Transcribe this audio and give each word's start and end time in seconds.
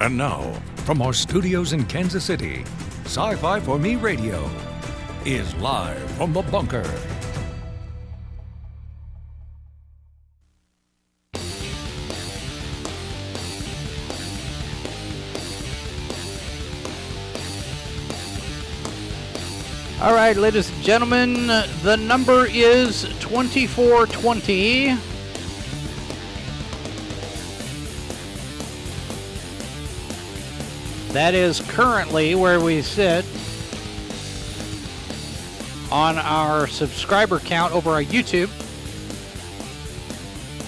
And 0.00 0.16
now, 0.16 0.52
from 0.84 1.02
our 1.02 1.12
studios 1.12 1.72
in 1.72 1.84
Kansas 1.84 2.24
City, 2.24 2.62
Sci 3.04 3.34
Fi 3.34 3.58
for 3.58 3.80
Me 3.80 3.96
Radio 3.96 4.48
is 5.24 5.52
live 5.56 6.08
from 6.12 6.32
the 6.32 6.42
bunker. 6.42 6.88
All 20.00 20.14
right, 20.14 20.36
ladies 20.36 20.70
and 20.70 20.82
gentlemen, 20.84 21.48
the 21.82 21.96
number 21.96 22.46
is 22.48 23.02
2420. 23.18 25.07
That 31.18 31.34
is 31.34 31.60
currently 31.62 32.36
where 32.36 32.60
we 32.60 32.80
sit 32.80 33.24
on 35.90 36.16
our 36.16 36.68
subscriber 36.68 37.40
count 37.40 37.74
over 37.74 37.90
on 37.90 38.04
YouTube. 38.04 38.48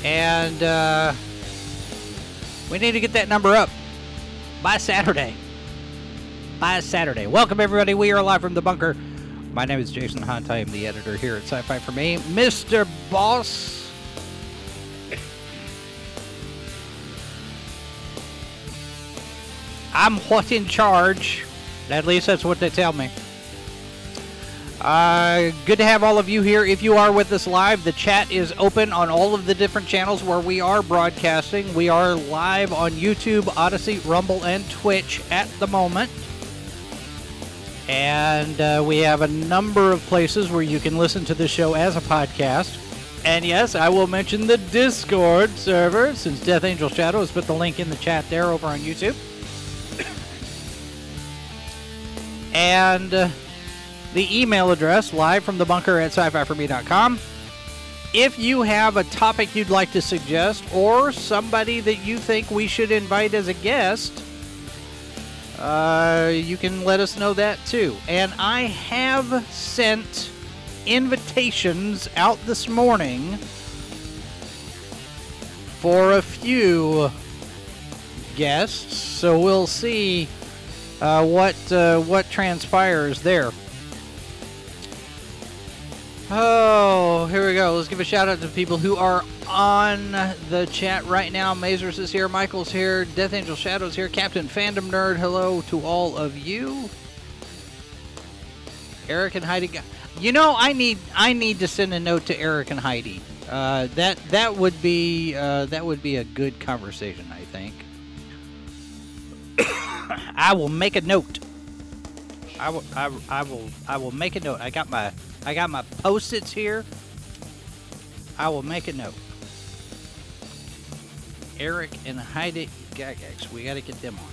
And 0.04 0.60
uh, 0.60 1.12
we 2.68 2.78
need 2.80 2.90
to 2.90 3.00
get 3.00 3.12
that 3.12 3.28
number 3.28 3.54
up 3.54 3.70
by 4.60 4.78
Saturday. 4.78 5.36
By 6.58 6.80
Saturday. 6.80 7.28
Welcome, 7.28 7.60
everybody. 7.60 7.94
We 7.94 8.10
are 8.10 8.20
live 8.20 8.40
from 8.40 8.54
the 8.54 8.62
bunker. 8.62 8.96
My 9.52 9.66
name 9.66 9.78
is 9.78 9.92
Jason 9.92 10.20
Hunt. 10.20 10.50
I 10.50 10.56
am 10.56 10.72
the 10.72 10.88
editor 10.88 11.16
here 11.16 11.36
at 11.36 11.44
Sci 11.44 11.62
Fi 11.62 11.78
for 11.78 11.92
Me. 11.92 12.16
Mr. 12.16 12.88
Boss. 13.08 13.79
I'm 20.00 20.16
what 20.30 20.50
in 20.50 20.64
charge. 20.64 21.44
At 21.90 22.06
least 22.06 22.26
that's 22.26 22.42
what 22.42 22.58
they 22.58 22.70
tell 22.70 22.94
me. 22.94 23.10
Uh, 24.80 25.50
good 25.66 25.76
to 25.76 25.84
have 25.84 26.02
all 26.02 26.16
of 26.18 26.26
you 26.26 26.40
here. 26.40 26.64
If 26.64 26.82
you 26.82 26.94
are 26.94 27.12
with 27.12 27.30
us 27.32 27.46
live, 27.46 27.84
the 27.84 27.92
chat 27.92 28.32
is 28.32 28.54
open 28.56 28.94
on 28.94 29.10
all 29.10 29.34
of 29.34 29.44
the 29.44 29.54
different 29.54 29.86
channels 29.86 30.22
where 30.22 30.40
we 30.40 30.58
are 30.58 30.82
broadcasting. 30.82 31.74
We 31.74 31.90
are 31.90 32.14
live 32.14 32.72
on 32.72 32.92
YouTube, 32.92 33.54
Odysee, 33.58 33.98
Rumble, 34.06 34.42
and 34.46 34.68
Twitch 34.70 35.20
at 35.30 35.50
the 35.58 35.66
moment. 35.66 36.10
And 37.86 38.58
uh, 38.58 38.82
we 38.86 39.00
have 39.00 39.20
a 39.20 39.28
number 39.28 39.92
of 39.92 40.00
places 40.06 40.50
where 40.50 40.62
you 40.62 40.80
can 40.80 40.96
listen 40.96 41.26
to 41.26 41.34
the 41.34 41.46
show 41.46 41.74
as 41.74 41.96
a 41.96 42.00
podcast. 42.00 42.78
And 43.26 43.44
yes, 43.44 43.74
I 43.74 43.90
will 43.90 44.06
mention 44.06 44.46
the 44.46 44.56
Discord 44.56 45.50
server 45.58 46.14
since 46.14 46.40
Death 46.40 46.64
Angel 46.64 46.88
Shadow 46.88 47.20
has 47.20 47.30
put 47.30 47.44
the 47.44 47.52
link 47.52 47.78
in 47.78 47.90
the 47.90 47.96
chat 47.96 48.24
there 48.30 48.46
over 48.46 48.66
on 48.66 48.78
YouTube. 48.78 49.14
And 52.54 53.10
the 53.10 54.40
email 54.40 54.70
address 54.70 55.12
live 55.12 55.44
from 55.44 55.58
the 55.58 55.64
bunker 55.64 55.98
at 55.98 56.12
sci-fi4me.com. 56.16 57.18
If 58.12 58.38
you 58.38 58.62
have 58.62 58.96
a 58.96 59.04
topic 59.04 59.54
you'd 59.54 59.70
like 59.70 59.92
to 59.92 60.02
suggest 60.02 60.64
or 60.74 61.12
somebody 61.12 61.80
that 61.80 62.04
you 62.04 62.18
think 62.18 62.50
we 62.50 62.66
should 62.66 62.90
invite 62.90 63.34
as 63.34 63.46
a 63.46 63.54
guest, 63.54 64.24
uh, 65.60 66.30
you 66.32 66.56
can 66.56 66.84
let 66.84 66.98
us 66.98 67.18
know 67.18 67.34
that 67.34 67.58
too. 67.66 67.96
And 68.08 68.32
I 68.38 68.62
have 68.62 69.46
sent 69.50 70.30
invitations 70.86 72.08
out 72.16 72.38
this 72.46 72.68
morning 72.68 73.36
for 75.78 76.12
a 76.12 76.22
few 76.22 77.12
guests, 78.34 78.96
so 78.96 79.38
we'll 79.38 79.66
see 79.68 80.26
uh, 81.00 81.24
what 81.24 81.72
uh, 81.72 82.00
what 82.00 82.30
transpires 82.30 83.22
there. 83.22 83.50
Oh, 86.32 87.26
here 87.26 87.48
we 87.48 87.54
go. 87.54 87.74
Let's 87.74 87.88
give 87.88 87.98
a 87.98 88.04
shout 88.04 88.28
out 88.28 88.40
to 88.40 88.46
people 88.48 88.78
who 88.78 88.94
are 88.94 89.24
on 89.48 90.12
the 90.12 90.68
chat 90.70 91.04
right 91.06 91.32
now. 91.32 91.54
Mazers 91.54 91.98
is 91.98 92.12
here, 92.12 92.28
Michael's 92.28 92.70
here, 92.70 93.04
Death 93.04 93.32
Angel 93.32 93.56
Shadows 93.56 93.96
here, 93.96 94.08
Captain 94.08 94.46
Fandom 94.46 94.90
Nerd. 94.90 95.16
Hello 95.16 95.60
to 95.62 95.80
all 95.80 96.16
of 96.16 96.38
you. 96.38 96.88
Eric 99.08 99.34
and 99.34 99.44
Heidi. 99.44 99.70
You 100.20 100.30
know, 100.30 100.54
I 100.56 100.72
need 100.72 100.98
I 101.16 101.32
need 101.32 101.58
to 101.60 101.68
send 101.68 101.92
a 101.94 101.98
note 101.98 102.26
to 102.26 102.38
Eric 102.38 102.70
and 102.70 102.78
Heidi. 102.78 103.20
Uh, 103.48 103.88
that 103.96 104.16
that 104.28 104.56
would 104.56 104.80
be 104.80 105.34
uh, 105.34 105.66
that 105.66 105.84
would 105.84 106.00
be 106.00 106.16
a 106.16 106.24
good 106.24 106.60
conversation. 106.60 107.26
I 107.32 107.40
think. 107.40 107.74
I 110.34 110.54
will 110.54 110.68
make 110.68 110.96
a 110.96 111.00
note. 111.00 111.38
I 112.58 112.70
will 112.70 112.84
I, 112.94 113.10
I 113.28 113.42
will 113.42 113.68
I 113.88 113.96
will 113.96 114.12
make 114.12 114.36
a 114.36 114.40
note. 114.40 114.60
I 114.60 114.70
got 114.70 114.90
my 114.90 115.12
I 115.44 115.54
got 115.54 115.70
my 115.70 115.82
post-its 116.02 116.52
here. 116.52 116.84
I 118.38 118.48
will 118.48 118.62
make 118.62 118.88
a 118.88 118.92
note. 118.92 119.14
Eric 121.58 121.90
and 122.06 122.18
Heidi 122.18 122.68
Gygax, 122.92 123.52
we 123.52 123.64
got 123.64 123.74
to 123.74 123.82
get 123.82 124.00
them 124.00 124.16
on. 124.18 124.24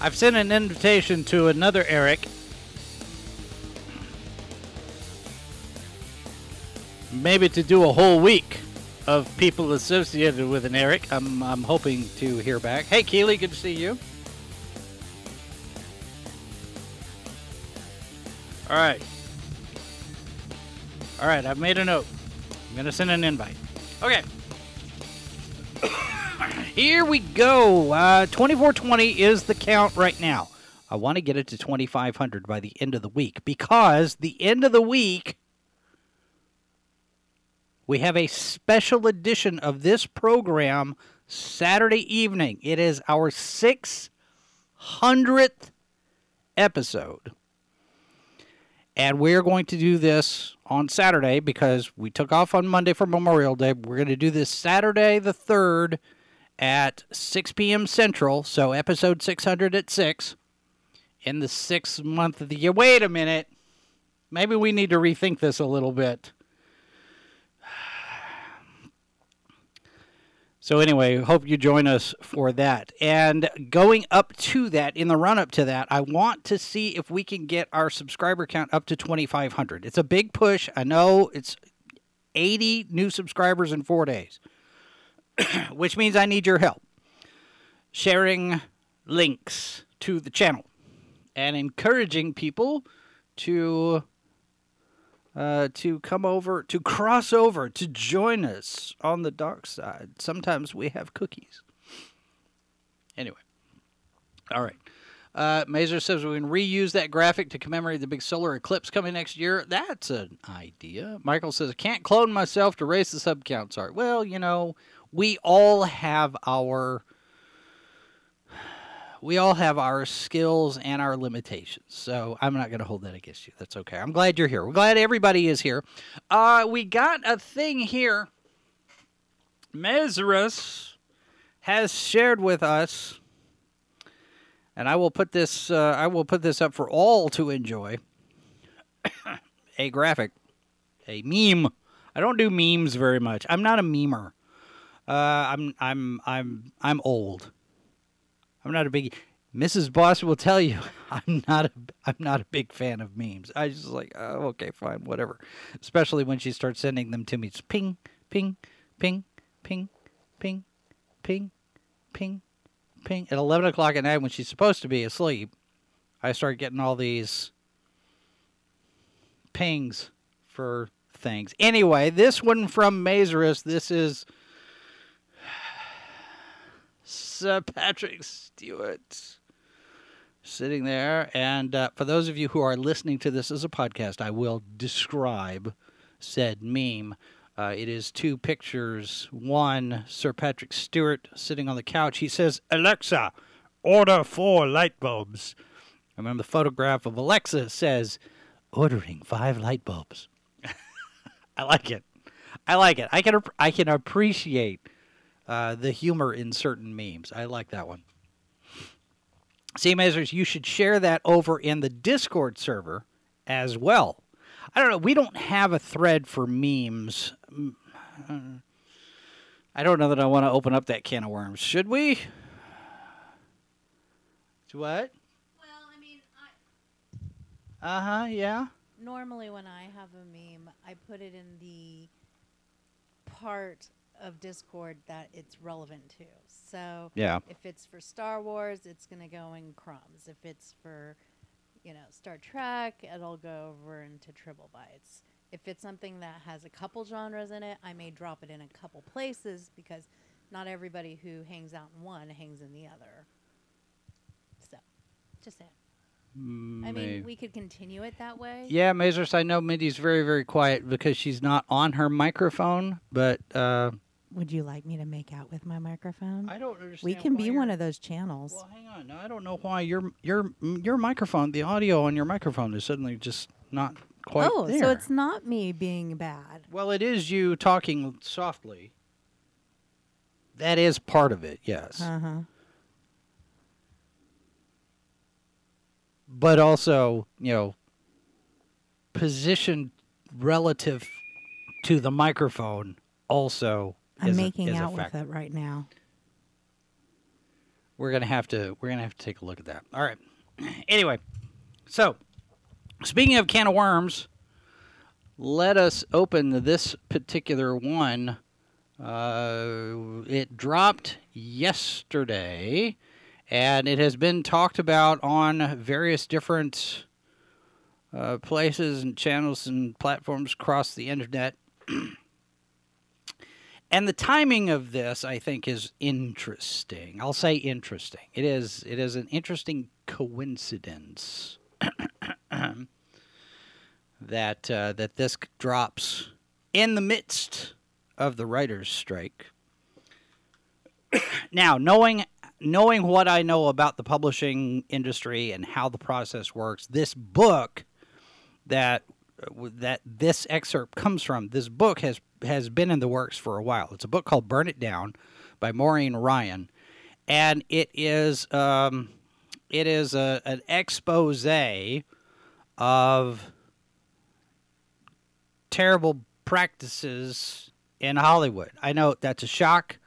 I've 0.00 0.16
sent 0.16 0.36
an 0.36 0.50
invitation 0.50 1.22
to 1.24 1.46
another 1.48 1.84
Eric. 1.88 2.26
Maybe 7.12 7.48
to 7.48 7.62
do 7.62 7.84
a 7.84 7.92
whole 7.92 8.18
week 8.18 8.58
of 9.06 9.34
people 9.36 9.72
associated 9.72 10.48
with 10.48 10.64
an 10.64 10.74
Eric. 10.74 11.12
I'm, 11.12 11.42
I'm 11.42 11.62
hoping 11.62 12.08
to 12.16 12.38
hear 12.38 12.58
back. 12.58 12.86
Hey, 12.86 13.02
Keely, 13.02 13.36
good 13.36 13.50
to 13.50 13.56
see 13.56 13.72
you. 13.72 13.98
All 18.70 18.76
right. 18.76 19.02
All 21.20 21.28
right, 21.28 21.44
I've 21.44 21.58
made 21.58 21.78
a 21.78 21.84
note. 21.84 22.06
I'm 22.68 22.74
going 22.74 22.86
to 22.86 22.92
send 22.92 23.10
an 23.10 23.24
invite. 23.24 23.56
Okay. 24.02 24.22
Here 26.74 27.04
we 27.04 27.18
go. 27.18 27.92
Uh, 27.92 28.26
2420 28.26 29.20
is 29.20 29.44
the 29.44 29.54
count 29.54 29.94
right 29.96 30.18
now. 30.20 30.48
I 30.90 30.96
want 30.96 31.16
to 31.16 31.22
get 31.22 31.36
it 31.36 31.46
to 31.48 31.58
2500 31.58 32.46
by 32.46 32.60
the 32.60 32.72
end 32.80 32.94
of 32.94 33.02
the 33.02 33.08
week 33.08 33.44
because 33.44 34.16
the 34.16 34.40
end 34.40 34.64
of 34.64 34.72
the 34.72 34.82
week 34.82 35.36
we 37.86 37.98
have 37.98 38.16
a 38.16 38.26
special 38.26 39.06
edition 39.06 39.58
of 39.58 39.82
this 39.82 40.06
program 40.06 40.96
Saturday 41.26 42.14
evening. 42.14 42.58
It 42.62 42.78
is 42.78 43.02
our 43.08 43.30
600th 43.30 45.70
episode. 46.56 47.32
And 48.96 49.18
we're 49.18 49.42
going 49.42 49.66
to 49.66 49.76
do 49.76 49.98
this 49.98 50.56
on 50.66 50.88
Saturday 50.88 51.40
because 51.40 51.92
we 51.96 52.10
took 52.10 52.30
off 52.30 52.54
on 52.54 52.66
Monday 52.66 52.92
for 52.92 53.06
Memorial 53.06 53.56
Day. 53.56 53.72
We're 53.72 53.96
going 53.96 54.08
to 54.08 54.16
do 54.16 54.30
this 54.30 54.48
Saturday 54.48 55.18
the 55.18 55.34
3rd 55.34 55.98
at 56.58 57.04
6 57.10 57.52
p.m. 57.52 57.86
Central. 57.86 58.44
So 58.44 58.72
episode 58.72 59.20
600 59.20 59.74
at 59.74 59.90
6 59.90 60.36
in 61.22 61.40
the 61.40 61.48
sixth 61.48 62.04
month 62.04 62.40
of 62.40 62.48
the 62.48 62.56
year. 62.56 62.72
Wait 62.72 63.02
a 63.02 63.08
minute. 63.08 63.48
Maybe 64.30 64.54
we 64.54 64.72
need 64.72 64.90
to 64.90 64.98
rethink 64.98 65.40
this 65.40 65.58
a 65.58 65.66
little 65.66 65.92
bit. 65.92 66.32
So 70.64 70.80
anyway, 70.80 71.18
hope 71.18 71.46
you 71.46 71.58
join 71.58 71.86
us 71.86 72.14
for 72.22 72.50
that. 72.52 72.90
And 72.98 73.50
going 73.68 74.06
up 74.10 74.34
to 74.36 74.70
that, 74.70 74.96
in 74.96 75.08
the 75.08 75.16
run 75.18 75.38
up 75.38 75.50
to 75.50 75.64
that, 75.66 75.86
I 75.90 76.00
want 76.00 76.42
to 76.44 76.56
see 76.56 76.96
if 76.96 77.10
we 77.10 77.22
can 77.22 77.44
get 77.44 77.68
our 77.70 77.90
subscriber 77.90 78.46
count 78.46 78.72
up 78.72 78.86
to 78.86 78.96
2,500. 78.96 79.84
It's 79.84 79.98
a 79.98 80.02
big 80.02 80.32
push. 80.32 80.70
I 80.74 80.82
know 80.82 81.30
it's 81.34 81.54
80 82.34 82.86
new 82.88 83.10
subscribers 83.10 83.72
in 83.72 83.82
four 83.82 84.06
days, 84.06 84.40
which 85.70 85.98
means 85.98 86.16
I 86.16 86.24
need 86.24 86.46
your 86.46 86.60
help 86.60 86.80
sharing 87.92 88.62
links 89.04 89.84
to 90.00 90.18
the 90.18 90.30
channel 90.30 90.64
and 91.36 91.56
encouraging 91.58 92.32
people 92.32 92.86
to 93.36 94.02
uh, 95.36 95.68
to 95.74 96.00
come 96.00 96.24
over, 96.24 96.62
to 96.62 96.80
cross 96.80 97.32
over, 97.32 97.68
to 97.68 97.86
join 97.86 98.44
us 98.44 98.94
on 99.00 99.22
the 99.22 99.30
dark 99.30 99.66
side. 99.66 100.10
Sometimes 100.18 100.74
we 100.74 100.90
have 100.90 101.14
cookies. 101.14 101.62
Anyway, 103.16 103.40
all 104.52 104.62
right. 104.62 104.76
Uh, 105.34 105.64
Mazer 105.66 105.98
says 105.98 106.24
we 106.24 106.36
can 106.36 106.48
reuse 106.48 106.92
that 106.92 107.10
graphic 107.10 107.50
to 107.50 107.58
commemorate 107.58 108.00
the 108.00 108.06
big 108.06 108.22
solar 108.22 108.54
eclipse 108.54 108.88
coming 108.88 109.14
next 109.14 109.36
year. 109.36 109.64
That's 109.66 110.10
an 110.10 110.38
idea. 110.48 111.18
Michael 111.24 111.50
says, 111.50 111.70
I 111.70 111.74
can't 111.74 112.04
clone 112.04 112.32
myself 112.32 112.76
to 112.76 112.84
raise 112.84 113.10
the 113.10 113.18
sub 113.18 113.44
count. 113.44 113.72
Sorry. 113.72 113.90
Well, 113.90 114.24
you 114.24 114.38
know, 114.38 114.76
we 115.10 115.38
all 115.42 115.82
have 115.84 116.36
our 116.46 117.04
we 119.24 119.38
all 119.38 119.54
have 119.54 119.78
our 119.78 120.04
skills 120.04 120.76
and 120.76 121.00
our 121.00 121.16
limitations. 121.16 121.86
So 121.88 122.36
I'm 122.42 122.52
not 122.52 122.68
going 122.68 122.80
to 122.80 122.84
hold 122.84 123.02
that 123.04 123.14
against 123.14 123.46
you. 123.46 123.54
That's 123.58 123.74
okay. 123.74 123.96
I'm 123.96 124.12
glad 124.12 124.38
you're 124.38 124.48
here. 124.48 124.66
We're 124.66 124.74
glad 124.74 124.98
everybody 124.98 125.48
is 125.48 125.62
here. 125.62 125.82
Uh, 126.28 126.66
we 126.68 126.84
got 126.84 127.20
a 127.24 127.38
thing 127.38 127.78
here. 127.78 128.28
Mesrus 129.74 130.96
has 131.60 131.94
shared 131.94 132.38
with 132.38 132.62
us, 132.62 133.18
and 134.76 134.90
I 134.90 134.96
will 134.96 135.10
put 135.10 135.32
this 135.32 135.70
uh, 135.70 135.94
I 135.96 136.06
will 136.08 136.26
put 136.26 136.42
this 136.42 136.60
up 136.60 136.74
for 136.74 136.88
all 136.90 137.30
to 137.30 137.48
enjoy. 137.48 137.96
a 139.78 139.88
graphic, 139.88 140.32
a 141.08 141.22
meme. 141.22 141.72
I 142.14 142.20
don't 142.20 142.36
do 142.36 142.50
memes 142.50 142.94
very 142.94 143.20
much. 143.20 143.46
I'm 143.48 143.62
not 143.62 143.78
a 143.78 143.82
memer. 143.82 144.32
Uh, 145.08 145.12
I'm 145.12 145.74
I'm 145.80 146.20
I'm 146.26 146.72
I'm 146.82 147.00
old. 147.04 147.52
I'm 148.64 148.72
not 148.72 148.86
a 148.86 148.90
big. 148.90 149.14
Mrs. 149.54 149.92
Boss 149.92 150.22
will 150.22 150.36
tell 150.36 150.60
you 150.60 150.80
I'm 151.10 151.44
not 151.46 151.66
a 151.66 151.70
I'm 152.06 152.16
not 152.18 152.40
a 152.40 152.46
big 152.46 152.72
fan 152.72 153.00
of 153.00 153.16
memes. 153.16 153.50
I 153.54 153.68
just 153.68 153.86
like 153.86 154.12
oh, 154.16 154.48
okay, 154.48 154.70
fine, 154.72 155.04
whatever. 155.04 155.38
Especially 155.80 156.24
when 156.24 156.38
she 156.38 156.52
starts 156.52 156.80
sending 156.80 157.10
them 157.10 157.24
to 157.26 157.36
me. 157.36 157.48
It's 157.48 157.60
ping, 157.60 157.96
ping, 158.30 158.56
ping, 158.98 159.24
ping, 159.62 159.88
ping, 160.38 160.64
ping, 161.22 161.50
ping, 162.12 162.42
ping. 163.04 163.28
At 163.30 163.38
11 163.38 163.66
o'clock 163.66 163.96
at 163.96 164.04
night 164.04 164.18
when 164.18 164.30
she's 164.30 164.48
supposed 164.48 164.82
to 164.82 164.88
be 164.88 165.04
asleep, 165.04 165.54
I 166.22 166.32
start 166.32 166.58
getting 166.58 166.80
all 166.80 166.96
these 166.96 167.52
pings 169.52 170.10
for 170.46 170.88
things. 171.12 171.54
Anyway, 171.58 172.10
this 172.10 172.42
one 172.42 172.68
from 172.68 173.04
Mazerus. 173.04 173.62
This 173.62 173.90
is 173.90 174.26
Sir 177.04 177.60
Patrick 177.60 178.24
Stewart 178.24 179.36
sitting 180.42 180.84
there. 180.84 181.30
And 181.34 181.74
uh, 181.74 181.90
for 181.94 182.06
those 182.06 182.28
of 182.28 182.38
you 182.38 182.48
who 182.48 182.60
are 182.60 182.76
listening 182.76 183.18
to 183.20 183.30
this 183.30 183.50
as 183.50 183.62
a 183.62 183.68
podcast, 183.68 184.22
I 184.22 184.30
will 184.30 184.62
describe 184.76 185.74
said 186.18 186.62
meme. 186.62 187.14
Uh, 187.56 187.74
it 187.76 187.88
is 187.88 188.10
two 188.10 188.38
pictures. 188.38 189.28
One, 189.30 190.04
Sir 190.08 190.32
Patrick 190.32 190.72
Stewart 190.72 191.28
sitting 191.34 191.68
on 191.68 191.76
the 191.76 191.82
couch. 191.82 192.18
He 192.18 192.28
says, 192.28 192.62
Alexa, 192.70 193.32
order 193.82 194.24
four 194.24 194.66
light 194.66 194.98
bulbs. 194.98 195.54
And 196.16 196.26
then 196.26 196.38
the 196.38 196.42
photograph 196.42 197.04
of 197.04 197.18
Alexa 197.18 197.68
says, 197.68 198.18
ordering 198.72 199.20
five 199.24 199.58
light 199.58 199.84
bulbs. 199.84 200.28
I 201.56 201.64
like 201.64 201.90
it. 201.90 202.02
I 202.66 202.76
like 202.76 202.98
it. 202.98 203.08
I 203.12 203.20
can 203.20 203.42
I 203.58 203.70
can 203.70 203.88
appreciate 203.88 204.80
uh, 205.48 205.74
the 205.74 205.90
humor 205.90 206.32
in 206.32 206.52
certain 206.52 206.94
memes. 206.96 207.32
I 207.34 207.44
like 207.44 207.68
that 207.70 207.86
one. 207.88 208.02
See, 209.76 209.94
Mazers, 209.94 210.32
you 210.32 210.44
should 210.44 210.64
share 210.66 211.00
that 211.00 211.20
over 211.24 211.58
in 211.58 211.80
the 211.80 211.88
Discord 211.90 212.58
server 212.58 213.04
as 213.46 213.76
well. 213.76 214.22
I 214.74 214.80
don't 214.80 214.90
know. 214.90 214.98
We 214.98 215.14
don't 215.14 215.36
have 215.36 215.72
a 215.72 215.78
thread 215.78 216.26
for 216.26 216.46
memes. 216.46 217.34
Mm, 217.52 217.74
I 219.74 219.82
don't 219.82 219.98
know 219.98 220.08
that 220.10 220.20
I 220.20 220.26
want 220.26 220.44
to 220.46 220.50
open 220.50 220.72
up 220.74 220.86
that 220.86 221.02
can 221.04 221.24
of 221.24 221.30
worms. 221.30 221.58
Should 221.60 221.88
we? 221.88 222.18
What? 224.72 225.12
Well, 225.58 225.68
I 225.96 226.00
mean, 226.00 226.20
I, 227.82 227.86
Uh 227.86 228.00
huh. 228.00 228.24
Yeah. 228.26 228.66
normally 229.00 229.48
when 229.50 229.66
I 229.68 229.84
have 229.96 230.08
a 230.20 230.24
meme, 230.24 230.68
I 230.86 230.94
put 231.08 231.20
it 231.20 231.32
in 231.34 231.58
the 231.60 232.08
part 233.26 233.86
of 234.20 234.40
Discord 234.40 234.98
that 235.06 235.28
it's 235.32 235.60
relevant 235.60 236.08
to. 236.18 236.24
So 236.46 237.10
Yeah. 237.14 237.40
if 237.48 237.64
it's 237.64 237.84
for 237.86 238.00
Star 238.00 238.40
Wars, 238.42 238.86
it's 238.86 239.06
going 239.06 239.20
to 239.20 239.28
go 239.28 239.54
in 239.54 239.72
crumbs. 239.74 240.28
If 240.28 240.44
it's 240.44 240.74
for, 240.82 241.16
you 241.82 241.92
know, 241.94 242.04
Star 242.10 242.38
Trek, 242.38 243.02
it'll 243.02 243.36
go 243.36 243.76
over 243.78 244.02
into 244.02 244.32
Triple 244.32 244.70
Bytes. 244.74 245.22
If 245.52 245.68
it's 245.68 245.82
something 245.82 246.20
that 246.20 246.40
has 246.46 246.64
a 246.64 246.70
couple 246.70 247.04
genres 247.04 247.50
in 247.50 247.62
it, 247.62 247.78
I 247.84 247.92
may 247.92 248.10
drop 248.10 248.42
it 248.42 248.50
in 248.50 248.60
a 248.60 248.68
couple 248.68 249.02
places 249.02 249.70
because 249.76 250.08
not 250.50 250.66
everybody 250.66 251.18
who 251.22 251.42
hangs 251.44 251.74
out 251.74 251.90
in 251.96 252.02
one 252.02 252.28
hangs 252.30 252.60
in 252.60 252.72
the 252.72 252.86
other. 252.86 253.26
So, 254.70 254.78
just 255.42 255.58
saying. 255.58 255.70
I 256.36 256.90
mean, 256.90 257.22
we 257.24 257.36
could 257.36 257.52
continue 257.52 258.02
it 258.02 258.14
that 258.18 258.38
way. 258.40 258.66
Yeah, 258.68 258.92
Mazers, 258.92 259.34
I 259.34 259.44
know 259.44 259.60
Mindy's 259.60 259.98
very, 259.98 260.22
very 260.24 260.44
quiet 260.44 260.88
because 260.88 261.16
she's 261.16 261.40
not 261.40 261.64
on 261.68 261.92
her 261.92 262.10
microphone, 262.10 262.98
but 263.12 263.40
uh, 263.54 263.92
Would 264.34 264.50
you 264.50 264.64
like 264.64 264.84
me 264.84 264.96
to 264.96 265.04
make 265.04 265.32
out 265.32 265.50
with 265.52 265.64
my 265.64 265.78
microphone? 265.78 266.48
I 266.48 266.58
don't 266.58 266.80
understand. 266.80 267.14
we 267.14 267.14
can 267.14 267.36
be 267.36 267.50
one 267.50 267.70
of 267.70 267.78
those 267.78 267.98
channels. 267.98 268.52
Well, 268.52 268.68
hang 268.72 268.88
on. 268.88 269.06
No, 269.06 269.16
I 269.16 269.28
don't 269.28 269.44
know 269.44 269.58
why 269.62 269.82
your 269.82 270.12
your 270.22 270.50
your 270.60 270.96
microphone, 270.96 271.52
the 271.52 271.62
audio 271.62 272.04
on 272.04 272.16
your 272.16 272.24
microphone, 272.24 272.74
is 272.74 272.84
suddenly 272.84 273.16
just 273.16 273.48
not 273.70 273.96
quite 274.26 274.50
oh, 274.52 274.66
there. 274.66 274.80
so 274.80 274.90
it's 274.90 275.08
not 275.08 275.46
me 275.46 275.70
being 275.72 276.16
bad. 276.16 276.66
well, 276.70 276.90
it 276.90 277.02
is 277.02 277.30
you 277.30 277.54
talking 277.56 278.18
softly. 278.20 278.92
That 280.56 280.78
is 280.78 280.98
part 280.98 281.32
of 281.32 281.44
it, 281.44 281.60
yes. 281.64 282.00
Uh 282.00 282.18
huh. 282.18 282.40
but 286.34 286.58
also, 286.58 287.26
you 287.38 287.52
know, 287.52 287.74
position 289.12 289.92
relative 290.36 291.08
to 291.84 292.00
the 292.00 292.10
microphone 292.10 292.96
also 293.28 293.96
I'm 294.24 294.30
is 294.30 294.38
a- 294.38 294.42
making 294.42 294.68
is 294.68 294.78
a 294.78 294.82
out 294.82 294.92
with 294.92 295.14
it 295.14 295.28
right 295.28 295.52
now. 295.52 295.88
We're 297.96 298.12
gonna 298.12 298.26
have 298.26 298.48
to 298.48 298.76
we're 298.80 298.88
gonna 298.88 299.02
have 299.02 299.16
to 299.16 299.24
take 299.24 299.40
a 299.40 299.44
look 299.44 299.60
at 299.60 299.66
that. 299.66 299.84
All 299.92 300.02
right. 300.02 300.18
Anyway, 300.88 301.18
so 301.86 302.16
speaking 303.02 303.36
of 303.36 303.46
can 303.48 303.66
of 303.66 303.74
worms, 303.74 304.28
let 305.36 305.76
us 305.76 306.04
open 306.12 306.62
this 306.64 306.94
particular 307.08 307.74
one. 307.76 308.36
Uh, 309.02 310.22
it 310.28 310.56
dropped 310.56 311.18
yesterday, 311.32 312.96
and 313.50 313.88
it 313.88 313.98
has 313.98 314.14
been 314.16 314.44
talked 314.44 314.78
about 314.78 315.18
on 315.24 315.76
various 315.78 316.26
different 316.28 317.06
uh, 318.12 318.38
places 318.38 319.02
and 319.02 319.16
channels 319.16 319.66
and 319.66 319.98
platforms 319.98 320.52
across 320.52 320.94
the 320.94 321.08
internet. 321.08 321.56
And 323.94 324.08
the 324.08 324.12
timing 324.12 324.70
of 324.70 324.90
this, 324.90 325.24
I 325.24 325.38
think, 325.38 325.68
is 325.68 325.92
interesting. 326.00 327.20
I'll 327.20 327.32
say 327.32 327.54
interesting. 327.54 328.22
It 328.34 328.44
is. 328.44 328.82
It 328.88 328.98
is 328.98 329.14
an 329.14 329.28
interesting 329.30 329.88
coincidence 330.08 331.58
that 334.20 334.68
uh, 334.68 334.94
that 334.94 335.14
this 335.14 335.36
drops 335.60 336.30
in 336.72 336.96
the 336.96 337.00
midst 337.00 337.74
of 338.18 338.36
the 338.36 338.46
writers' 338.46 338.88
strike. 338.88 339.46
now, 341.52 341.78
knowing 341.78 342.24
knowing 342.58 343.04
what 343.04 343.28
I 343.28 343.42
know 343.42 343.68
about 343.68 343.96
the 343.96 344.02
publishing 344.02 344.82
industry 344.88 345.52
and 345.52 345.64
how 345.64 345.88
the 345.88 345.98
process 345.98 346.52
works, 346.52 346.88
this 346.88 347.14
book 347.14 347.84
that 348.66 349.04
that 349.54 350.00
this 350.04 350.46
excerpt 350.50 350.96
comes 350.96 351.22
from. 351.22 351.48
This 351.48 351.68
book 351.68 352.00
has 352.00 352.20
has 352.42 352.68
been 352.68 352.90
in 352.90 353.00
the 353.00 353.08
works 353.08 353.38
for 353.38 353.56
a 353.56 353.62
while. 353.62 353.88
It's 353.92 354.04
a 354.04 354.08
book 354.08 354.24
called 354.24 354.48
"Burn 354.48 354.68
It 354.68 354.78
Down" 354.78 355.14
by 355.60 355.72
Maureen 355.72 356.14
Ryan, 356.16 356.70
and 357.26 357.64
it 357.68 357.90
is 357.94 358.50
um, 358.52 359.10
it 359.70 359.86
is 359.86 360.14
a, 360.14 360.42
an 360.44 360.62
expose 360.68 361.46
of 362.76 363.52
terrible 365.70 366.20
practices 366.44 367.70
in 368.00 368.16
Hollywood. 368.16 368.70
I 368.82 368.92
know 368.92 369.14
that's 369.20 369.42
a 369.42 369.48
shock 369.48 369.98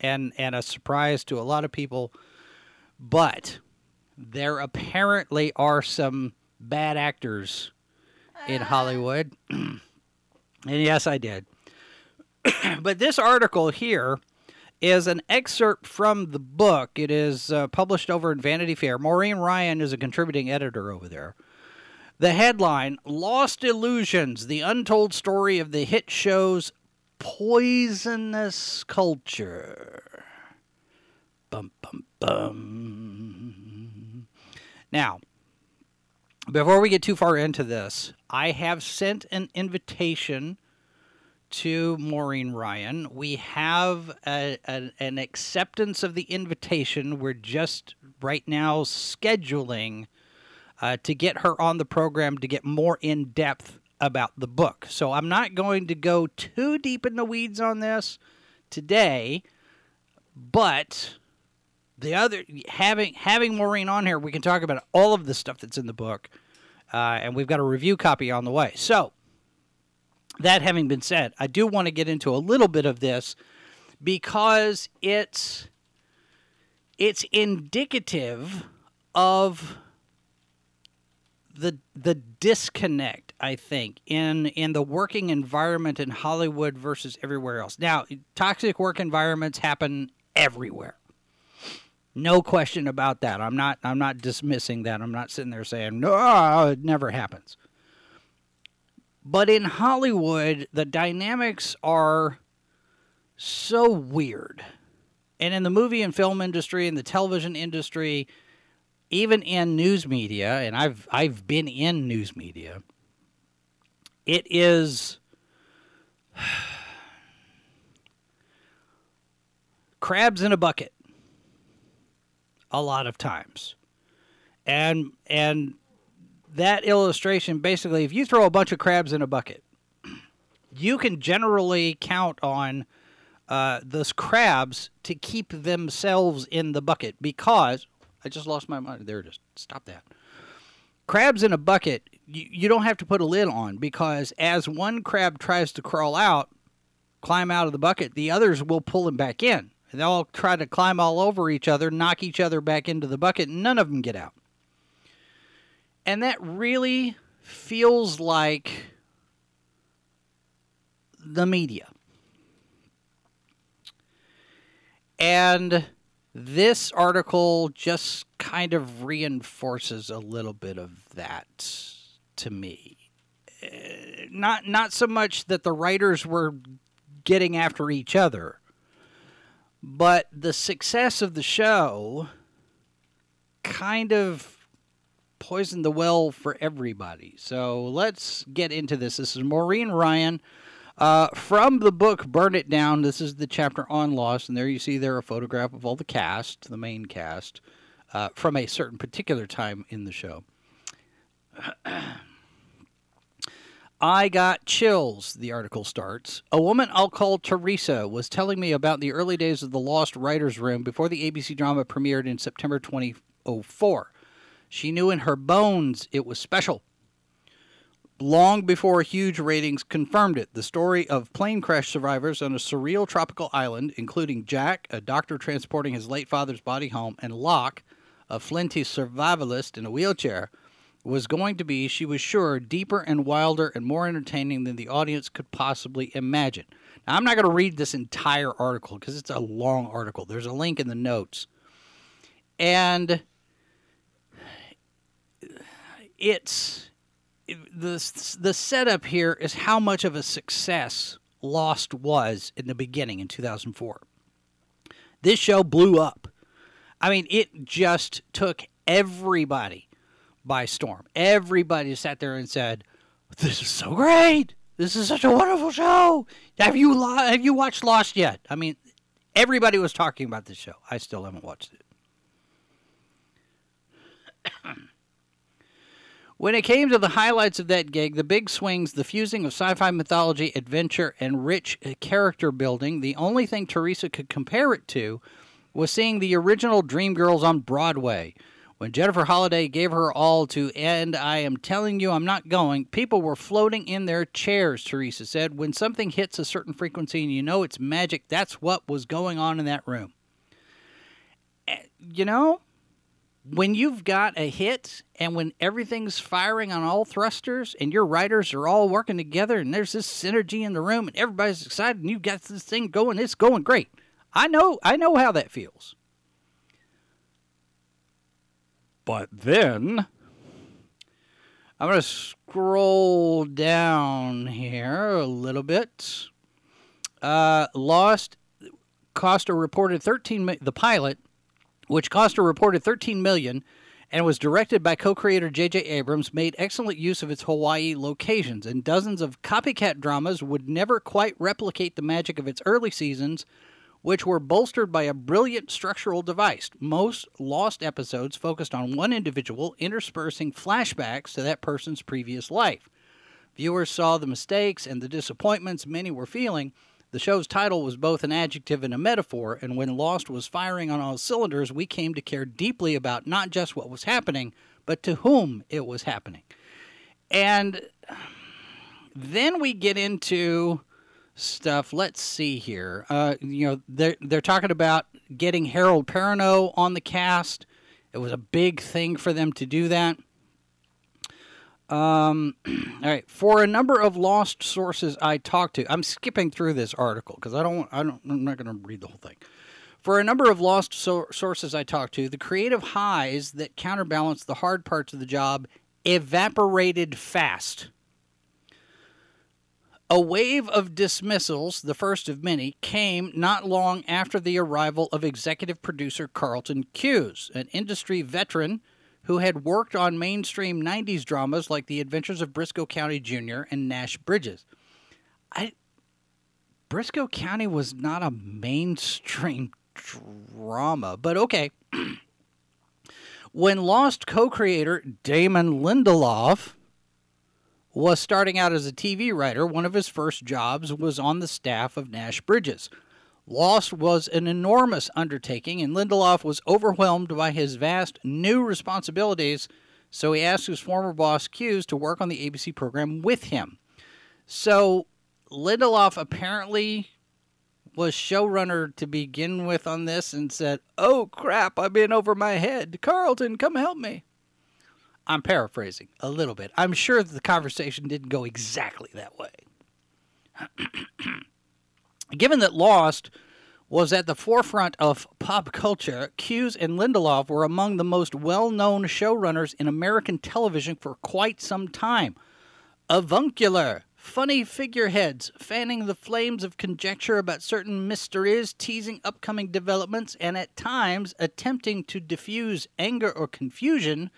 and 0.00 0.32
and 0.36 0.54
a 0.54 0.62
surprise 0.62 1.24
to 1.24 1.38
a 1.38 1.42
lot 1.42 1.64
of 1.64 1.72
people, 1.72 2.12
but 2.98 3.58
there 4.18 4.58
apparently 4.58 5.52
are 5.56 5.82
some 5.82 6.34
bad 6.58 6.96
actors 6.96 7.70
in 8.48 8.62
Hollywood. 8.62 9.32
and 9.50 9.80
yes, 10.64 11.06
I 11.06 11.18
did. 11.18 11.46
but 12.80 12.98
this 12.98 13.18
article 13.18 13.70
here 13.70 14.18
is 14.80 15.06
an 15.06 15.22
excerpt 15.28 15.86
from 15.86 16.32
the 16.32 16.38
book. 16.38 16.90
It 16.96 17.10
is 17.10 17.50
uh, 17.50 17.68
published 17.68 18.10
over 18.10 18.32
in 18.32 18.40
Vanity 18.40 18.74
Fair. 18.74 18.98
Maureen 18.98 19.36
Ryan 19.36 19.80
is 19.80 19.92
a 19.92 19.98
contributing 19.98 20.50
editor 20.50 20.92
over 20.92 21.08
there. 21.08 21.34
The 22.18 22.32
headline 22.32 22.96
Lost 23.04 23.62
Illusions 23.62 24.46
The 24.46 24.60
Untold 24.60 25.12
Story 25.12 25.58
of 25.58 25.72
the 25.72 25.84
Hit 25.84 26.10
Show's 26.10 26.72
Poisonous 27.18 28.84
Culture. 28.84 30.02
Bum, 31.50 31.70
bum, 31.82 32.04
bum. 32.20 34.26
Now, 34.92 35.20
before 36.50 36.80
we 36.80 36.88
get 36.88 37.02
too 37.02 37.16
far 37.16 37.36
into 37.36 37.64
this, 37.64 38.12
I 38.30 38.50
have 38.52 38.82
sent 38.82 39.26
an 39.30 39.48
invitation 39.54 40.58
to 41.48 41.96
Maureen 41.98 42.52
Ryan. 42.52 43.08
We 43.14 43.36
have 43.36 44.16
a, 44.26 44.58
a, 44.66 44.90
an 44.98 45.18
acceptance 45.18 46.02
of 46.02 46.14
the 46.14 46.22
invitation. 46.22 47.18
We're 47.20 47.34
just 47.34 47.94
right 48.20 48.42
now 48.46 48.82
scheduling 48.82 50.06
uh, 50.82 50.96
to 51.04 51.14
get 51.14 51.38
her 51.38 51.60
on 51.60 51.78
the 51.78 51.84
program 51.84 52.38
to 52.38 52.48
get 52.48 52.64
more 52.64 52.98
in 53.00 53.26
depth 53.26 53.78
about 54.00 54.32
the 54.36 54.48
book. 54.48 54.86
So 54.88 55.12
I'm 55.12 55.28
not 55.28 55.54
going 55.54 55.86
to 55.86 55.94
go 55.94 56.26
too 56.26 56.78
deep 56.78 57.06
in 57.06 57.16
the 57.16 57.24
weeds 57.24 57.60
on 57.60 57.80
this 57.80 58.18
today, 58.70 59.42
But 60.36 61.14
the 61.96 62.14
other 62.14 62.44
having 62.68 63.14
having 63.14 63.56
Maureen 63.56 63.88
on 63.88 64.04
here, 64.04 64.18
we 64.18 64.32
can 64.32 64.42
talk 64.42 64.62
about 64.62 64.84
all 64.92 65.14
of 65.14 65.24
the 65.26 65.34
stuff 65.34 65.58
that's 65.58 65.78
in 65.78 65.86
the 65.86 65.94
book, 65.94 66.28
uh, 66.96 67.18
and 67.20 67.36
we've 67.36 67.46
got 67.46 67.60
a 67.60 67.62
review 67.62 67.94
copy 67.94 68.30
on 68.30 68.46
the 68.46 68.50
way. 68.50 68.72
So 68.74 69.12
that 70.38 70.62
having 70.62 70.88
been 70.88 71.02
said, 71.02 71.34
I 71.38 71.46
do 71.46 71.66
want 71.66 71.88
to 71.88 71.92
get 71.92 72.08
into 72.08 72.34
a 72.34 72.38
little 72.38 72.68
bit 72.68 72.86
of 72.86 73.00
this 73.00 73.36
because 74.02 74.88
it's 75.02 75.68
it's 76.96 77.26
indicative 77.32 78.64
of 79.14 79.76
the 81.54 81.78
the 81.94 82.14
disconnect 82.14 83.34
I 83.38 83.56
think 83.56 84.00
in 84.06 84.46
in 84.46 84.72
the 84.72 84.82
working 84.82 85.28
environment 85.28 86.00
in 86.00 86.08
Hollywood 86.08 86.78
versus 86.78 87.18
everywhere 87.22 87.60
else. 87.60 87.78
Now, 87.78 88.06
toxic 88.34 88.78
work 88.78 89.00
environments 89.00 89.58
happen 89.58 90.10
everywhere. 90.34 90.96
No 92.18 92.40
question 92.40 92.88
about 92.88 93.20
that. 93.20 93.42
I'm 93.42 93.56
not 93.56 93.78
I'm 93.84 93.98
not 93.98 94.16
dismissing 94.16 94.84
that. 94.84 95.02
I'm 95.02 95.12
not 95.12 95.30
sitting 95.30 95.50
there 95.50 95.64
saying 95.64 96.00
no, 96.00 96.68
it 96.68 96.82
never 96.82 97.10
happens. 97.10 97.58
But 99.22 99.50
in 99.50 99.64
Hollywood, 99.64 100.66
the 100.72 100.86
dynamics 100.86 101.76
are 101.82 102.38
so 103.36 103.90
weird. 103.90 104.64
And 105.38 105.52
in 105.52 105.62
the 105.62 105.68
movie 105.68 106.00
and 106.00 106.14
film 106.14 106.40
industry 106.40 106.88
and 106.88 106.96
the 106.96 107.02
television 107.02 107.54
industry, 107.54 108.28
even 109.10 109.42
in 109.42 109.76
news 109.76 110.08
media, 110.08 110.60
and 110.60 110.74
I've 110.74 111.06
I've 111.12 111.46
been 111.46 111.68
in 111.68 112.08
news 112.08 112.34
media, 112.34 112.82
it 114.24 114.46
is 114.48 115.18
crabs 120.00 120.40
in 120.40 120.52
a 120.52 120.56
bucket 120.56 120.94
a 122.70 122.82
lot 122.82 123.06
of 123.06 123.18
times. 123.18 123.74
And 124.64 125.12
and 125.26 125.74
that 126.54 126.84
illustration 126.84 127.58
basically 127.58 128.04
if 128.04 128.12
you 128.12 128.24
throw 128.24 128.44
a 128.44 128.50
bunch 128.50 128.72
of 128.72 128.78
crabs 128.78 129.12
in 129.12 129.22
a 129.22 129.26
bucket, 129.26 129.62
you 130.72 130.98
can 130.98 131.20
generally 131.20 131.96
count 132.00 132.38
on 132.42 132.86
uh, 133.48 133.80
those 133.84 134.12
crabs 134.12 134.90
to 135.04 135.14
keep 135.14 135.50
themselves 135.50 136.46
in 136.50 136.72
the 136.72 136.82
bucket 136.82 137.16
because 137.20 137.86
I 138.24 138.28
just 138.28 138.46
lost 138.46 138.68
my 138.68 138.80
mind. 138.80 139.06
There 139.06 139.20
is. 139.20 139.38
Stop 139.54 139.84
that. 139.84 140.02
Crabs 141.06 141.44
in 141.44 141.52
a 141.52 141.58
bucket, 141.58 142.02
you, 142.26 142.46
you 142.50 142.68
don't 142.68 142.82
have 142.82 142.96
to 142.96 143.06
put 143.06 143.20
a 143.20 143.24
lid 143.24 143.46
on 143.46 143.76
because 143.76 144.32
as 144.38 144.68
one 144.68 145.02
crab 145.02 145.38
tries 145.38 145.70
to 145.72 145.82
crawl 145.82 146.16
out, 146.16 146.48
climb 147.20 147.50
out 147.50 147.66
of 147.66 147.72
the 147.72 147.78
bucket, 147.78 148.14
the 148.14 148.30
others 148.30 148.62
will 148.62 148.80
pull 148.80 149.06
him 149.06 149.16
back 149.16 149.42
in. 149.42 149.70
They'll 149.92 150.08
all 150.08 150.24
try 150.26 150.56
to 150.56 150.66
climb 150.66 151.00
all 151.00 151.20
over 151.20 151.48
each 151.48 151.68
other, 151.68 151.90
knock 151.90 152.22
each 152.22 152.40
other 152.40 152.60
back 152.60 152.88
into 152.88 153.06
the 153.06 153.18
bucket, 153.18 153.48
and 153.48 153.62
none 153.62 153.78
of 153.78 153.90
them 153.90 154.02
get 154.02 154.16
out. 154.16 154.34
And 156.04 156.22
that 156.22 156.36
really 156.40 157.16
feels 157.42 158.20
like 158.20 158.86
the 161.18 161.46
media. 161.46 161.88
And 165.18 165.86
this 166.34 166.92
article 166.92 167.70
just 167.70 168.26
kind 168.38 168.74
of 168.74 169.04
reinforces 169.04 170.10
a 170.10 170.18
little 170.18 170.52
bit 170.52 170.78
of 170.78 170.90
that 171.14 171.84
to 172.36 172.50
me. 172.50 172.98
Uh, 173.62 173.66
not 174.30 174.66
not 174.68 174.92
so 174.92 175.06
much 175.06 175.46
that 175.46 175.62
the 175.62 175.72
writers 175.72 176.26
were 176.26 176.54
getting 177.24 177.56
after 177.56 177.90
each 177.90 178.14
other, 178.14 178.60
but 179.88 180.26
the 180.32 180.52
success 180.52 181.22
of 181.22 181.34
the 181.34 181.42
show 181.42 182.28
kind 183.62 184.12
of 184.12 184.66
poisoned 185.38 185.84
the 185.84 185.92
well 185.92 186.32
for 186.32 186.58
everybody. 186.60 187.34
So 187.38 187.84
let's 187.84 188.44
get 188.52 188.72
into 188.72 188.96
this. 188.96 189.18
This 189.18 189.36
is 189.36 189.44
Maureen 189.44 189.90
Ryan 189.90 190.40
uh, 190.98 191.28
from 191.34 191.78
the 191.78 191.92
book 191.92 192.26
Burn 192.26 192.56
It 192.56 192.68
Down, 192.68 193.02
this 193.02 193.20
is 193.20 193.36
the 193.36 193.46
chapter 193.46 193.86
on 193.90 194.14
Lost, 194.14 194.48
and 194.48 194.56
there 194.56 194.66
you 194.66 194.78
see 194.78 194.98
there 194.98 195.18
a 195.18 195.22
photograph 195.22 195.72
of 195.72 195.84
all 195.84 195.94
the 195.94 196.04
cast, 196.04 196.70
the 196.70 196.76
main 196.76 197.06
cast, 197.06 197.60
uh, 198.12 198.30
from 198.34 198.56
a 198.56 198.66
certain 198.66 198.98
particular 198.98 199.46
time 199.46 199.84
in 199.90 200.04
the 200.04 200.12
show. 200.12 200.42
I 204.00 204.28
got 204.28 204.66
chills, 204.66 205.34
the 205.34 205.52
article 205.52 205.82
starts. 205.82 206.42
A 206.52 206.60
woman 206.60 206.88
I'll 206.92 207.08
call 207.08 207.38
Teresa 207.38 208.06
was 208.06 208.28
telling 208.28 208.60
me 208.60 208.72
about 208.72 209.00
the 209.00 209.12
early 209.12 209.38
days 209.38 209.62
of 209.62 209.70
the 209.70 209.78
Lost 209.78 210.16
Writers' 210.16 210.58
Room 210.58 210.82
before 210.82 211.08
the 211.08 211.30
ABC 211.30 211.56
drama 211.56 211.84
premiered 211.84 212.26
in 212.26 212.36
September 212.36 212.78
2004. 212.78 214.12
She 214.68 214.92
knew 214.92 215.10
in 215.10 215.20
her 215.20 215.36
bones 215.36 216.08
it 216.12 216.26
was 216.26 216.38
special 216.38 216.82
long 218.20 218.62
before 218.62 219.02
huge 219.02 219.38
ratings 219.38 219.82
confirmed 219.82 220.38
it. 220.38 220.48
The 220.54 220.62
story 220.62 221.08
of 221.08 221.32
plane 221.32 221.60
crash 221.60 221.88
survivors 221.88 222.40
on 222.40 222.54
a 222.54 222.58
surreal 222.58 223.06
tropical 223.06 223.50
island, 223.52 223.92
including 223.96 224.44
Jack, 224.44 224.86
a 224.90 225.00
doctor 225.00 225.38
transporting 225.38 225.94
his 225.94 226.08
late 226.08 226.28
father's 226.28 226.60
body 226.60 226.88
home, 226.88 227.16
and 227.20 227.32
Locke, 227.32 227.82
a 228.28 228.40
flinty 228.40 228.84
survivalist 228.84 229.76
in 229.76 229.86
a 229.86 229.90
wheelchair, 229.90 230.50
was 231.06 231.26
going 231.26 231.56
to 231.56 231.64
be, 231.64 231.88
she 231.88 232.04
was 232.04 232.20
sure, 232.20 232.58
deeper 232.58 233.00
and 233.00 233.24
wilder 233.24 233.72
and 233.74 233.86
more 233.86 234.06
entertaining 234.08 234.64
than 234.64 234.76
the 234.76 234.88
audience 234.88 235.28
could 235.28 235.50
possibly 235.52 236.10
imagine. 236.14 236.64
Now, 237.06 237.16
I'm 237.16 237.24
not 237.24 237.36
going 237.36 237.46
to 237.46 237.52
read 237.52 237.76
this 237.76 237.94
entire 237.94 238.52
article 238.58 238.98
because 238.98 239.16
it's 239.16 239.30
a 239.30 239.38
long 239.38 239.86
article. 239.86 240.24
There's 240.24 240.46
a 240.46 240.52
link 240.52 240.80
in 240.80 240.88
the 240.88 240.94
notes. 240.94 241.46
And 242.58 243.22
it's 246.18 246.90
the 247.46 248.36
the 248.40 248.54
setup 248.54 249.04
here 249.04 249.34
is 249.34 249.54
how 249.54 249.78
much 249.78 250.04
of 250.04 250.14
a 250.14 250.22
success 250.22 251.18
Lost 251.42 251.94
was 251.94 252.52
in 252.56 252.66
the 252.66 252.74
beginning 252.74 253.20
in 253.20 253.28
2004. 253.28 254.00
This 255.22 255.38
show 255.38 255.62
blew 255.62 256.00
up. 256.00 256.28
I 257.00 257.10
mean, 257.10 257.26
it 257.30 257.64
just 257.64 258.22
took 258.32 258.62
everybody 258.86 259.85
by 260.46 260.64
storm. 260.64 261.06
Everybody 261.14 261.94
sat 261.94 262.20
there 262.20 262.36
and 262.36 262.48
said, 262.48 262.84
"This 263.38 263.62
is 263.62 263.68
so 263.68 263.94
great! 263.94 264.54
This 264.76 264.94
is 264.94 265.08
such 265.08 265.24
a 265.24 265.30
wonderful 265.30 265.70
show! 265.70 266.26
Have 266.58 266.76
you 266.76 267.00
have 267.16 267.44
you 267.44 267.54
watched 267.54 267.84
Lost 267.84 268.16
yet?" 268.16 268.40
I 268.48 268.54
mean, 268.54 268.76
everybody 269.34 269.78
was 269.78 269.92
talking 269.92 270.26
about 270.26 270.46
this 270.46 270.58
show. 270.58 270.74
I 270.90 270.98
still 270.98 271.24
haven't 271.24 271.44
watched 271.44 271.72
it. 271.72 271.82
When 276.38 276.54
it 276.54 276.64
came 276.64 276.90
to 276.90 276.98
the 276.98 277.08
highlights 277.08 277.58
of 277.58 277.68
that 277.68 277.90
gig, 277.90 278.14
the 278.14 278.22
big 278.22 278.50
swings, 278.50 278.92
the 278.92 279.04
fusing 279.04 279.46
of 279.46 279.54
sci 279.54 279.72
fi 279.72 279.90
mythology, 279.90 280.52
adventure, 280.54 281.14
and 281.18 281.46
rich 281.46 281.78
uh, 281.84 281.94
character 282.00 282.52
building, 282.52 283.00
the 283.00 283.16
only 283.16 283.46
thing 283.46 283.66
Teresa 283.66 284.10
could 284.10 284.28
compare 284.28 284.74
it 284.74 284.86
to 284.88 285.22
was 285.72 285.90
seeing 285.90 286.18
the 286.18 286.36
original 286.36 286.82
Dreamgirls 286.82 287.42
on 287.42 287.60
Broadway. 287.60 288.34
When 288.78 288.92
Jennifer 288.92 289.24
Holliday 289.24 289.68
gave 289.68 289.90
her 289.90 290.12
all 290.12 290.46
to 290.48 290.70
end, 290.74 291.16
I 291.16 291.38
Am 291.38 291.56
Telling 291.56 291.98
You 291.98 292.10
I'm 292.10 292.26
Not 292.26 292.50
Going, 292.50 292.84
people 292.84 293.22
were 293.22 293.34
floating 293.34 293.88
in 293.88 294.04
their 294.04 294.26
chairs, 294.26 294.84
Teresa 294.84 295.24
said. 295.24 295.56
When 295.56 295.72
something 295.72 296.10
hits 296.10 296.38
a 296.38 296.44
certain 296.44 296.74
frequency 296.74 297.22
and 297.22 297.32
you 297.32 297.42
know 297.42 297.62
it's 297.62 297.80
magic, 297.80 298.24
that's 298.28 298.60
what 298.60 298.86
was 298.86 299.06
going 299.06 299.38
on 299.38 299.58
in 299.58 299.64
that 299.64 299.86
room. 299.86 300.12
Eh, 301.66 301.84
you 301.98 302.26
know, 302.26 302.60
when 303.50 303.74
you've 303.74 304.04
got 304.04 304.34
a 304.36 304.50
hit 304.50 305.02
and 305.18 305.34
when 305.34 305.54
everything's 305.58 306.18
firing 306.18 306.70
on 306.70 306.82
all 306.82 307.06
thrusters 307.06 307.74
and 307.80 307.94
your 307.94 308.04
writers 308.04 308.52
are 308.52 308.68
all 308.68 308.90
working 308.90 309.16
together 309.16 309.58
and 309.58 309.72
there's 309.72 309.92
this 309.92 310.06
synergy 310.06 310.66
in 310.66 310.74
the 310.74 310.82
room 310.82 311.08
and 311.08 311.16
everybody's 311.16 311.64
excited 311.64 312.02
and 312.02 312.10
you've 312.10 312.20
got 312.20 312.42
this 312.42 312.62
thing 312.62 312.88
going, 312.88 313.18
it's 313.18 313.34
going 313.34 313.62
great. 313.62 313.88
I 314.34 314.48
know 314.48 314.78
I 314.82 314.98
know 314.98 315.16
how 315.16 315.32
that 315.32 315.50
feels. 315.50 315.95
But 319.06 319.30
then 319.32 320.06
I'm 321.80 321.88
going 321.88 321.98
to 321.98 322.02
scroll 322.02 323.46
down 323.46 324.48
here 324.48 325.12
a 325.12 325.24
little 325.24 325.62
bit. 325.62 326.26
Uh, 327.22 327.68
Lost 327.74 328.36
cost 329.14 329.48
a 329.48 329.54
reported 329.54 330.02
13 330.02 330.58
the 330.60 330.72
pilot 330.72 331.18
which 331.86 332.10
cost 332.10 332.36
a 332.36 332.42
reported 332.42 332.82
13 332.82 333.22
million 333.22 333.64
and 334.12 334.24
was 334.24 334.38
directed 334.38 334.82
by 334.82 334.94
co-creator 334.94 335.50
J.J. 335.50 335.80
Abrams, 335.80 336.32
made 336.32 336.54
excellent 336.58 336.98
use 336.98 337.22
of 337.22 337.30
its 337.30 337.42
Hawaii 337.42 337.94
locations, 337.96 338.66
and 338.66 338.84
dozens 338.84 339.20
of 339.20 339.42
copycat 339.42 339.98
dramas 339.98 340.42
would 340.42 340.68
never 340.68 341.00
quite 341.00 341.34
replicate 341.38 341.96
the 341.96 342.02
magic 342.02 342.38
of 342.38 342.46
its 342.46 342.62
early 342.66 342.90
seasons, 342.90 343.44
which 344.06 344.24
were 344.24 344.38
bolstered 344.38 344.92
by 344.92 345.02
a 345.02 345.12
brilliant 345.12 345.68
structural 345.68 346.22
device. 346.22 346.70
Most 346.78 347.26
lost 347.40 347.82
episodes 347.82 348.36
focused 348.36 348.72
on 348.72 348.94
one 348.94 349.12
individual, 349.12 349.74
interspersing 349.80 350.52
flashbacks 350.52 351.32
to 351.32 351.42
that 351.42 351.60
person's 351.60 352.02
previous 352.02 352.48
life. 352.48 352.88
Viewers 353.56 353.90
saw 353.90 354.16
the 354.16 354.24
mistakes 354.28 354.86
and 354.86 355.02
the 355.02 355.08
disappointments 355.08 355.88
many 355.88 356.12
were 356.12 356.24
feeling, 356.24 356.72
The 357.10 357.18
show's 357.18 357.48
title 357.48 357.82
was 357.82 357.96
both 357.96 358.22
an 358.22 358.30
adjective 358.30 358.84
and 358.84 358.94
a 358.94 358.98
metaphor, 358.98 359.58
and 359.60 359.76
when 359.76 359.96
Lost 359.96 360.30
was 360.30 360.46
firing 360.46 360.88
on 360.88 361.00
all 361.00 361.18
cylinders, 361.18 361.72
we 361.72 361.84
came 361.84 362.14
to 362.14 362.22
care 362.22 362.44
deeply 362.44 362.94
about 362.94 363.26
not 363.26 363.50
just 363.50 363.74
what 363.74 363.90
was 363.90 364.04
happening, 364.04 364.54
but 364.84 365.02
to 365.02 365.16
whom 365.16 365.64
it 365.68 365.84
was 365.84 366.04
happening. 366.04 366.42
And 367.28 367.80
then 369.16 369.60
we 369.60 369.72
get 369.72 369.98
into 369.98 370.82
stuff. 371.36 371.92
Let's 371.92 372.20
see 372.20 372.58
here. 372.58 373.06
Uh, 373.08 373.36
you 373.40 373.68
know, 373.68 373.80
they're 373.88 374.16
they're 374.20 374.40
talking 374.40 374.72
about 374.72 375.06
getting 375.36 375.66
Harold 375.66 376.06
Perrineau 376.08 376.72
on 376.76 376.94
the 376.94 377.00
cast. 377.00 377.66
It 378.12 378.18
was 378.18 378.32
a 378.32 378.38
big 378.38 378.80
thing 378.80 379.16
for 379.16 379.32
them 379.32 379.52
to 379.52 379.66
do 379.66 379.88
that. 379.88 380.18
Um, 381.88 382.56
all 382.66 382.74
right. 383.10 383.30
For 383.30 383.62
a 383.62 383.66
number 383.66 384.00
of 384.00 384.16
lost 384.16 384.62
sources 384.62 385.16
I 385.22 385.38
talked 385.38 385.76
to, 385.76 385.92
I'm 385.92 386.02
skipping 386.02 386.50
through 386.50 386.72
this 386.72 386.94
article 386.94 387.36
because 387.36 387.54
I 387.54 387.62
don't. 387.62 387.88
I 387.92 388.02
don't. 388.02 388.20
I'm 388.28 388.44
not 388.44 388.56
going 388.56 388.66
to 388.66 388.86
read 388.86 389.02
the 389.02 389.06
whole 389.06 389.20
thing. 389.22 389.36
For 390.00 390.20
a 390.20 390.24
number 390.24 390.50
of 390.50 390.60
lost 390.60 390.94
so- 390.94 391.26
sources 391.32 391.74
I 391.74 391.82
talked 391.82 392.14
to, 392.14 392.28
the 392.28 392.38
creative 392.38 392.82
highs 392.82 393.52
that 393.52 393.76
counterbalance 393.76 394.44
the 394.44 394.54
hard 394.54 394.84
parts 394.84 395.12
of 395.12 395.18
the 395.18 395.26
job 395.26 395.66
evaporated 396.04 397.18
fast. 397.18 397.88
A 400.08 400.20
wave 400.20 400.68
of 400.68 400.94
dismissals, 400.94 401.82
the 401.82 401.94
first 401.94 402.28
of 402.28 402.44
many, 402.44 402.76
came 402.80 403.32
not 403.34 403.68
long 403.68 404.04
after 404.06 404.38
the 404.38 404.56
arrival 404.56 405.08
of 405.10 405.24
executive 405.24 405.82
producer 405.82 406.28
Carlton 406.28 406.84
Cuse, 406.92 407.50
an 407.54 407.66
industry 407.72 408.22
veteran 408.22 408.82
who 409.24 409.38
had 409.38 409.64
worked 409.64 409.96
on 409.96 410.16
mainstream 410.16 410.80
90s 410.80 411.24
dramas 411.24 411.70
like 411.70 411.86
The 411.86 412.00
Adventures 412.00 412.40
of 412.40 412.52
Brisco 412.52 412.88
County 412.88 413.18
Jr. 413.18 413.62
and 413.72 413.88
Nash 413.88 414.16
Bridges. 414.18 414.64
I 415.52 415.72
Brisco 416.88 417.28
County 417.28 417.66
was 417.66 417.92
not 417.92 418.22
a 418.22 418.30
mainstream 418.30 419.72
drama, 419.94 421.16
but 421.16 421.36
okay. 421.36 421.72
when 423.52 423.78
Lost 423.82 424.28
co-creator 424.28 425.02
Damon 425.24 425.80
Lindelof 425.80 426.75
was 427.96 428.20
starting 428.20 428.58
out 428.58 428.74
as 428.74 428.86
a 428.86 428.92
TV 428.92 429.32
writer, 429.32 429.66
one 429.66 429.86
of 429.86 429.94
his 429.94 430.06
first 430.06 430.44
jobs 430.44 430.92
was 430.92 431.18
on 431.18 431.38
the 431.38 431.48
staff 431.48 431.96
of 431.96 432.10
Nash 432.10 432.42
Bridges. 432.42 432.90
Lost 433.46 433.90
was 433.90 434.28
an 434.28 434.46
enormous 434.46 435.08
undertaking, 435.16 435.80
and 435.80 435.96
Lindelof 435.96 436.44
was 436.44 436.60
overwhelmed 436.68 437.34
by 437.34 437.52
his 437.52 437.76
vast 437.76 438.18
new 438.22 438.62
responsibilities, 438.62 439.66
so 440.10 440.34
he 440.34 440.42
asked 440.42 440.66
his 440.66 440.78
former 440.78 441.14
boss, 441.14 441.48
Cuse, 441.48 441.86
to 441.86 441.96
work 441.96 442.20
on 442.20 442.28
the 442.28 442.50
ABC 442.50 442.74
program 442.74 443.22
with 443.22 443.44
him. 443.44 443.78
So 444.44 445.06
Lindelof 445.50 446.18
apparently 446.18 447.08
was 447.96 448.12
showrunner 448.12 448.94
to 448.96 449.06
begin 449.06 449.64
with 449.64 449.86
on 449.86 450.04
this 450.04 450.34
and 450.34 450.52
said, 450.52 450.80
Oh 450.98 451.30
crap, 451.32 451.78
I'm 451.78 451.96
in 451.96 452.12
over 452.12 452.34
my 452.34 452.52
head. 452.52 452.98
Carlton, 453.00 453.56
come 453.56 453.74
help 453.74 453.96
me. 453.96 454.25
I'm 455.26 455.42
paraphrasing 455.42 456.08
a 456.20 456.30
little 456.30 456.54
bit. 456.54 456.70
I'm 456.76 456.92
sure 456.92 457.22
the 457.22 457.40
conversation 457.40 458.06
didn't 458.06 458.28
go 458.28 458.44
exactly 458.44 459.08
that 459.14 459.38
way. 459.38 459.50
Given 462.36 462.60
that 462.60 462.74
Lost 462.74 463.30
was 463.88 464.12
at 464.12 464.26
the 464.26 464.34
forefront 464.34 464.96
of 464.98 465.26
pop 465.38 465.72
culture, 465.72 466.32
Cuse 466.36 466.76
and 466.76 466.98
Lindelof 466.98 467.48
were 467.48 467.64
among 467.64 467.96
the 467.96 468.04
most 468.04 468.34
well 468.34 468.70
known 468.70 469.04
showrunners 469.04 469.74
in 469.78 469.88
American 469.88 470.38
television 470.38 470.96
for 470.96 471.16
quite 471.16 471.60
some 471.60 471.88
time. 471.88 472.34
Avuncular, 473.08 474.02
funny 474.16 474.64
figureheads 474.64 475.52
fanning 475.58 476.06
the 476.06 476.14
flames 476.16 476.64
of 476.64 476.76
conjecture 476.76 477.38
about 477.38 477.62
certain 477.62 478.08
mysteries, 478.08 478.72
teasing 478.72 479.20
upcoming 479.24 479.68
developments, 479.70 480.36
and 480.40 480.58
at 480.58 480.74
times 480.76 481.34
attempting 481.38 482.02
to 482.04 482.18
diffuse 482.18 482.88
anger 482.98 483.30
or 483.30 483.46
confusion 483.46 484.30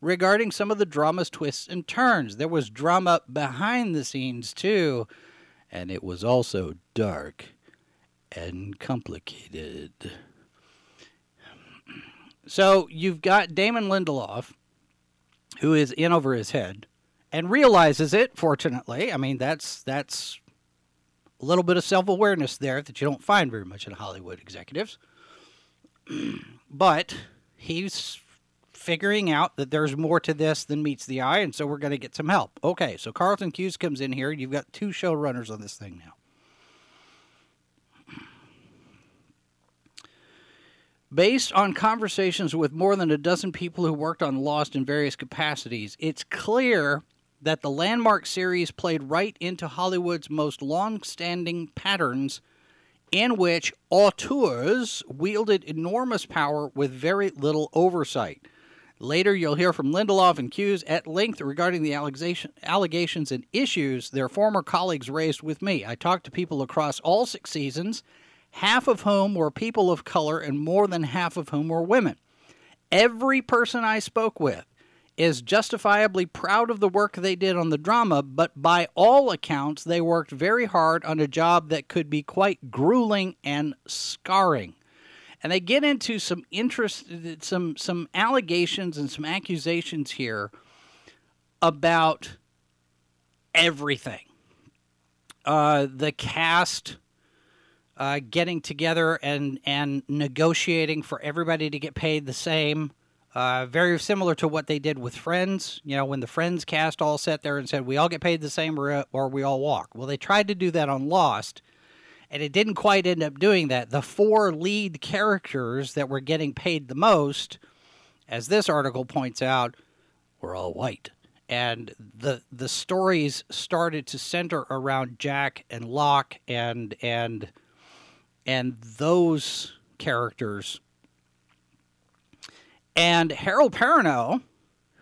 regarding 0.00 0.50
some 0.50 0.70
of 0.70 0.78
the 0.78 0.86
drama's 0.86 1.30
twists 1.30 1.68
and 1.68 1.86
turns. 1.86 2.36
There 2.36 2.48
was 2.48 2.70
drama 2.70 3.20
behind 3.30 3.94
the 3.94 4.04
scenes, 4.04 4.54
too 4.54 5.06
and 5.70 5.90
it 5.90 6.02
was 6.02 6.24
also 6.24 6.74
dark 6.94 7.46
and 8.32 8.78
complicated. 8.78 9.92
So 12.46 12.88
you've 12.90 13.20
got 13.20 13.54
Damon 13.54 13.84
Lindelof, 13.84 14.52
who 15.60 15.74
is 15.74 15.92
in 15.92 16.12
over 16.12 16.34
his 16.34 16.50
head, 16.50 16.86
and 17.30 17.50
realizes 17.50 18.12
it. 18.12 18.36
Fortunately, 18.36 19.12
I 19.12 19.16
mean 19.16 19.38
that's 19.38 19.82
that's 19.82 20.40
a 21.40 21.44
little 21.44 21.64
bit 21.64 21.76
of 21.76 21.84
self 21.84 22.08
awareness 22.08 22.56
there 22.56 22.82
that 22.82 23.00
you 23.00 23.06
don't 23.06 23.22
find 23.22 23.50
very 23.50 23.64
much 23.64 23.86
in 23.86 23.92
Hollywood 23.92 24.40
executives. 24.40 24.98
but 26.70 27.14
he's 27.56 28.20
figuring 28.80 29.30
out 29.30 29.56
that 29.56 29.70
there's 29.70 29.94
more 29.94 30.18
to 30.18 30.32
this 30.32 30.64
than 30.64 30.82
meets 30.82 31.04
the 31.04 31.20
eye, 31.20 31.40
and 31.40 31.54
so 31.54 31.66
we're 31.66 31.76
going 31.76 31.90
to 31.90 31.98
get 31.98 32.16
some 32.16 32.30
help. 32.30 32.58
Okay, 32.64 32.96
so 32.96 33.12
Carlton 33.12 33.52
Cuse 33.52 33.76
comes 33.76 34.00
in 34.00 34.12
here. 34.12 34.32
You've 34.32 34.52
got 34.52 34.72
two 34.72 34.88
showrunners 34.88 35.50
on 35.50 35.60
this 35.60 35.76
thing 35.76 36.00
now. 36.02 36.14
Based 41.12 41.52
on 41.52 41.74
conversations 41.74 42.56
with 42.56 42.72
more 42.72 42.96
than 42.96 43.10
a 43.10 43.18
dozen 43.18 43.52
people 43.52 43.84
who 43.84 43.92
worked 43.92 44.22
on 44.22 44.38
Lost 44.38 44.74
in 44.74 44.86
various 44.86 45.14
capacities, 45.14 45.94
it's 46.00 46.24
clear 46.24 47.02
that 47.42 47.60
the 47.60 47.70
landmark 47.70 48.24
series 48.24 48.70
played 48.70 49.02
right 49.02 49.36
into 49.40 49.68
Hollywood's 49.68 50.30
most 50.30 50.62
long 50.62 51.02
standing 51.02 51.68
patterns 51.74 52.40
in 53.12 53.36
which 53.36 53.74
auteurs 53.90 55.02
wielded 55.06 55.64
enormous 55.64 56.24
power 56.24 56.70
with 56.74 56.90
very 56.92 57.28
little 57.28 57.68
oversight. 57.74 58.46
Later, 59.02 59.34
you'll 59.34 59.54
hear 59.54 59.72
from 59.72 59.94
Lindelof 59.94 60.38
and 60.38 60.50
Cuse 60.50 60.84
at 60.86 61.06
length 61.06 61.40
regarding 61.40 61.82
the 61.82 61.94
allegations 61.94 63.32
and 63.32 63.46
issues 63.50 64.10
their 64.10 64.28
former 64.28 64.62
colleagues 64.62 65.08
raised 65.08 65.42
with 65.42 65.62
me. 65.62 65.86
I 65.86 65.94
talked 65.94 66.24
to 66.24 66.30
people 66.30 66.60
across 66.60 67.00
all 67.00 67.24
six 67.24 67.50
seasons, 67.50 68.02
half 68.50 68.86
of 68.88 69.00
whom 69.00 69.34
were 69.34 69.50
people 69.50 69.90
of 69.90 70.04
color 70.04 70.38
and 70.38 70.60
more 70.60 70.86
than 70.86 71.04
half 71.04 71.38
of 71.38 71.48
whom 71.48 71.68
were 71.68 71.82
women. 71.82 72.16
Every 72.92 73.40
person 73.40 73.84
I 73.84 74.00
spoke 74.00 74.38
with 74.38 74.66
is 75.16 75.40
justifiably 75.40 76.26
proud 76.26 76.70
of 76.70 76.80
the 76.80 76.88
work 76.88 77.16
they 77.16 77.36
did 77.36 77.56
on 77.56 77.70
the 77.70 77.78
drama, 77.78 78.22
but 78.22 78.60
by 78.60 78.86
all 78.94 79.30
accounts, 79.30 79.82
they 79.82 80.02
worked 80.02 80.30
very 80.30 80.66
hard 80.66 81.06
on 81.06 81.20
a 81.20 81.26
job 81.26 81.70
that 81.70 81.88
could 81.88 82.10
be 82.10 82.22
quite 82.22 82.70
grueling 82.70 83.36
and 83.42 83.74
scarring 83.86 84.74
and 85.42 85.52
they 85.52 85.60
get 85.60 85.84
into 85.84 86.18
some 86.18 86.44
interest, 86.50 87.06
some 87.40 87.76
some 87.76 88.08
allegations 88.14 88.98
and 88.98 89.10
some 89.10 89.24
accusations 89.24 90.12
here 90.12 90.50
about 91.62 92.36
everything. 93.54 94.24
Uh, 95.44 95.86
the 95.94 96.12
cast 96.12 96.96
uh, 97.96 98.20
getting 98.30 98.60
together 98.60 99.18
and 99.22 99.60
and 99.64 100.02
negotiating 100.08 101.02
for 101.02 101.20
everybody 101.22 101.70
to 101.70 101.78
get 101.78 101.94
paid 101.94 102.26
the 102.26 102.32
same. 102.32 102.92
Uh, 103.32 103.64
very 103.66 103.96
similar 103.98 104.34
to 104.34 104.48
what 104.48 104.66
they 104.66 104.78
did 104.80 104.98
with 104.98 105.14
Friends. 105.14 105.80
You 105.84 105.96
know, 105.96 106.04
when 106.04 106.20
the 106.20 106.26
Friends 106.26 106.64
cast 106.64 107.00
all 107.00 107.16
sat 107.16 107.42
there 107.42 107.58
and 107.58 107.68
said, 107.68 107.86
"We 107.86 107.96
all 107.96 108.08
get 108.08 108.20
paid 108.20 108.40
the 108.40 108.50
same, 108.50 108.78
or, 108.78 109.04
or 109.12 109.28
we 109.28 109.42
all 109.42 109.60
walk." 109.60 109.90
Well, 109.94 110.06
they 110.06 110.16
tried 110.16 110.48
to 110.48 110.54
do 110.54 110.70
that 110.72 110.88
on 110.88 111.08
Lost, 111.08 111.62
and 112.30 112.42
it 112.42 112.52
didn't 112.52 112.74
quite 112.74 113.06
end 113.06 113.22
up 113.22 113.38
doing 113.38 113.68
that. 113.68 113.90
The 113.90 114.02
four 114.02 114.52
lead 114.52 115.00
characters 115.00 115.94
that 115.94 116.08
were 116.08 116.20
getting 116.20 116.54
paid 116.54 116.88
the 116.88 116.94
most, 116.94 117.58
as 118.28 118.48
this 118.48 118.68
article 118.68 119.04
points 119.04 119.42
out, 119.42 119.74
were 120.40 120.54
all 120.54 120.72
white. 120.72 121.10
And 121.48 121.92
the 121.98 122.42
the 122.52 122.68
stories 122.68 123.42
started 123.50 124.06
to 124.08 124.18
center 124.18 124.66
around 124.70 125.18
Jack 125.18 125.64
and 125.68 125.84
Locke 125.84 126.38
and 126.46 126.94
and 127.02 127.48
and 128.46 128.76
those 128.80 129.76
characters. 129.98 130.80
And 132.94 133.32
Harold 133.32 133.72
Perrineau, 133.72 134.42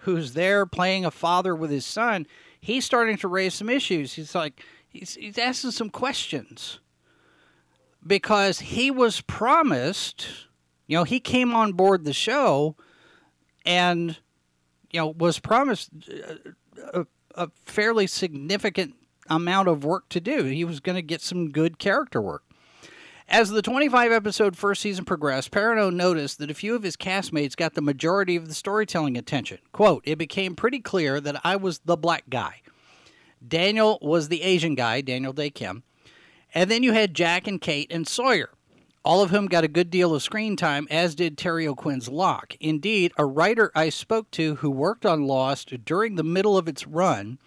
who's 0.01 0.33
there 0.33 0.65
playing 0.65 1.05
a 1.05 1.11
father 1.11 1.55
with 1.55 1.71
his 1.71 1.85
son, 1.85 2.27
he's 2.61 2.87
starting 2.87 3.19
to 3.19 3.29
raise 3.29 3.55
some 3.55 3.69
issues. 3.69 4.15
He's 4.15 4.35
like 4.35 4.65
he's, 4.89 5.17
he's 5.17 5.37
asking 5.37 5.73
some 5.73 5.91
questions 5.91 6.81
because 8.09 8.61
he 8.61 8.91
was 8.91 9.21
promised, 9.21 10.27
you 10.87 10.97
know, 10.97 11.05
he 11.05 11.21
came 11.21 11.55
on 11.55 11.73
board 11.73 12.05
the 12.05 12.13
show 12.13 12.75
and, 13.65 14.19
you 14.91 15.01
know, 15.01 15.09
was 15.09 15.39
promised 15.39 15.91
uh, 16.11 16.53
a, 16.93 17.07
a 17.35 17.51
fairly 17.65 18.07
significant 18.07 18.95
amount 19.29 19.69
of 19.69 19.85
work 19.85 20.09
to 20.09 20.21
do. 20.21 20.45
He 20.45 20.65
was 20.65 20.81
going 20.81 20.97
to 20.97 21.03
get 21.03 21.21
some 21.21 21.51
good 21.51 21.79
character 21.79 22.21
work. 22.21 22.43
As 23.31 23.51
the 23.51 23.61
25 23.61 24.11
episode 24.11 24.57
first 24.57 24.81
season 24.81 25.05
progressed, 25.05 25.51
Perrineau 25.51 25.93
noticed 25.93 26.39
that 26.39 26.51
a 26.51 26.55
few 26.55 26.75
of 26.75 26.83
his 26.83 26.97
castmates 26.97 27.55
got 27.55 27.75
the 27.75 27.83
majority 27.83 28.37
of 28.37 28.49
the 28.49 28.55
storytelling 28.55 29.19
attention. 29.19 29.59
Quote, 29.71 30.03
It 30.07 30.17
became 30.17 30.57
pretty 30.57 30.81
clear 30.81 31.21
that 31.21 31.39
I 31.45 31.57
was 31.57 31.81
the 31.81 31.99
black 31.99 32.25
guy. 32.31 32.63
Daniel 33.47 33.99
was 34.01 34.29
the 34.29 34.41
Asian 34.41 34.75
guy, 34.75 35.03
Daniel 35.03 35.35
Dae 35.35 35.51
Kim, 35.51 35.83
And 36.55 36.71
then 36.71 36.83
you 36.83 36.93
had 36.93 37.15
Jack 37.15 37.47
and 37.47 37.61
Kate 37.61 37.93
and 37.93 38.07
Sawyer, 38.07 38.51
all 39.05 39.23
of 39.23 39.31
whom 39.31 39.47
got 39.47 39.65
a 39.65 39.69
good 39.69 39.91
deal 39.91 40.15
of 40.15 40.23
screen 40.23 40.57
time, 40.57 40.89
as 40.91 41.15
did 41.15 41.37
Terry 41.37 41.67
O'Quinn's 41.67 42.09
Locke. 42.09 42.57
Indeed, 42.61 43.13
a 43.17 43.27
writer 43.27 43.71
I 43.75 43.91
spoke 43.91 44.31
to 44.33 44.57
who 44.57 44.71
worked 44.71 45.05
on 45.05 45.27
Lost 45.27 45.85
during 45.85 46.15
the 46.15 46.25
middle 46.25 46.57
of 46.57 46.69
its 46.69 46.87
run 46.87 47.39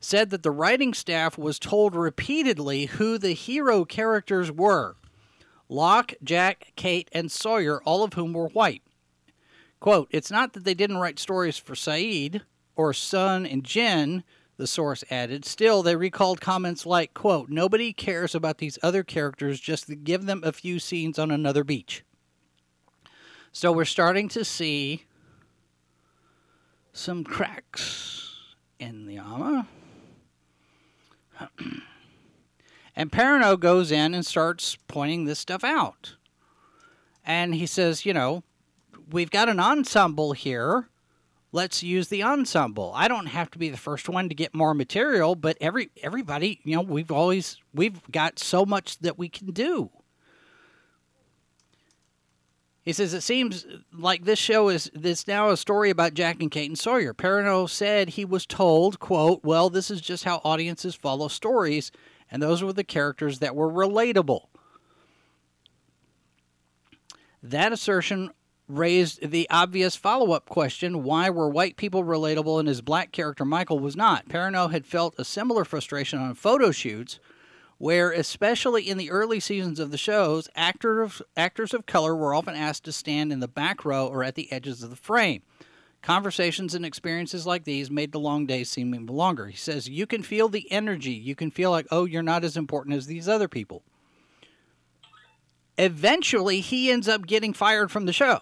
said 0.00 0.30
that 0.30 0.42
the 0.42 0.50
writing 0.50 0.94
staff 0.94 1.36
was 1.36 1.58
told 1.58 1.94
repeatedly 1.94 2.86
who 2.86 3.18
the 3.18 3.32
hero 3.32 3.84
characters 3.84 4.50
were 4.50 4.96
Locke, 5.68 6.14
Jack, 6.24 6.72
Kate, 6.76 7.10
and 7.12 7.30
Sawyer, 7.30 7.82
all 7.82 8.02
of 8.02 8.14
whom 8.14 8.32
were 8.32 8.48
white. 8.48 8.82
Quote, 9.80 10.08
It's 10.10 10.30
not 10.30 10.54
that 10.54 10.64
they 10.64 10.74
didn't 10.74 10.96
write 10.96 11.18
stories 11.18 11.58
for 11.58 11.74
Sayid 11.74 12.40
or 12.74 12.94
Sun 12.94 13.44
and 13.44 13.64
Jin, 13.64 14.24
the 14.58 14.66
source 14.66 15.02
added. 15.10 15.44
Still, 15.44 15.82
they 15.82 15.96
recalled 15.96 16.40
comments 16.40 16.84
like, 16.84 17.14
quote, 17.14 17.48
Nobody 17.48 17.92
cares 17.92 18.34
about 18.34 18.58
these 18.58 18.78
other 18.82 19.02
characters, 19.02 19.58
just 19.58 20.04
give 20.04 20.26
them 20.26 20.42
a 20.44 20.52
few 20.52 20.78
scenes 20.78 21.18
on 21.18 21.30
another 21.30 21.64
beach. 21.64 22.04
So 23.52 23.72
we're 23.72 23.86
starting 23.86 24.28
to 24.30 24.44
see 24.44 25.06
some 26.92 27.24
cracks 27.24 28.36
in 28.78 29.06
the 29.06 29.18
armor. 29.18 29.66
and 32.96 33.10
Perrineau 33.10 33.58
goes 33.58 33.90
in 33.90 34.12
and 34.12 34.26
starts 34.26 34.76
pointing 34.88 35.24
this 35.24 35.38
stuff 35.38 35.64
out. 35.64 36.16
And 37.24 37.54
he 37.54 37.66
says, 37.66 38.04
you 38.04 38.12
know, 38.12 38.42
we've 39.10 39.30
got 39.30 39.48
an 39.48 39.60
ensemble 39.60 40.32
here. 40.32 40.88
Let's 41.50 41.82
use 41.82 42.08
the 42.08 42.22
ensemble. 42.22 42.92
I 42.94 43.08
don't 43.08 43.26
have 43.26 43.50
to 43.52 43.58
be 43.58 43.70
the 43.70 43.78
first 43.78 44.08
one 44.08 44.28
to 44.28 44.34
get 44.34 44.54
more 44.54 44.74
material, 44.74 45.34
but 45.34 45.56
every 45.60 45.90
everybody, 46.02 46.60
you 46.62 46.76
know, 46.76 46.82
we've 46.82 47.10
always 47.10 47.58
we've 47.72 48.02
got 48.10 48.38
so 48.38 48.66
much 48.66 48.98
that 48.98 49.18
we 49.18 49.30
can 49.30 49.52
do. 49.52 49.90
He 52.82 52.92
says 52.92 53.14
it 53.14 53.22
seems 53.22 53.66
like 53.92 54.24
this 54.24 54.38
show 54.38 54.68
is 54.68 54.90
this 54.94 55.26
now 55.26 55.48
a 55.50 55.56
story 55.56 55.88
about 55.88 56.14
Jack 56.14 56.40
and 56.40 56.50
Kate 56.50 56.70
and 56.70 56.78
Sawyer. 56.78 57.14
Perrineau 57.14 57.68
said 57.68 58.10
he 58.10 58.26
was 58.26 58.44
told, 58.44 58.98
"quote 58.98 59.42
Well, 59.42 59.70
this 59.70 59.90
is 59.90 60.02
just 60.02 60.24
how 60.24 60.42
audiences 60.44 60.94
follow 60.94 61.28
stories, 61.28 61.90
and 62.30 62.42
those 62.42 62.62
were 62.62 62.74
the 62.74 62.84
characters 62.84 63.38
that 63.38 63.56
were 63.56 63.70
relatable." 63.70 64.48
That 67.42 67.72
assertion 67.72 68.32
raised 68.68 69.30
the 69.30 69.48
obvious 69.50 69.96
follow 69.96 70.32
up 70.32 70.46
question 70.46 71.02
why 71.02 71.30
were 71.30 71.48
white 71.48 71.76
people 71.76 72.04
relatable 72.04 72.60
and 72.60 72.68
his 72.68 72.82
black 72.82 73.12
character 73.12 73.44
Michael 73.44 73.78
was 73.78 73.96
not? 73.96 74.28
Perrineau 74.28 74.70
had 74.70 74.86
felt 74.86 75.14
a 75.18 75.24
similar 75.24 75.64
frustration 75.64 76.18
on 76.18 76.34
photo 76.34 76.70
shoots, 76.70 77.18
where, 77.78 78.12
especially 78.12 78.88
in 78.88 78.98
the 78.98 79.10
early 79.10 79.40
seasons 79.40 79.80
of 79.80 79.90
the 79.90 79.98
shows, 79.98 80.48
actors, 80.54 81.22
actors 81.36 81.72
of 81.72 81.86
color 81.86 82.14
were 82.14 82.34
often 82.34 82.54
asked 82.54 82.84
to 82.84 82.92
stand 82.92 83.32
in 83.32 83.40
the 83.40 83.48
back 83.48 83.84
row 83.84 84.06
or 84.06 84.22
at 84.22 84.34
the 84.34 84.50
edges 84.52 84.82
of 84.82 84.90
the 84.90 84.96
frame. 84.96 85.42
Conversations 86.02 86.74
and 86.74 86.84
experiences 86.84 87.46
like 87.46 87.64
these 87.64 87.90
made 87.90 88.12
the 88.12 88.20
long 88.20 88.46
days 88.46 88.68
seem 88.68 88.94
even 88.94 89.06
longer. 89.06 89.46
He 89.48 89.56
says, 89.56 89.88
You 89.88 90.06
can 90.06 90.22
feel 90.22 90.48
the 90.48 90.70
energy. 90.70 91.12
You 91.12 91.34
can 91.34 91.50
feel 91.50 91.70
like, 91.70 91.86
oh, 91.90 92.04
you're 92.04 92.22
not 92.22 92.44
as 92.44 92.56
important 92.56 92.96
as 92.96 93.06
these 93.06 93.28
other 93.28 93.48
people. 93.48 93.82
Eventually, 95.76 96.60
he 96.60 96.90
ends 96.90 97.08
up 97.08 97.26
getting 97.26 97.52
fired 97.52 97.90
from 97.90 98.06
the 98.06 98.12
show. 98.12 98.40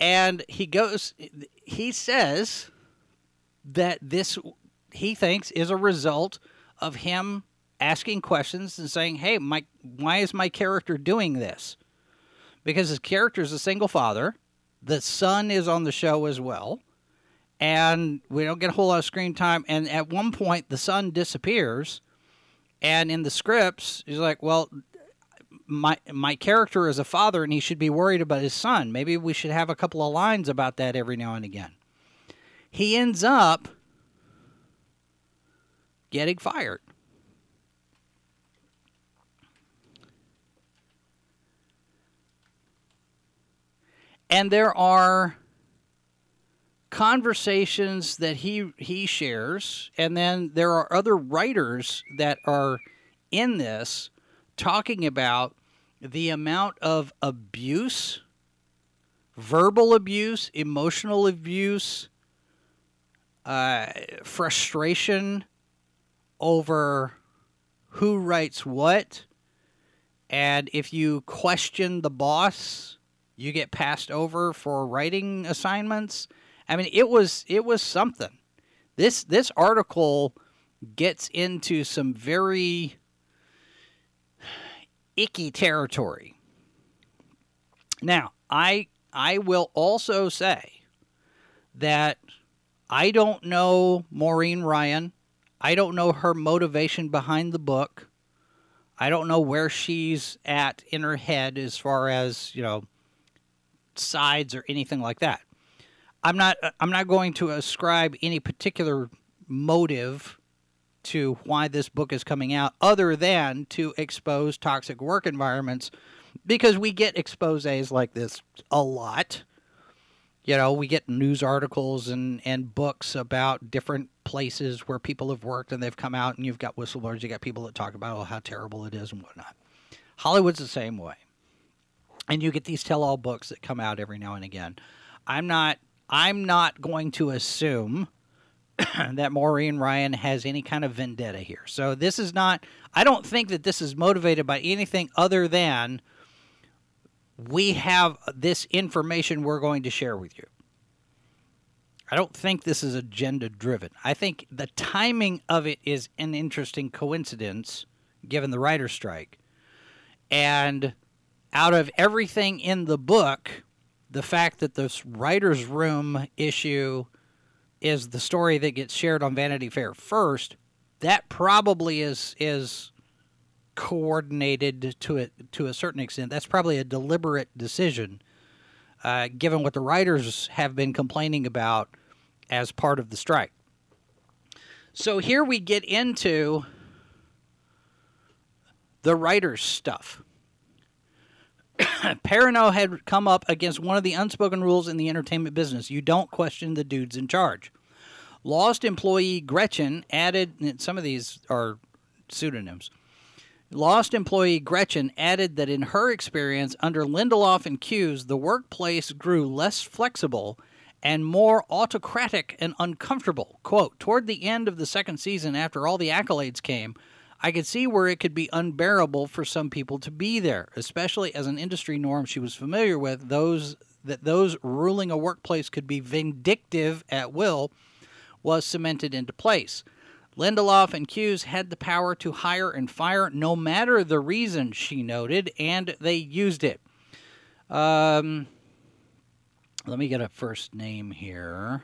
And 0.00 0.44
he 0.48 0.66
goes, 0.66 1.14
he 1.64 1.92
says 1.92 2.70
that 3.64 3.98
this, 4.00 4.38
he 4.92 5.14
thinks, 5.14 5.50
is 5.50 5.70
a 5.70 5.76
result 5.76 6.38
of 6.80 6.96
him 6.96 7.44
asking 7.80 8.20
questions 8.20 8.78
and 8.78 8.90
saying, 8.90 9.16
hey, 9.16 9.38
my, 9.38 9.64
why 9.82 10.18
is 10.18 10.32
my 10.32 10.48
character 10.48 10.96
doing 10.96 11.34
this? 11.34 11.76
Because 12.64 12.88
his 12.88 12.98
character 12.98 13.42
is 13.42 13.52
a 13.52 13.58
single 13.58 13.88
father. 13.88 14.34
The 14.82 15.00
son 15.00 15.50
is 15.50 15.66
on 15.66 15.84
the 15.84 15.92
show 15.92 16.26
as 16.26 16.40
well. 16.40 16.80
And 17.60 18.20
we 18.28 18.44
don't 18.44 18.60
get 18.60 18.70
a 18.70 18.72
whole 18.72 18.88
lot 18.88 18.98
of 18.98 19.04
screen 19.04 19.34
time. 19.34 19.64
And 19.68 19.88
at 19.88 20.10
one 20.10 20.30
point, 20.30 20.68
the 20.68 20.76
son 20.76 21.10
disappears. 21.10 22.00
And 22.80 23.10
in 23.10 23.24
the 23.24 23.30
scripts, 23.30 24.04
he's 24.06 24.18
like, 24.18 24.42
well, 24.42 24.70
my 25.68 25.98
my 26.10 26.34
character 26.34 26.88
is 26.88 26.98
a 26.98 27.04
father 27.04 27.44
and 27.44 27.52
he 27.52 27.60
should 27.60 27.78
be 27.78 27.90
worried 27.90 28.22
about 28.22 28.40
his 28.40 28.54
son. 28.54 28.90
Maybe 28.90 29.16
we 29.16 29.34
should 29.34 29.50
have 29.50 29.68
a 29.68 29.76
couple 29.76 30.04
of 30.04 30.12
lines 30.12 30.48
about 30.48 30.78
that 30.78 30.96
every 30.96 31.16
now 31.16 31.34
and 31.34 31.44
again. 31.44 31.72
He 32.70 32.96
ends 32.96 33.22
up 33.22 33.68
getting 36.10 36.38
fired. 36.38 36.80
And 44.30 44.50
there 44.50 44.76
are 44.76 45.38
conversations 46.90 48.16
that 48.16 48.36
he 48.36 48.72
he 48.78 49.04
shares 49.04 49.90
and 49.98 50.16
then 50.16 50.50
there 50.54 50.72
are 50.72 50.90
other 50.90 51.16
writers 51.16 52.02
that 52.16 52.38
are 52.46 52.78
in 53.30 53.58
this 53.58 54.08
talking 54.56 55.04
about 55.04 55.54
the 56.00 56.30
amount 56.30 56.78
of 56.80 57.12
abuse, 57.22 58.22
verbal 59.36 59.94
abuse, 59.94 60.50
emotional 60.54 61.26
abuse, 61.26 62.08
uh, 63.44 63.86
frustration 64.22 65.44
over 66.40 67.14
who 67.92 68.18
writes 68.18 68.64
what. 68.64 69.24
And 70.30 70.68
if 70.72 70.92
you 70.92 71.22
question 71.22 72.02
the 72.02 72.10
boss, 72.10 72.98
you 73.36 73.52
get 73.52 73.70
passed 73.70 74.10
over 74.10 74.52
for 74.52 74.86
writing 74.86 75.46
assignments. 75.46 76.28
I 76.68 76.76
mean, 76.76 76.90
it 76.92 77.08
was 77.08 77.44
it 77.48 77.64
was 77.64 77.80
something. 77.80 78.38
This 78.96 79.24
this 79.24 79.50
article 79.56 80.34
gets 80.96 81.28
into 81.32 81.84
some 81.84 82.12
very 82.12 82.97
icky 85.18 85.50
territory. 85.50 86.38
Now, 88.00 88.32
I 88.48 88.86
I 89.12 89.38
will 89.38 89.70
also 89.74 90.28
say 90.28 90.82
that 91.74 92.18
I 92.88 93.10
don't 93.10 93.44
know 93.44 94.04
Maureen 94.10 94.62
Ryan. 94.62 95.12
I 95.60 95.74
don't 95.74 95.96
know 95.96 96.12
her 96.12 96.34
motivation 96.34 97.08
behind 97.08 97.52
the 97.52 97.58
book. 97.58 98.08
I 98.96 99.10
don't 99.10 99.28
know 99.28 99.40
where 99.40 99.68
she's 99.68 100.38
at 100.44 100.82
in 100.90 101.02
her 101.02 101.16
head 101.16 101.58
as 101.58 101.76
far 101.76 102.08
as, 102.08 102.54
you 102.54 102.62
know, 102.62 102.84
sides 103.96 104.54
or 104.54 104.64
anything 104.68 105.00
like 105.00 105.20
that. 105.20 105.40
I'm 106.22 106.36
not 106.36 106.56
I'm 106.80 106.90
not 106.90 107.08
going 107.08 107.32
to 107.34 107.50
ascribe 107.50 108.14
any 108.22 108.40
particular 108.40 109.10
motive 109.48 110.37
to 111.08 111.38
why 111.44 111.68
this 111.68 111.88
book 111.88 112.12
is 112.12 112.24
coming 112.24 112.52
out 112.52 112.74
other 112.80 113.16
than 113.16 113.66
to 113.70 113.94
expose 113.96 114.58
toxic 114.58 115.00
work 115.00 115.26
environments 115.26 115.90
because 116.46 116.78
we 116.78 116.92
get 116.92 117.16
exposes 117.16 117.90
like 117.90 118.14
this 118.14 118.42
a 118.70 118.82
lot. 118.82 119.44
You 120.44 120.56
know, 120.56 120.72
we 120.72 120.86
get 120.86 121.08
news 121.08 121.42
articles 121.42 122.08
and, 122.08 122.40
and 122.44 122.74
books 122.74 123.14
about 123.14 123.70
different 123.70 124.08
places 124.24 124.80
where 124.88 124.98
people 124.98 125.30
have 125.30 125.44
worked 125.44 125.72
and 125.72 125.82
they've 125.82 125.96
come 125.96 126.14
out, 126.14 126.36
and 126.36 126.46
you've 126.46 126.58
got 126.58 126.76
whistleblowers, 126.76 127.22
you've 127.22 127.30
got 127.30 127.40
people 127.40 127.64
that 127.64 127.74
talk 127.74 127.94
about 127.94 128.16
oh, 128.16 128.24
how 128.24 128.38
terrible 128.38 128.84
it 128.86 128.94
is 128.94 129.12
and 129.12 129.22
whatnot. 129.22 129.54
Hollywood's 130.16 130.58
the 130.58 130.66
same 130.66 130.96
way. 130.96 131.14
And 132.28 132.42
you 132.42 132.50
get 132.50 132.64
these 132.64 132.82
tell 132.82 133.02
all 133.02 133.16
books 133.16 133.48
that 133.48 133.62
come 133.62 133.80
out 133.80 134.00
every 134.00 134.18
now 134.18 134.34
and 134.34 134.44
again. 134.44 134.76
I'm 135.26 135.46
not 135.46 135.78
I'm 136.10 136.44
not 136.44 136.80
going 136.80 137.10
to 137.12 137.30
assume 137.30 138.08
that 139.14 139.32
Maureen 139.32 139.78
Ryan 139.78 140.12
has 140.12 140.46
any 140.46 140.62
kind 140.62 140.84
of 140.84 140.92
vendetta 140.92 141.38
here. 141.38 141.62
So 141.66 141.94
this 141.94 142.18
is 142.18 142.32
not, 142.32 142.64
I 142.94 143.04
don't 143.04 143.26
think 143.26 143.48
that 143.48 143.62
this 143.62 143.82
is 143.82 143.96
motivated 143.96 144.46
by 144.46 144.60
anything 144.60 145.10
other 145.16 145.48
than 145.48 146.00
we 147.36 147.74
have 147.74 148.16
this 148.34 148.66
information 148.70 149.42
we're 149.42 149.60
going 149.60 149.82
to 149.84 149.90
share 149.90 150.16
with 150.16 150.36
you. 150.38 150.44
I 152.10 152.16
don't 152.16 152.32
think 152.32 152.64
this 152.64 152.82
is 152.82 152.94
agenda 152.94 153.48
driven. 153.48 153.90
I 154.02 154.14
think 154.14 154.46
the 154.50 154.66
timing 154.68 155.42
of 155.48 155.66
it 155.66 155.78
is 155.84 156.08
an 156.18 156.34
interesting 156.34 156.90
coincidence 156.90 157.84
given 158.26 158.50
the 158.50 158.58
writer's 158.58 158.92
strike. 158.92 159.38
And 160.30 160.94
out 161.52 161.74
of 161.74 161.90
everything 161.98 162.60
in 162.60 162.86
the 162.86 162.98
book, 162.98 163.62
the 164.10 164.22
fact 164.22 164.60
that 164.60 164.74
this 164.74 165.04
writer's 165.04 165.64
room 165.66 166.26
issue 166.36 167.04
is 167.80 168.08
the 168.08 168.20
story 168.20 168.58
that 168.58 168.72
gets 168.72 168.94
shared 168.94 169.22
on 169.22 169.34
Vanity 169.34 169.68
Fair 169.68 169.94
first, 169.94 170.56
that 171.00 171.28
probably 171.28 172.02
is 172.02 172.34
is 172.38 172.92
coordinated 173.74 174.96
to 175.00 175.18
a 175.18 175.30
to 175.52 175.66
a 175.66 175.74
certain 175.74 176.00
extent. 176.00 176.30
That's 176.30 176.46
probably 176.46 176.78
a 176.78 176.84
deliberate 176.84 177.48
decision, 177.56 178.20
uh, 179.04 179.28
given 179.36 179.62
what 179.62 179.74
the 179.74 179.80
writers 179.80 180.48
have 180.48 180.74
been 180.74 180.92
complaining 180.92 181.46
about 181.46 181.88
as 182.50 182.72
part 182.72 182.98
of 182.98 183.10
the 183.10 183.16
strike. 183.16 183.52
So 184.92 185.18
here 185.18 185.44
we 185.44 185.60
get 185.60 185.84
into 185.84 186.64
the 189.02 189.14
writer's 189.14 189.62
stuff. 189.62 190.22
Perrineau 192.24 192.72
had 192.72 193.04
come 193.04 193.28
up 193.28 193.44
against 193.48 193.80
one 193.80 193.96
of 193.96 194.02
the 194.02 194.14
unspoken 194.14 194.62
rules 194.62 194.88
in 194.88 194.96
the 194.96 195.08
entertainment 195.08 195.54
business 195.54 195.90
you 195.90 196.00
don't 196.00 196.30
question 196.30 196.74
the 196.74 196.84
dudes 196.84 197.16
in 197.16 197.28
charge. 197.28 197.72
Lost 198.44 198.84
employee 198.84 199.40
Gretchen 199.40 200.04
added, 200.10 200.80
some 200.80 200.96
of 200.96 201.04
these 201.04 201.40
are 201.50 201.78
pseudonyms. 202.28 202.90
Lost 203.70 204.14
employee 204.14 204.60
Gretchen 204.60 205.12
added 205.18 205.56
that 205.56 205.68
in 205.68 205.82
her 205.82 206.10
experience 206.10 206.74
under 206.80 207.04
Lindelof 207.04 207.66
and 207.66 207.80
Cuse, 207.80 208.24
the 208.24 208.36
workplace 208.36 209.12
grew 209.12 209.46
less 209.46 209.82
flexible 209.82 210.58
and 211.02 211.24
more 211.24 211.64
autocratic 211.70 212.56
and 212.58 212.74
uncomfortable. 212.78 213.60
Quote, 213.62 213.98
toward 214.00 214.26
the 214.26 214.44
end 214.44 214.68
of 214.68 214.78
the 214.78 214.86
second 214.86 215.18
season, 215.18 215.54
after 215.54 215.86
all 215.86 215.98
the 215.98 216.08
accolades 216.08 216.62
came, 216.62 216.94
I 217.40 217.52
could 217.52 217.66
see 217.66 217.86
where 217.86 218.08
it 218.08 218.18
could 218.18 218.34
be 218.34 218.48
unbearable 218.52 219.28
for 219.28 219.44
some 219.44 219.70
people 219.70 219.98
to 220.00 220.10
be 220.10 220.40
there, 220.40 220.68
especially 220.74 221.34
as 221.34 221.46
an 221.46 221.58
industry 221.58 221.98
norm 221.98 222.24
she 222.24 222.40
was 222.40 222.54
familiar 222.54 222.98
with, 222.98 223.28
those 223.28 223.76
that 224.04 224.24
those 224.24 224.56
ruling 224.62 225.10
a 225.10 225.16
workplace 225.16 225.68
could 225.68 225.86
be 225.86 226.00
vindictive 226.00 227.04
at 227.08 227.32
will 227.32 227.70
was 228.42 228.64
cemented 228.64 229.14
into 229.14 229.32
place. 229.32 229.84
Lindelof 230.36 230.94
and 230.94 231.06
Cuse 231.06 231.42
had 231.44 231.68
the 231.68 231.76
power 231.76 232.14
to 232.14 232.32
hire 232.32 232.70
and 232.70 232.90
fire 232.90 233.28
no 233.28 233.56
matter 233.56 234.04
the 234.04 234.20
reason, 234.20 234.70
she 234.72 235.02
noted, 235.02 235.50
and 235.58 235.96
they 236.00 236.14
used 236.14 236.62
it. 236.62 236.80
Um, 237.68 238.46
let 239.86 239.98
me 239.98 240.08
get 240.08 240.20
a 240.20 240.28
first 240.28 240.74
name 240.74 241.10
here. 241.10 241.82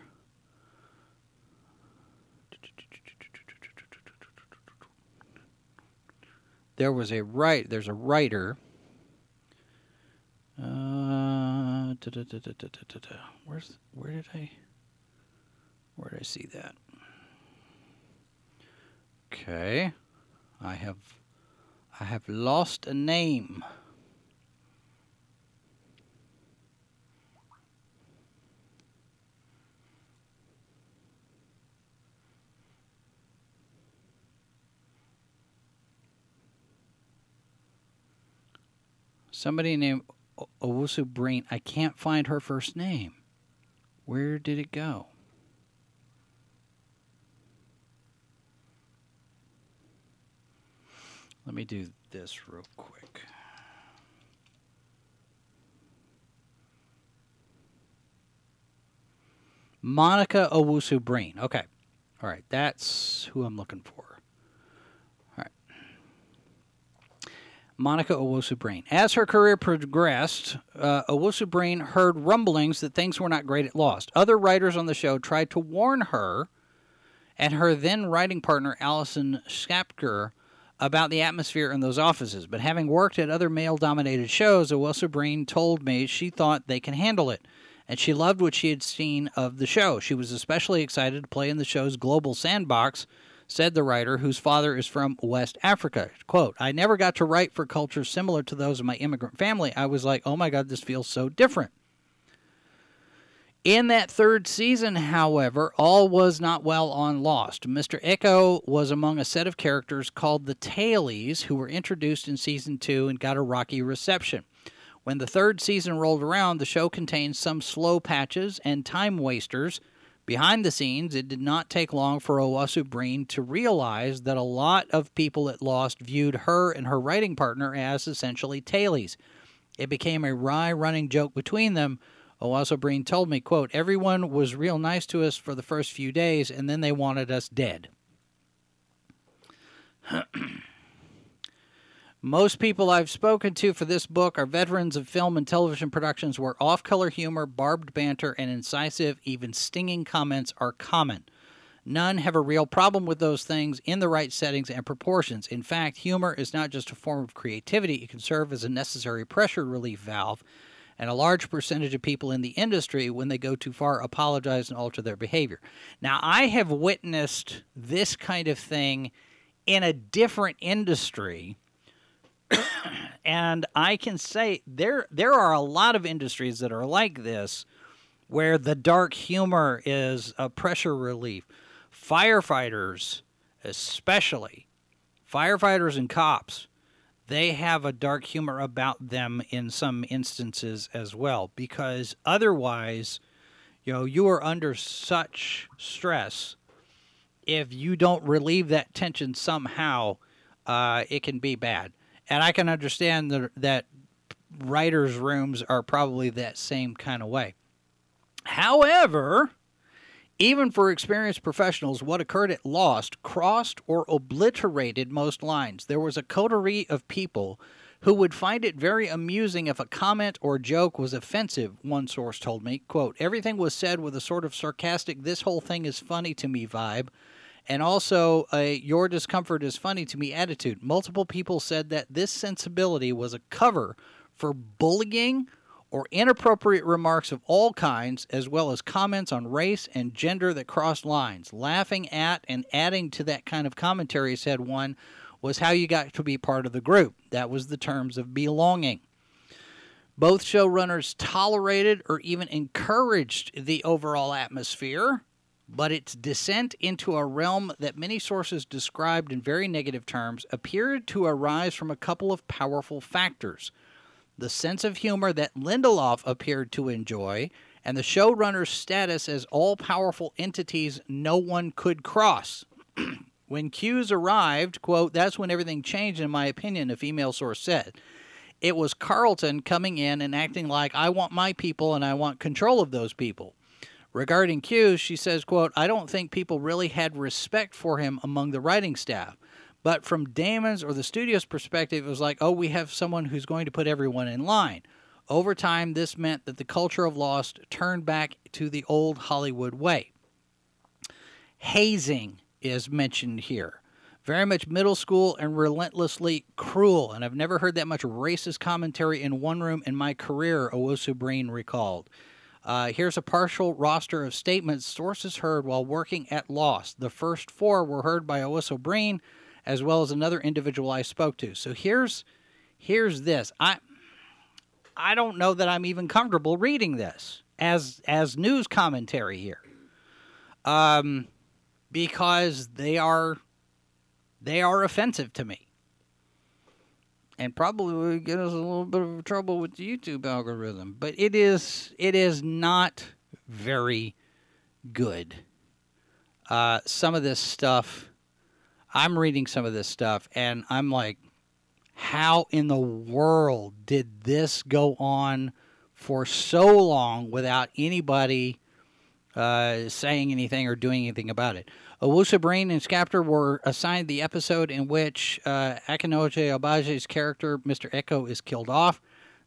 There 6.76 6.92
was 6.92 7.12
a 7.12 7.22
right. 7.22 7.68
There's 7.68 7.88
a 7.88 7.92
writer. 7.94 8.56
Uh, 10.60 11.94
where's 13.44 13.78
where 13.92 14.12
did 14.12 14.26
I 14.34 14.50
where 15.96 16.10
did 16.10 16.20
I 16.20 16.22
see 16.22 16.48
that? 16.52 16.74
Okay, 19.32 19.92
I 20.60 20.74
have 20.74 20.96
I 22.00 22.04
have 22.04 22.28
lost 22.28 22.86
a 22.86 22.94
name. 22.94 23.64
Somebody 39.44 39.76
named 39.76 40.04
Owusu 40.62 41.04
Breen. 41.04 41.44
I 41.50 41.58
can't 41.58 41.98
find 41.98 42.28
her 42.28 42.40
first 42.40 42.76
name. 42.76 43.12
Where 44.06 44.38
did 44.38 44.58
it 44.58 44.72
go? 44.72 45.08
Let 51.44 51.54
me 51.54 51.66
do 51.66 51.88
this 52.10 52.48
real 52.48 52.64
quick. 52.78 53.20
Monica 59.82 60.48
Owusu 60.50 61.04
Breen. 61.04 61.34
Okay. 61.38 61.64
All 62.22 62.30
right. 62.30 62.44
That's 62.48 63.28
who 63.34 63.44
I'm 63.44 63.58
looking 63.58 63.82
for. 63.82 64.13
Monica 67.76 68.14
Owusu 68.14 68.58
Breen. 68.58 68.84
As 68.90 69.14
her 69.14 69.26
career 69.26 69.56
progressed, 69.56 70.56
uh, 70.78 71.02
Owusu 71.08 71.48
Breen 71.48 71.80
heard 71.80 72.18
rumblings 72.20 72.80
that 72.80 72.94
things 72.94 73.20
were 73.20 73.28
not 73.28 73.46
great 73.46 73.66
at 73.66 73.74
Lost. 73.74 74.12
Other 74.14 74.38
writers 74.38 74.76
on 74.76 74.86
the 74.86 74.94
show 74.94 75.18
tried 75.18 75.50
to 75.50 75.58
warn 75.58 76.02
her 76.02 76.48
and 77.36 77.54
her 77.54 77.74
then 77.74 78.06
writing 78.06 78.40
partner, 78.40 78.76
Allison 78.80 79.42
Schapker, 79.48 80.30
about 80.78 81.10
the 81.10 81.22
atmosphere 81.22 81.72
in 81.72 81.80
those 81.80 81.98
offices. 81.98 82.46
But 82.46 82.60
having 82.60 82.86
worked 82.86 83.18
at 83.18 83.30
other 83.30 83.50
male 83.50 83.76
dominated 83.76 84.30
shows, 84.30 84.70
Owusu 84.70 85.10
Breen 85.10 85.46
told 85.46 85.84
me 85.84 86.06
she 86.06 86.30
thought 86.30 86.66
they 86.66 86.80
can 86.80 86.94
handle 86.94 87.30
it. 87.30 87.46
And 87.88 87.98
she 87.98 88.14
loved 88.14 88.40
what 88.40 88.54
she 88.54 88.70
had 88.70 88.82
seen 88.82 89.30
of 89.36 89.58
the 89.58 89.66
show. 89.66 90.00
She 90.00 90.14
was 90.14 90.32
especially 90.32 90.82
excited 90.82 91.22
to 91.22 91.28
play 91.28 91.50
in 91.50 91.58
the 91.58 91.64
show's 91.64 91.96
global 91.96 92.34
sandbox 92.34 93.06
said 93.46 93.74
the 93.74 93.82
writer, 93.82 94.18
whose 94.18 94.38
father 94.38 94.76
is 94.76 94.86
from 94.86 95.16
West 95.22 95.58
Africa. 95.62 96.10
Quote, 96.26 96.56
I 96.58 96.72
never 96.72 96.96
got 96.96 97.14
to 97.16 97.24
write 97.24 97.52
for 97.52 97.66
cultures 97.66 98.08
similar 98.08 98.42
to 98.44 98.54
those 98.54 98.80
of 98.80 98.86
my 98.86 98.96
immigrant 98.96 99.38
family. 99.38 99.72
I 99.76 99.86
was 99.86 100.04
like, 100.04 100.22
oh 100.24 100.36
my 100.36 100.50
God, 100.50 100.68
this 100.68 100.80
feels 100.80 101.06
so 101.06 101.28
different. 101.28 101.70
In 103.64 103.86
that 103.86 104.10
third 104.10 104.46
season, 104.46 104.94
however, 104.94 105.72
all 105.78 106.06
was 106.10 106.38
not 106.38 106.62
well 106.62 106.90
on 106.90 107.22
Lost. 107.22 107.66
Mr. 107.66 107.98
Eko 108.02 108.60
was 108.68 108.90
among 108.90 109.18
a 109.18 109.24
set 109.24 109.46
of 109.46 109.56
characters 109.56 110.10
called 110.10 110.44
the 110.44 110.54
Tailies, 110.54 111.44
who 111.44 111.54
were 111.54 111.68
introduced 111.68 112.28
in 112.28 112.36
season 112.36 112.76
two 112.76 113.08
and 113.08 113.18
got 113.18 113.38
a 113.38 113.42
rocky 113.42 113.80
reception. 113.80 114.44
When 115.04 115.16
the 115.16 115.26
third 115.26 115.62
season 115.62 115.96
rolled 115.96 116.22
around, 116.22 116.58
the 116.58 116.66
show 116.66 116.90
contained 116.90 117.36
some 117.36 117.62
slow 117.62 118.00
patches 118.00 118.60
and 118.64 118.84
time 118.84 119.16
wasters 119.16 119.80
Behind 120.26 120.64
the 120.64 120.70
scenes, 120.70 121.14
it 121.14 121.28
did 121.28 121.42
not 121.42 121.68
take 121.68 121.92
long 121.92 122.18
for 122.18 122.38
Owusu 122.38 122.88
Breen 122.88 123.26
to 123.26 123.42
realize 123.42 124.22
that 124.22 124.38
a 124.38 124.42
lot 124.42 124.86
of 124.90 125.14
people 125.14 125.50
at 125.50 125.60
Lost 125.60 126.00
viewed 126.00 126.34
her 126.34 126.72
and 126.72 126.86
her 126.86 126.98
writing 126.98 127.36
partner 127.36 127.74
as 127.74 128.08
essentially 128.08 128.62
tailies. 128.62 129.16
It 129.78 129.90
became 129.90 130.24
a 130.24 130.34
wry 130.34 130.72
running 130.72 131.10
joke 131.10 131.34
between 131.34 131.74
them. 131.74 131.98
Owusu 132.40 132.80
Breen 132.80 133.04
told 133.04 133.28
me, 133.28 133.40
quote, 133.40 133.70
everyone 133.74 134.30
was 134.30 134.54
real 134.54 134.78
nice 134.78 135.04
to 135.06 135.22
us 135.22 135.36
for 135.36 135.54
the 135.54 135.62
first 135.62 135.92
few 135.92 136.10
days, 136.10 136.50
and 136.50 136.70
then 136.70 136.80
they 136.80 136.92
wanted 136.92 137.30
us 137.30 137.48
dead. 137.48 137.88
Most 142.26 142.58
people 142.58 142.88
I've 142.88 143.10
spoken 143.10 143.52
to 143.56 143.74
for 143.74 143.84
this 143.84 144.06
book 144.06 144.38
are 144.38 144.46
veterans 144.46 144.96
of 144.96 145.06
film 145.06 145.36
and 145.36 145.46
television 145.46 145.90
productions 145.90 146.38
where 146.38 146.54
off 146.58 146.82
color 146.82 147.10
humor, 147.10 147.44
barbed 147.44 147.92
banter, 147.92 148.32
and 148.38 148.50
incisive, 148.50 149.20
even 149.24 149.52
stinging 149.52 150.04
comments 150.04 150.54
are 150.56 150.72
common. 150.72 151.24
None 151.84 152.16
have 152.16 152.34
a 152.34 152.40
real 152.40 152.64
problem 152.64 153.04
with 153.04 153.18
those 153.18 153.44
things 153.44 153.78
in 153.84 153.98
the 153.98 154.08
right 154.08 154.32
settings 154.32 154.70
and 154.70 154.86
proportions. 154.86 155.46
In 155.48 155.62
fact, 155.62 155.98
humor 155.98 156.32
is 156.32 156.54
not 156.54 156.70
just 156.70 156.90
a 156.90 156.94
form 156.94 157.24
of 157.24 157.34
creativity, 157.34 157.96
it 157.96 158.08
can 158.08 158.20
serve 158.20 158.54
as 158.54 158.64
a 158.64 158.70
necessary 158.70 159.26
pressure 159.26 159.66
relief 159.66 160.00
valve. 160.00 160.42
And 160.98 161.10
a 161.10 161.14
large 161.14 161.50
percentage 161.50 161.92
of 161.92 162.00
people 162.00 162.32
in 162.32 162.40
the 162.40 162.52
industry, 162.56 163.10
when 163.10 163.28
they 163.28 163.36
go 163.36 163.54
too 163.54 163.74
far, 163.74 164.00
apologize 164.00 164.70
and 164.70 164.78
alter 164.78 165.02
their 165.02 165.14
behavior. 165.14 165.60
Now, 166.00 166.20
I 166.22 166.46
have 166.46 166.70
witnessed 166.70 167.64
this 167.76 168.16
kind 168.16 168.48
of 168.48 168.58
thing 168.58 169.10
in 169.66 169.82
a 169.82 169.92
different 169.92 170.56
industry 170.62 171.58
and 173.24 173.66
I 173.74 173.96
can 173.96 174.18
say 174.18 174.62
there 174.66 175.06
there 175.10 175.32
are 175.32 175.52
a 175.52 175.60
lot 175.60 175.96
of 175.96 176.06
industries 176.06 176.58
that 176.58 176.72
are 176.72 176.86
like 176.86 177.22
this 177.22 177.64
where 178.28 178.58
the 178.58 178.74
dark 178.74 179.14
humor 179.14 179.82
is 179.84 180.32
a 180.38 180.48
pressure 180.48 180.96
relief. 180.96 181.46
Firefighters 181.92 183.22
especially 183.64 184.66
firefighters 185.30 185.96
and 185.96 186.08
cops 186.08 186.68
they 187.26 187.52
have 187.52 187.84
a 187.84 187.92
dark 187.92 188.24
humor 188.24 188.60
about 188.60 189.08
them 189.08 189.42
in 189.48 189.70
some 189.70 190.04
instances 190.10 190.90
as 190.92 191.14
well 191.14 191.50
because 191.56 192.14
otherwise 192.26 193.18
you 193.84 193.92
know 193.92 194.04
you 194.04 194.28
are 194.28 194.44
under 194.44 194.74
such 194.74 195.66
stress 195.78 196.56
if 197.42 197.72
you 197.72 197.96
don't 197.96 198.22
relieve 198.22 198.68
that 198.68 198.92
tension 198.94 199.34
somehow 199.34 200.16
uh, 200.66 201.04
it 201.08 201.22
can 201.22 201.38
be 201.38 201.54
bad 201.54 201.92
and 202.28 202.42
I 202.42 202.52
can 202.52 202.68
understand 202.68 203.30
that 203.30 203.50
that 203.56 203.86
writers' 204.58 205.16
rooms 205.16 205.62
are 205.62 205.82
probably 205.82 206.30
that 206.30 206.56
same 206.56 206.94
kind 206.94 207.22
of 207.22 207.28
way. 207.28 207.54
However, 208.44 209.50
even 210.38 210.70
for 210.70 210.90
experienced 210.90 211.42
professionals, 211.42 212.02
what 212.02 212.20
occurred 212.20 212.50
at 212.50 212.64
Lost 212.66 213.22
crossed 213.22 213.80
or 213.86 214.04
obliterated 214.08 215.10
most 215.10 215.42
lines. 215.42 215.86
There 215.86 216.00
was 216.00 216.16
a 216.16 216.22
coterie 216.22 216.86
of 216.88 217.06
people 217.08 217.60
who 218.00 218.12
would 218.12 218.34
find 218.34 218.64
it 218.64 218.76
very 218.76 219.08
amusing 219.08 219.66
if 219.66 219.80
a 219.80 219.86
comment 219.86 220.38
or 220.42 220.58
joke 220.58 220.98
was 220.98 221.14
offensive, 221.14 221.76
one 221.82 222.06
source 222.06 222.38
told 222.38 222.62
me. 222.62 222.82
Quote, 222.86 223.16
Everything 223.18 223.56
was 223.56 223.72
said 223.72 224.00
with 224.00 224.14
a 224.14 224.20
sort 224.20 224.44
of 224.44 224.54
sarcastic, 224.54 225.22
this 225.22 225.42
whole 225.42 225.60
thing 225.60 225.86
is 225.86 226.00
funny 226.00 226.34
to 226.34 226.48
me 226.48 226.66
vibe 226.66 227.08
and 227.68 227.82
also 227.82 228.46
your 228.52 229.08
discomfort 229.08 229.62
is 229.62 229.76
funny 229.76 230.04
to 230.04 230.16
me 230.18 230.32
attitude. 230.32 230.82
Multiple 230.82 231.24
people 231.24 231.60
said 231.60 231.90
that 231.90 232.06
this 232.10 232.30
sensibility 232.30 233.12
was 233.12 233.34
a 233.34 233.40
cover 233.50 233.96
for 234.34 234.52
bullying 234.52 235.46
or 235.90 236.06
inappropriate 236.10 236.84
remarks 236.84 237.30
of 237.30 237.40
all 237.46 237.72
kinds, 237.72 238.26
as 238.30 238.48
well 238.48 238.72
as 238.72 238.82
comments 238.82 239.30
on 239.30 239.46
race 239.46 239.88
and 239.94 240.12
gender 240.12 240.52
that 240.52 240.66
crossed 240.66 241.06
lines. 241.06 241.52
Laughing 241.52 242.08
at 242.08 242.44
and 242.48 242.66
adding 242.72 243.10
to 243.10 243.22
that 243.22 243.46
kind 243.46 243.64
of 243.64 243.76
commentary, 243.76 244.34
said 244.34 244.58
one, 244.58 244.96
was 245.40 245.58
how 245.58 245.70
you 245.70 245.86
got 245.86 246.12
to 246.12 246.24
be 246.24 246.36
part 246.36 246.66
of 246.66 246.72
the 246.72 246.80
group. 246.80 247.14
That 247.30 247.48
was 247.48 247.68
the 247.68 247.76
terms 247.76 248.18
of 248.18 248.34
belonging. 248.34 249.00
Both 250.18 250.42
showrunners 250.42 251.14
tolerated 251.16 252.02
or 252.08 252.18
even 252.20 252.48
encouraged 252.48 253.64
the 253.64 253.84
overall 253.84 254.34
atmosphere, 254.34 255.22
but 255.68 255.92
its 255.92 256.14
descent 256.14 256.74
into 256.80 257.16
a 257.16 257.24
realm 257.24 257.72
that 257.78 257.96
many 257.96 258.18
sources 258.18 258.64
described 258.64 259.32
in 259.32 259.40
very 259.40 259.66
negative 259.66 260.04
terms 260.06 260.44
appeared 260.50 261.06
to 261.06 261.24
arise 261.24 261.74
from 261.74 261.90
a 261.90 261.96
couple 261.96 262.32
of 262.32 262.46
powerful 262.48 263.00
factors 263.00 263.72
the 264.36 264.48
sense 264.48 264.84
of 264.84 264.98
humor 264.98 265.32
that 265.32 265.54
Lindelof 265.54 266.22
appeared 266.26 266.72
to 266.72 266.88
enjoy, 266.88 267.50
and 267.84 267.96
the 267.96 268.02
showrunner's 268.02 268.70
status 268.70 269.28
as 269.28 269.44
all 269.46 269.76
powerful 269.76 270.32
entities 270.38 271.00
no 271.08 271.36
one 271.36 271.72
could 271.74 272.02
cross. 272.02 272.64
when 273.48 273.70
Cuse 273.70 274.10
arrived, 274.10 274.82
quote, 274.82 275.12
that's 275.12 275.38
when 275.38 275.50
everything 275.50 275.82
changed, 275.82 276.20
in 276.20 276.30
my 276.30 276.46
opinion, 276.46 276.90
a 276.90 276.96
female 276.96 277.32
source 277.32 277.60
said. 277.60 277.94
It 278.60 278.76
was 278.76 278.94
Carlton 278.94 279.60
coming 279.60 279.98
in 279.98 280.22
and 280.22 280.34
acting 280.34 280.68
like, 280.68 280.94
I 280.94 281.10
want 281.10 281.32
my 281.32 281.52
people 281.52 281.94
and 281.94 282.04
I 282.04 282.14
want 282.14 282.40
control 282.40 282.80
of 282.80 282.90
those 282.90 283.12
people. 283.12 283.54
Regarding 284.14 284.60
Cuse, 284.60 285.00
she 285.00 285.16
says, 285.16 285.44
quote, 285.44 285.72
I 285.74 285.88
don't 285.88 286.08
think 286.08 286.30
people 286.30 286.60
really 286.60 286.86
had 286.86 287.16
respect 287.16 287.74
for 287.74 287.98
him 287.98 288.20
among 288.22 288.52
the 288.52 288.60
writing 288.60 288.94
staff. 288.94 289.36
But 289.82 290.04
from 290.04 290.30
Damon's 290.30 290.84
or 290.84 290.94
the 290.94 291.02
studio's 291.02 291.44
perspective, 291.44 292.06
it 292.06 292.08
was 292.08 292.20
like, 292.20 292.38
oh, 292.40 292.52
we 292.52 292.68
have 292.68 292.92
someone 292.92 293.26
who's 293.26 293.44
going 293.44 293.64
to 293.64 293.72
put 293.72 293.88
everyone 293.88 294.28
in 294.28 294.44
line. 294.44 294.82
Over 295.28 295.52
time, 295.54 295.94
this 295.94 296.16
meant 296.16 296.44
that 296.44 296.58
the 296.58 296.64
culture 296.64 297.04
of 297.04 297.16
Lost 297.16 297.58
turned 297.70 298.06
back 298.06 298.36
to 298.52 298.70
the 298.70 298.84
old 298.88 299.18
Hollywood 299.18 299.74
way. 299.74 300.12
Hazing 301.58 302.40
is 302.60 302.88
mentioned 302.88 303.40
here. 303.40 303.80
Very 304.22 304.46
much 304.46 304.68
middle 304.68 304.94
school 304.94 305.36
and 305.40 305.58
relentlessly 305.58 306.44
cruel, 306.56 307.12
and 307.12 307.24
I've 307.24 307.34
never 307.34 307.58
heard 307.58 307.74
that 307.74 307.88
much 307.88 308.02
racist 308.02 308.60
commentary 308.60 309.22
in 309.22 309.40
one 309.40 309.60
room 309.60 309.82
in 309.86 309.96
my 309.96 310.14
career, 310.14 310.70
Owusu 310.72 311.14
Breen 311.14 311.50
recalled. 311.50 312.08
Uh, 312.64 312.92
here's 312.92 313.18
a 313.18 313.22
partial 313.22 313.74
roster 313.74 314.24
of 314.24 314.34
statements 314.34 314.86
sources 314.86 315.36
heard 315.36 315.66
while 315.66 315.84
working 315.84 316.26
at 316.30 316.48
Lost. 316.48 316.98
The 316.98 317.10
first 317.10 317.50
four 317.50 317.84
were 317.84 318.02
heard 318.02 318.26
by 318.26 318.40
Owusu 318.40 318.78
Breen, 318.80 319.20
as 319.66 319.82
well 319.82 320.02
as 320.02 320.10
another 320.10 320.40
individual 320.40 320.90
I 320.90 321.02
spoke 321.02 321.36
to. 321.38 321.54
So 321.54 321.74
here's 321.74 322.24
here's 322.78 323.22
this. 323.22 323.52
I 323.60 323.78
I 324.96 325.14
don't 325.14 325.36
know 325.36 325.52
that 325.52 325.68
I'm 325.68 325.84
even 325.84 326.08
comfortable 326.08 326.56
reading 326.56 326.96
this 326.96 327.42
as 327.58 328.00
as 328.06 328.38
news 328.38 328.66
commentary 328.66 329.38
here. 329.38 329.60
Um 330.64 331.28
because 331.92 332.68
they 332.68 332.96
are 332.96 333.36
they 334.40 334.62
are 334.62 334.82
offensive 334.82 335.32
to 335.34 335.44
me. 335.44 335.63
And 337.38 337.54
probably 337.56 337.94
will 337.94 338.18
get 338.18 338.38
us 338.38 338.52
a 338.52 338.56
little 338.56 338.84
bit 338.84 339.02
of 339.02 339.24
trouble 339.24 339.58
with 339.58 339.74
the 339.76 339.96
YouTube 339.96 340.24
algorithm, 340.24 340.96
but 340.98 341.14
it 341.18 341.34
is 341.34 341.92
it 341.98 342.14
is 342.14 342.42
not 342.42 343.04
very 343.48 344.14
good. 344.92 345.34
Uh, 346.48 346.80
some 346.84 347.14
of 347.14 347.22
this 347.22 347.40
stuff 347.40 348.10
I'm 348.96 349.18
reading 349.18 349.48
some 349.48 349.64
of 349.64 349.72
this 349.72 349.88
stuff 349.88 350.28
and 350.36 350.64
I'm 350.70 350.88
like, 350.88 351.18
how 351.94 352.46
in 352.50 352.68
the 352.68 352.78
world 352.78 353.74
did 353.84 354.22
this 354.22 354.62
go 354.62 354.94
on 355.00 355.52
for 355.94 356.24
so 356.24 356.78
long 356.78 357.32
without 357.32 357.70
anybody 357.76 358.60
uh, 359.34 359.88
saying 359.88 360.30
anything 360.30 360.68
or 360.68 360.76
doing 360.76 361.02
anything 361.02 361.28
about 361.28 361.56
it? 361.56 361.68
Owusu 362.02 362.40
Breen 362.40 362.70
and 362.70 362.82
Schapker 362.82 363.24
were 363.24 363.60
assigned 363.64 364.08
the 364.08 364.22
episode 364.22 364.70
in 364.70 364.88
which 364.88 365.40
uh, 365.44 365.76
Akinnuoye 365.88 366.58
Agbaje's 366.58 367.06
character, 367.06 367.58
Mr. 367.58 367.90
Eko, 367.90 368.28
is 368.28 368.40
killed 368.40 368.68
off. 368.68 369.00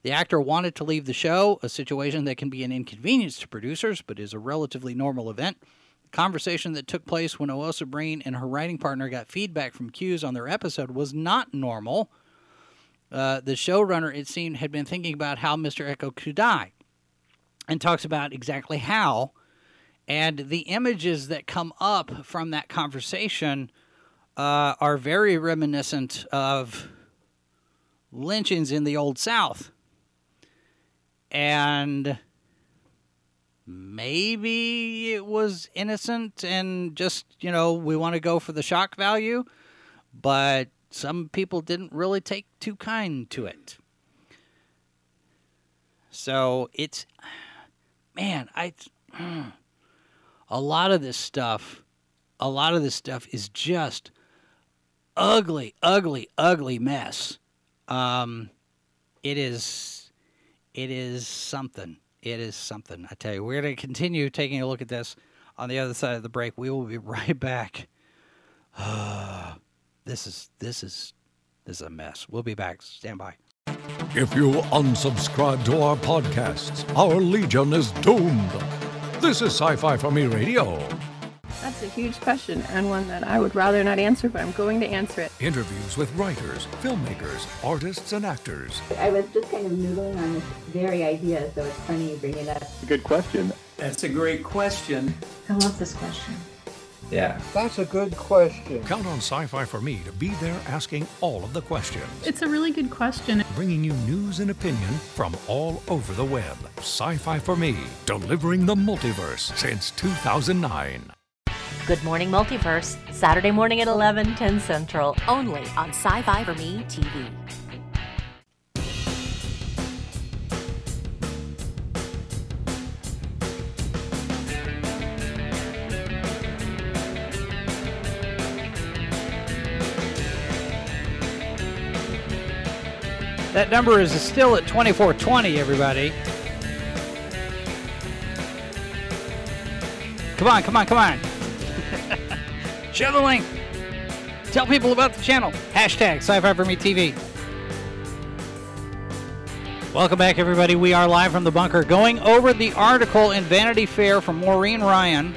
The 0.04 0.12
actor 0.12 0.40
wanted 0.40 0.76
to 0.76 0.84
leave 0.84 1.06
the 1.06 1.14
show, 1.14 1.60
a 1.62 1.70
situation 1.70 2.26
that 2.26 2.38
can 2.38 2.50
be 2.50 2.64
an 2.64 2.72
inconvenience 2.72 3.40
to 3.40 3.48
producers, 3.48 4.02
but 4.02 4.20
is 4.20 4.34
a 4.34 4.40
relatively 4.40 4.94
normal 4.94 5.30
event 5.30 5.58
The 6.04 6.10
conversation 6.10 6.74
that 6.74 6.88
took 6.88 7.06
place 7.06 7.38
when 7.40 7.50
Owusu 7.50 7.88
Breen 7.88 8.22
and 8.22 8.36
her 8.38 8.48
writing 8.48 8.78
partner 8.78 9.10
got 9.10 9.28
feedback 9.28 9.74
from 9.74 9.90
Cuse 9.90 10.24
on 10.24 10.34
their 10.34 10.48
episode 10.48 10.92
was 10.92 11.14
not 11.14 11.54
normal. 11.54 12.12
Uh, 13.12 13.42
the 13.42 13.54
showrunner, 13.54 14.14
it 14.16 14.28
seemed, 14.28 14.58
had 14.58 14.72
been 14.72 14.86
thinking 14.86 15.14
about 15.14 15.40
how 15.40 15.56
Mr. 15.56 15.94
Eko 15.94 16.16
could 16.16 16.36
die 16.36 16.72
and 17.68 17.82
talks 17.82 18.06
about 18.06 18.34
exactly 18.34 18.78
how. 18.78 19.32
And 20.08 20.50
the 20.50 20.60
images 20.60 21.28
that 21.28 21.48
come 21.48 21.74
up 21.80 22.26
from 22.26 22.52
that 22.52 22.70
conversation 22.70 23.70
uh, 24.38 24.76
are 24.80 24.98
very 24.98 25.38
reminiscent 25.38 26.26
of 26.32 26.88
lynchings 28.12 28.72
in 28.72 28.84
the 28.86 28.96
Old 28.96 29.18
South. 29.18 29.72
And 31.30 32.20
maybe 33.66 35.14
it 35.14 35.26
was 35.26 35.70
innocent 35.76 36.44
and 36.44 36.96
just, 36.96 37.26
you 37.42 37.52
know, 37.52 37.74
we 37.74 37.98
want 37.98 38.14
to 38.14 38.22
go 38.22 38.40
for 38.40 38.54
the 38.54 38.64
shock 38.64 38.96
value, 38.96 39.44
but 40.14 40.70
some 40.90 41.30
people 41.30 41.60
didn't 41.60 41.92
really 41.92 42.22
take 42.22 42.46
too 42.62 42.78
kind 42.78 43.30
to 43.32 43.46
it. 43.46 43.78
So 46.10 46.70
it's, 46.74 47.06
man, 48.16 48.50
I, 48.56 48.74
a 50.50 50.60
lot 50.60 50.92
of 50.92 51.02
this 51.02 51.18
stuff, 51.18 51.84
a 52.40 52.50
lot 52.50 52.74
of 52.74 52.84
this 52.84 52.96
stuff 52.96 53.28
is 53.32 53.50
just 53.50 54.12
ugly, 55.16 55.74
ugly, 55.82 56.30
ugly 56.38 56.80
mess. 56.80 57.40
Um, 57.88 58.50
it 59.24 59.38
is, 59.38 60.12
it 60.74 60.92
is 60.92 61.28
something 61.28 61.98
it 62.22 62.40
is 62.40 62.56
something. 62.56 63.08
I 63.10 63.16
tell 63.16 63.34
you, 63.34 63.44
we're 63.44 63.62
going 63.62 63.76
to 63.76 63.82
continue 63.82 64.30
taking 64.30 64.62
a 64.62 64.68
look 64.68 64.82
at 64.82 64.88
this 64.88 65.16
on 65.58 65.70
the 65.70 65.80
other 65.80 65.94
side 65.94 66.16
of 66.16 66.24
the 66.24 66.30
break. 66.30 66.54
We 66.58 66.70
will 66.70 66.84
be 66.84 66.98
right 66.98 67.40
back. 67.40 67.88
this 70.06 70.28
is 70.28 70.50
this 70.60 70.84
is 70.84 71.14
this 71.66 71.82
is 71.82 71.88
a 71.88 71.90
mess. 71.90 72.28
We'll 72.30 72.44
be 72.44 72.56
back. 72.56 72.82
Stand 72.82 73.18
by. 73.18 73.36
If 74.16 74.34
you 74.34 74.52
unsubscribe 74.72 75.64
to 75.66 75.82
our 75.82 75.98
podcasts, 75.98 76.86
our 76.98 77.16
legion 77.16 77.74
is 77.74 77.92
doomed. 77.92 78.77
This 79.20 79.42
is 79.42 79.60
Sci-Fi 79.60 79.98
for 79.98 80.12
Me 80.12 80.28
Radio. 80.28 80.78
That's 81.62 81.82
a 81.82 81.88
huge 81.88 82.22
question 82.22 82.62
and 82.70 82.88
one 82.88 83.08
that 83.08 83.24
I 83.24 83.40
would 83.40 83.56
rather 83.56 83.84
not 83.84 83.98
answer, 83.98 84.30
but 84.30 84.42
I'm 84.42 84.52
going 84.52 84.80
to 84.80 84.88
answer 84.88 85.22
it. 85.22 85.32
Interviews 85.40 85.98
with 85.98 86.14
writers, 86.16 86.68
filmmakers, 86.82 87.48
artists, 87.66 88.14
and 88.14 88.24
actors. 88.24 88.80
I 89.00 89.10
was 89.10 89.26
just 89.34 89.50
kind 89.50 89.66
of 89.66 89.72
noodling 89.72 90.18
on 90.18 90.34
this 90.34 90.44
very 90.68 91.04
idea, 91.04 91.52
so 91.56 91.64
it's 91.64 91.76
funny 91.82 92.12
you 92.12 92.18
bring 92.18 92.36
it 92.36 92.48
up. 92.48 92.62
A 92.84 92.86
good 92.86 93.04
question. 93.04 93.52
That's 93.78 94.04
a 94.04 94.10
great 94.10 94.44
question. 94.44 95.14
I 95.50 95.54
love 95.54 95.80
this 95.80 95.94
question. 95.94 96.36
Yeah. 97.10 97.40
That's 97.54 97.80
a 97.80 97.86
good 97.86 98.16
question. 98.18 98.84
Count 98.84 99.06
on 99.08 99.18
Sci 99.18 99.46
Fi 99.46 99.66
for 99.66 99.80
Me 99.80 100.02
to 100.06 100.12
be 100.12 100.30
there 100.42 100.60
asking 100.68 101.08
all 101.22 101.44
of 101.44 101.54
the 101.54 101.62
questions. 101.62 102.06
It's 102.26 102.42
a 102.42 102.48
really 102.48 102.72
good 102.72 102.90
question. 102.90 103.44
Bringing 103.56 103.84
you 103.84 103.94
news 103.94 104.40
and 104.40 104.52
opinion 104.52 104.94
from 105.16 105.36
all 105.48 105.82
over 105.88 106.14
the 106.14 106.26
web. 106.26 106.58
Sci 106.78 107.18
Fi 107.18 107.40
for 107.40 107.56
Me, 107.56 107.78
delivering 108.06 108.66
the 108.66 108.76
multiverse 108.76 109.56
since 109.58 109.92
2009. 109.92 111.12
Good 111.88 112.04
Morning 112.04 112.30
Multiverse, 112.30 112.98
Saturday 113.14 113.52
morning 113.52 113.80
at 113.80 113.88
11, 113.88 114.36
10 114.36 114.60
Central, 114.60 115.16
only 115.30 115.62
on 115.78 115.90
Sci 115.92 116.22
Fi 116.22 116.44
for 116.44 116.54
Me 116.56 116.84
TV. 116.90 117.30
That 133.58 133.72
number 133.72 134.00
is 134.00 134.12
still 134.12 134.56
at 134.56 134.68
2420, 134.68 135.58
everybody. 135.58 136.14
Come 140.38 140.48
on, 140.48 140.62
come 140.62 140.78
on, 140.78 140.86
come 140.86 141.00
on. 141.00 141.20
Share 142.94 143.12
the 143.12 143.20
link. 143.20 143.44
Tell 144.52 144.68
people 144.68 144.92
about 144.92 145.16
the 145.16 145.24
channel. 145.24 145.52
Hashtag 145.74 146.18
Sci-Fi 146.18 146.54
for 146.54 146.66
Me 146.66 146.76
TV. 146.76 147.18
Welcome 149.92 150.20
back, 150.20 150.38
everybody. 150.38 150.76
We 150.76 150.94
are 150.94 151.08
live 151.08 151.32
from 151.32 151.44
the 151.44 151.50
bunker, 151.50 151.84
going 151.84 152.20
over 152.20 152.54
the 152.54 152.74
article 152.74 153.32
in 153.32 153.44
Vanity 153.46 153.88
Fair 153.88 154.22
from 154.22 154.36
Maureen 154.36 154.82
Ryan, 154.82 155.34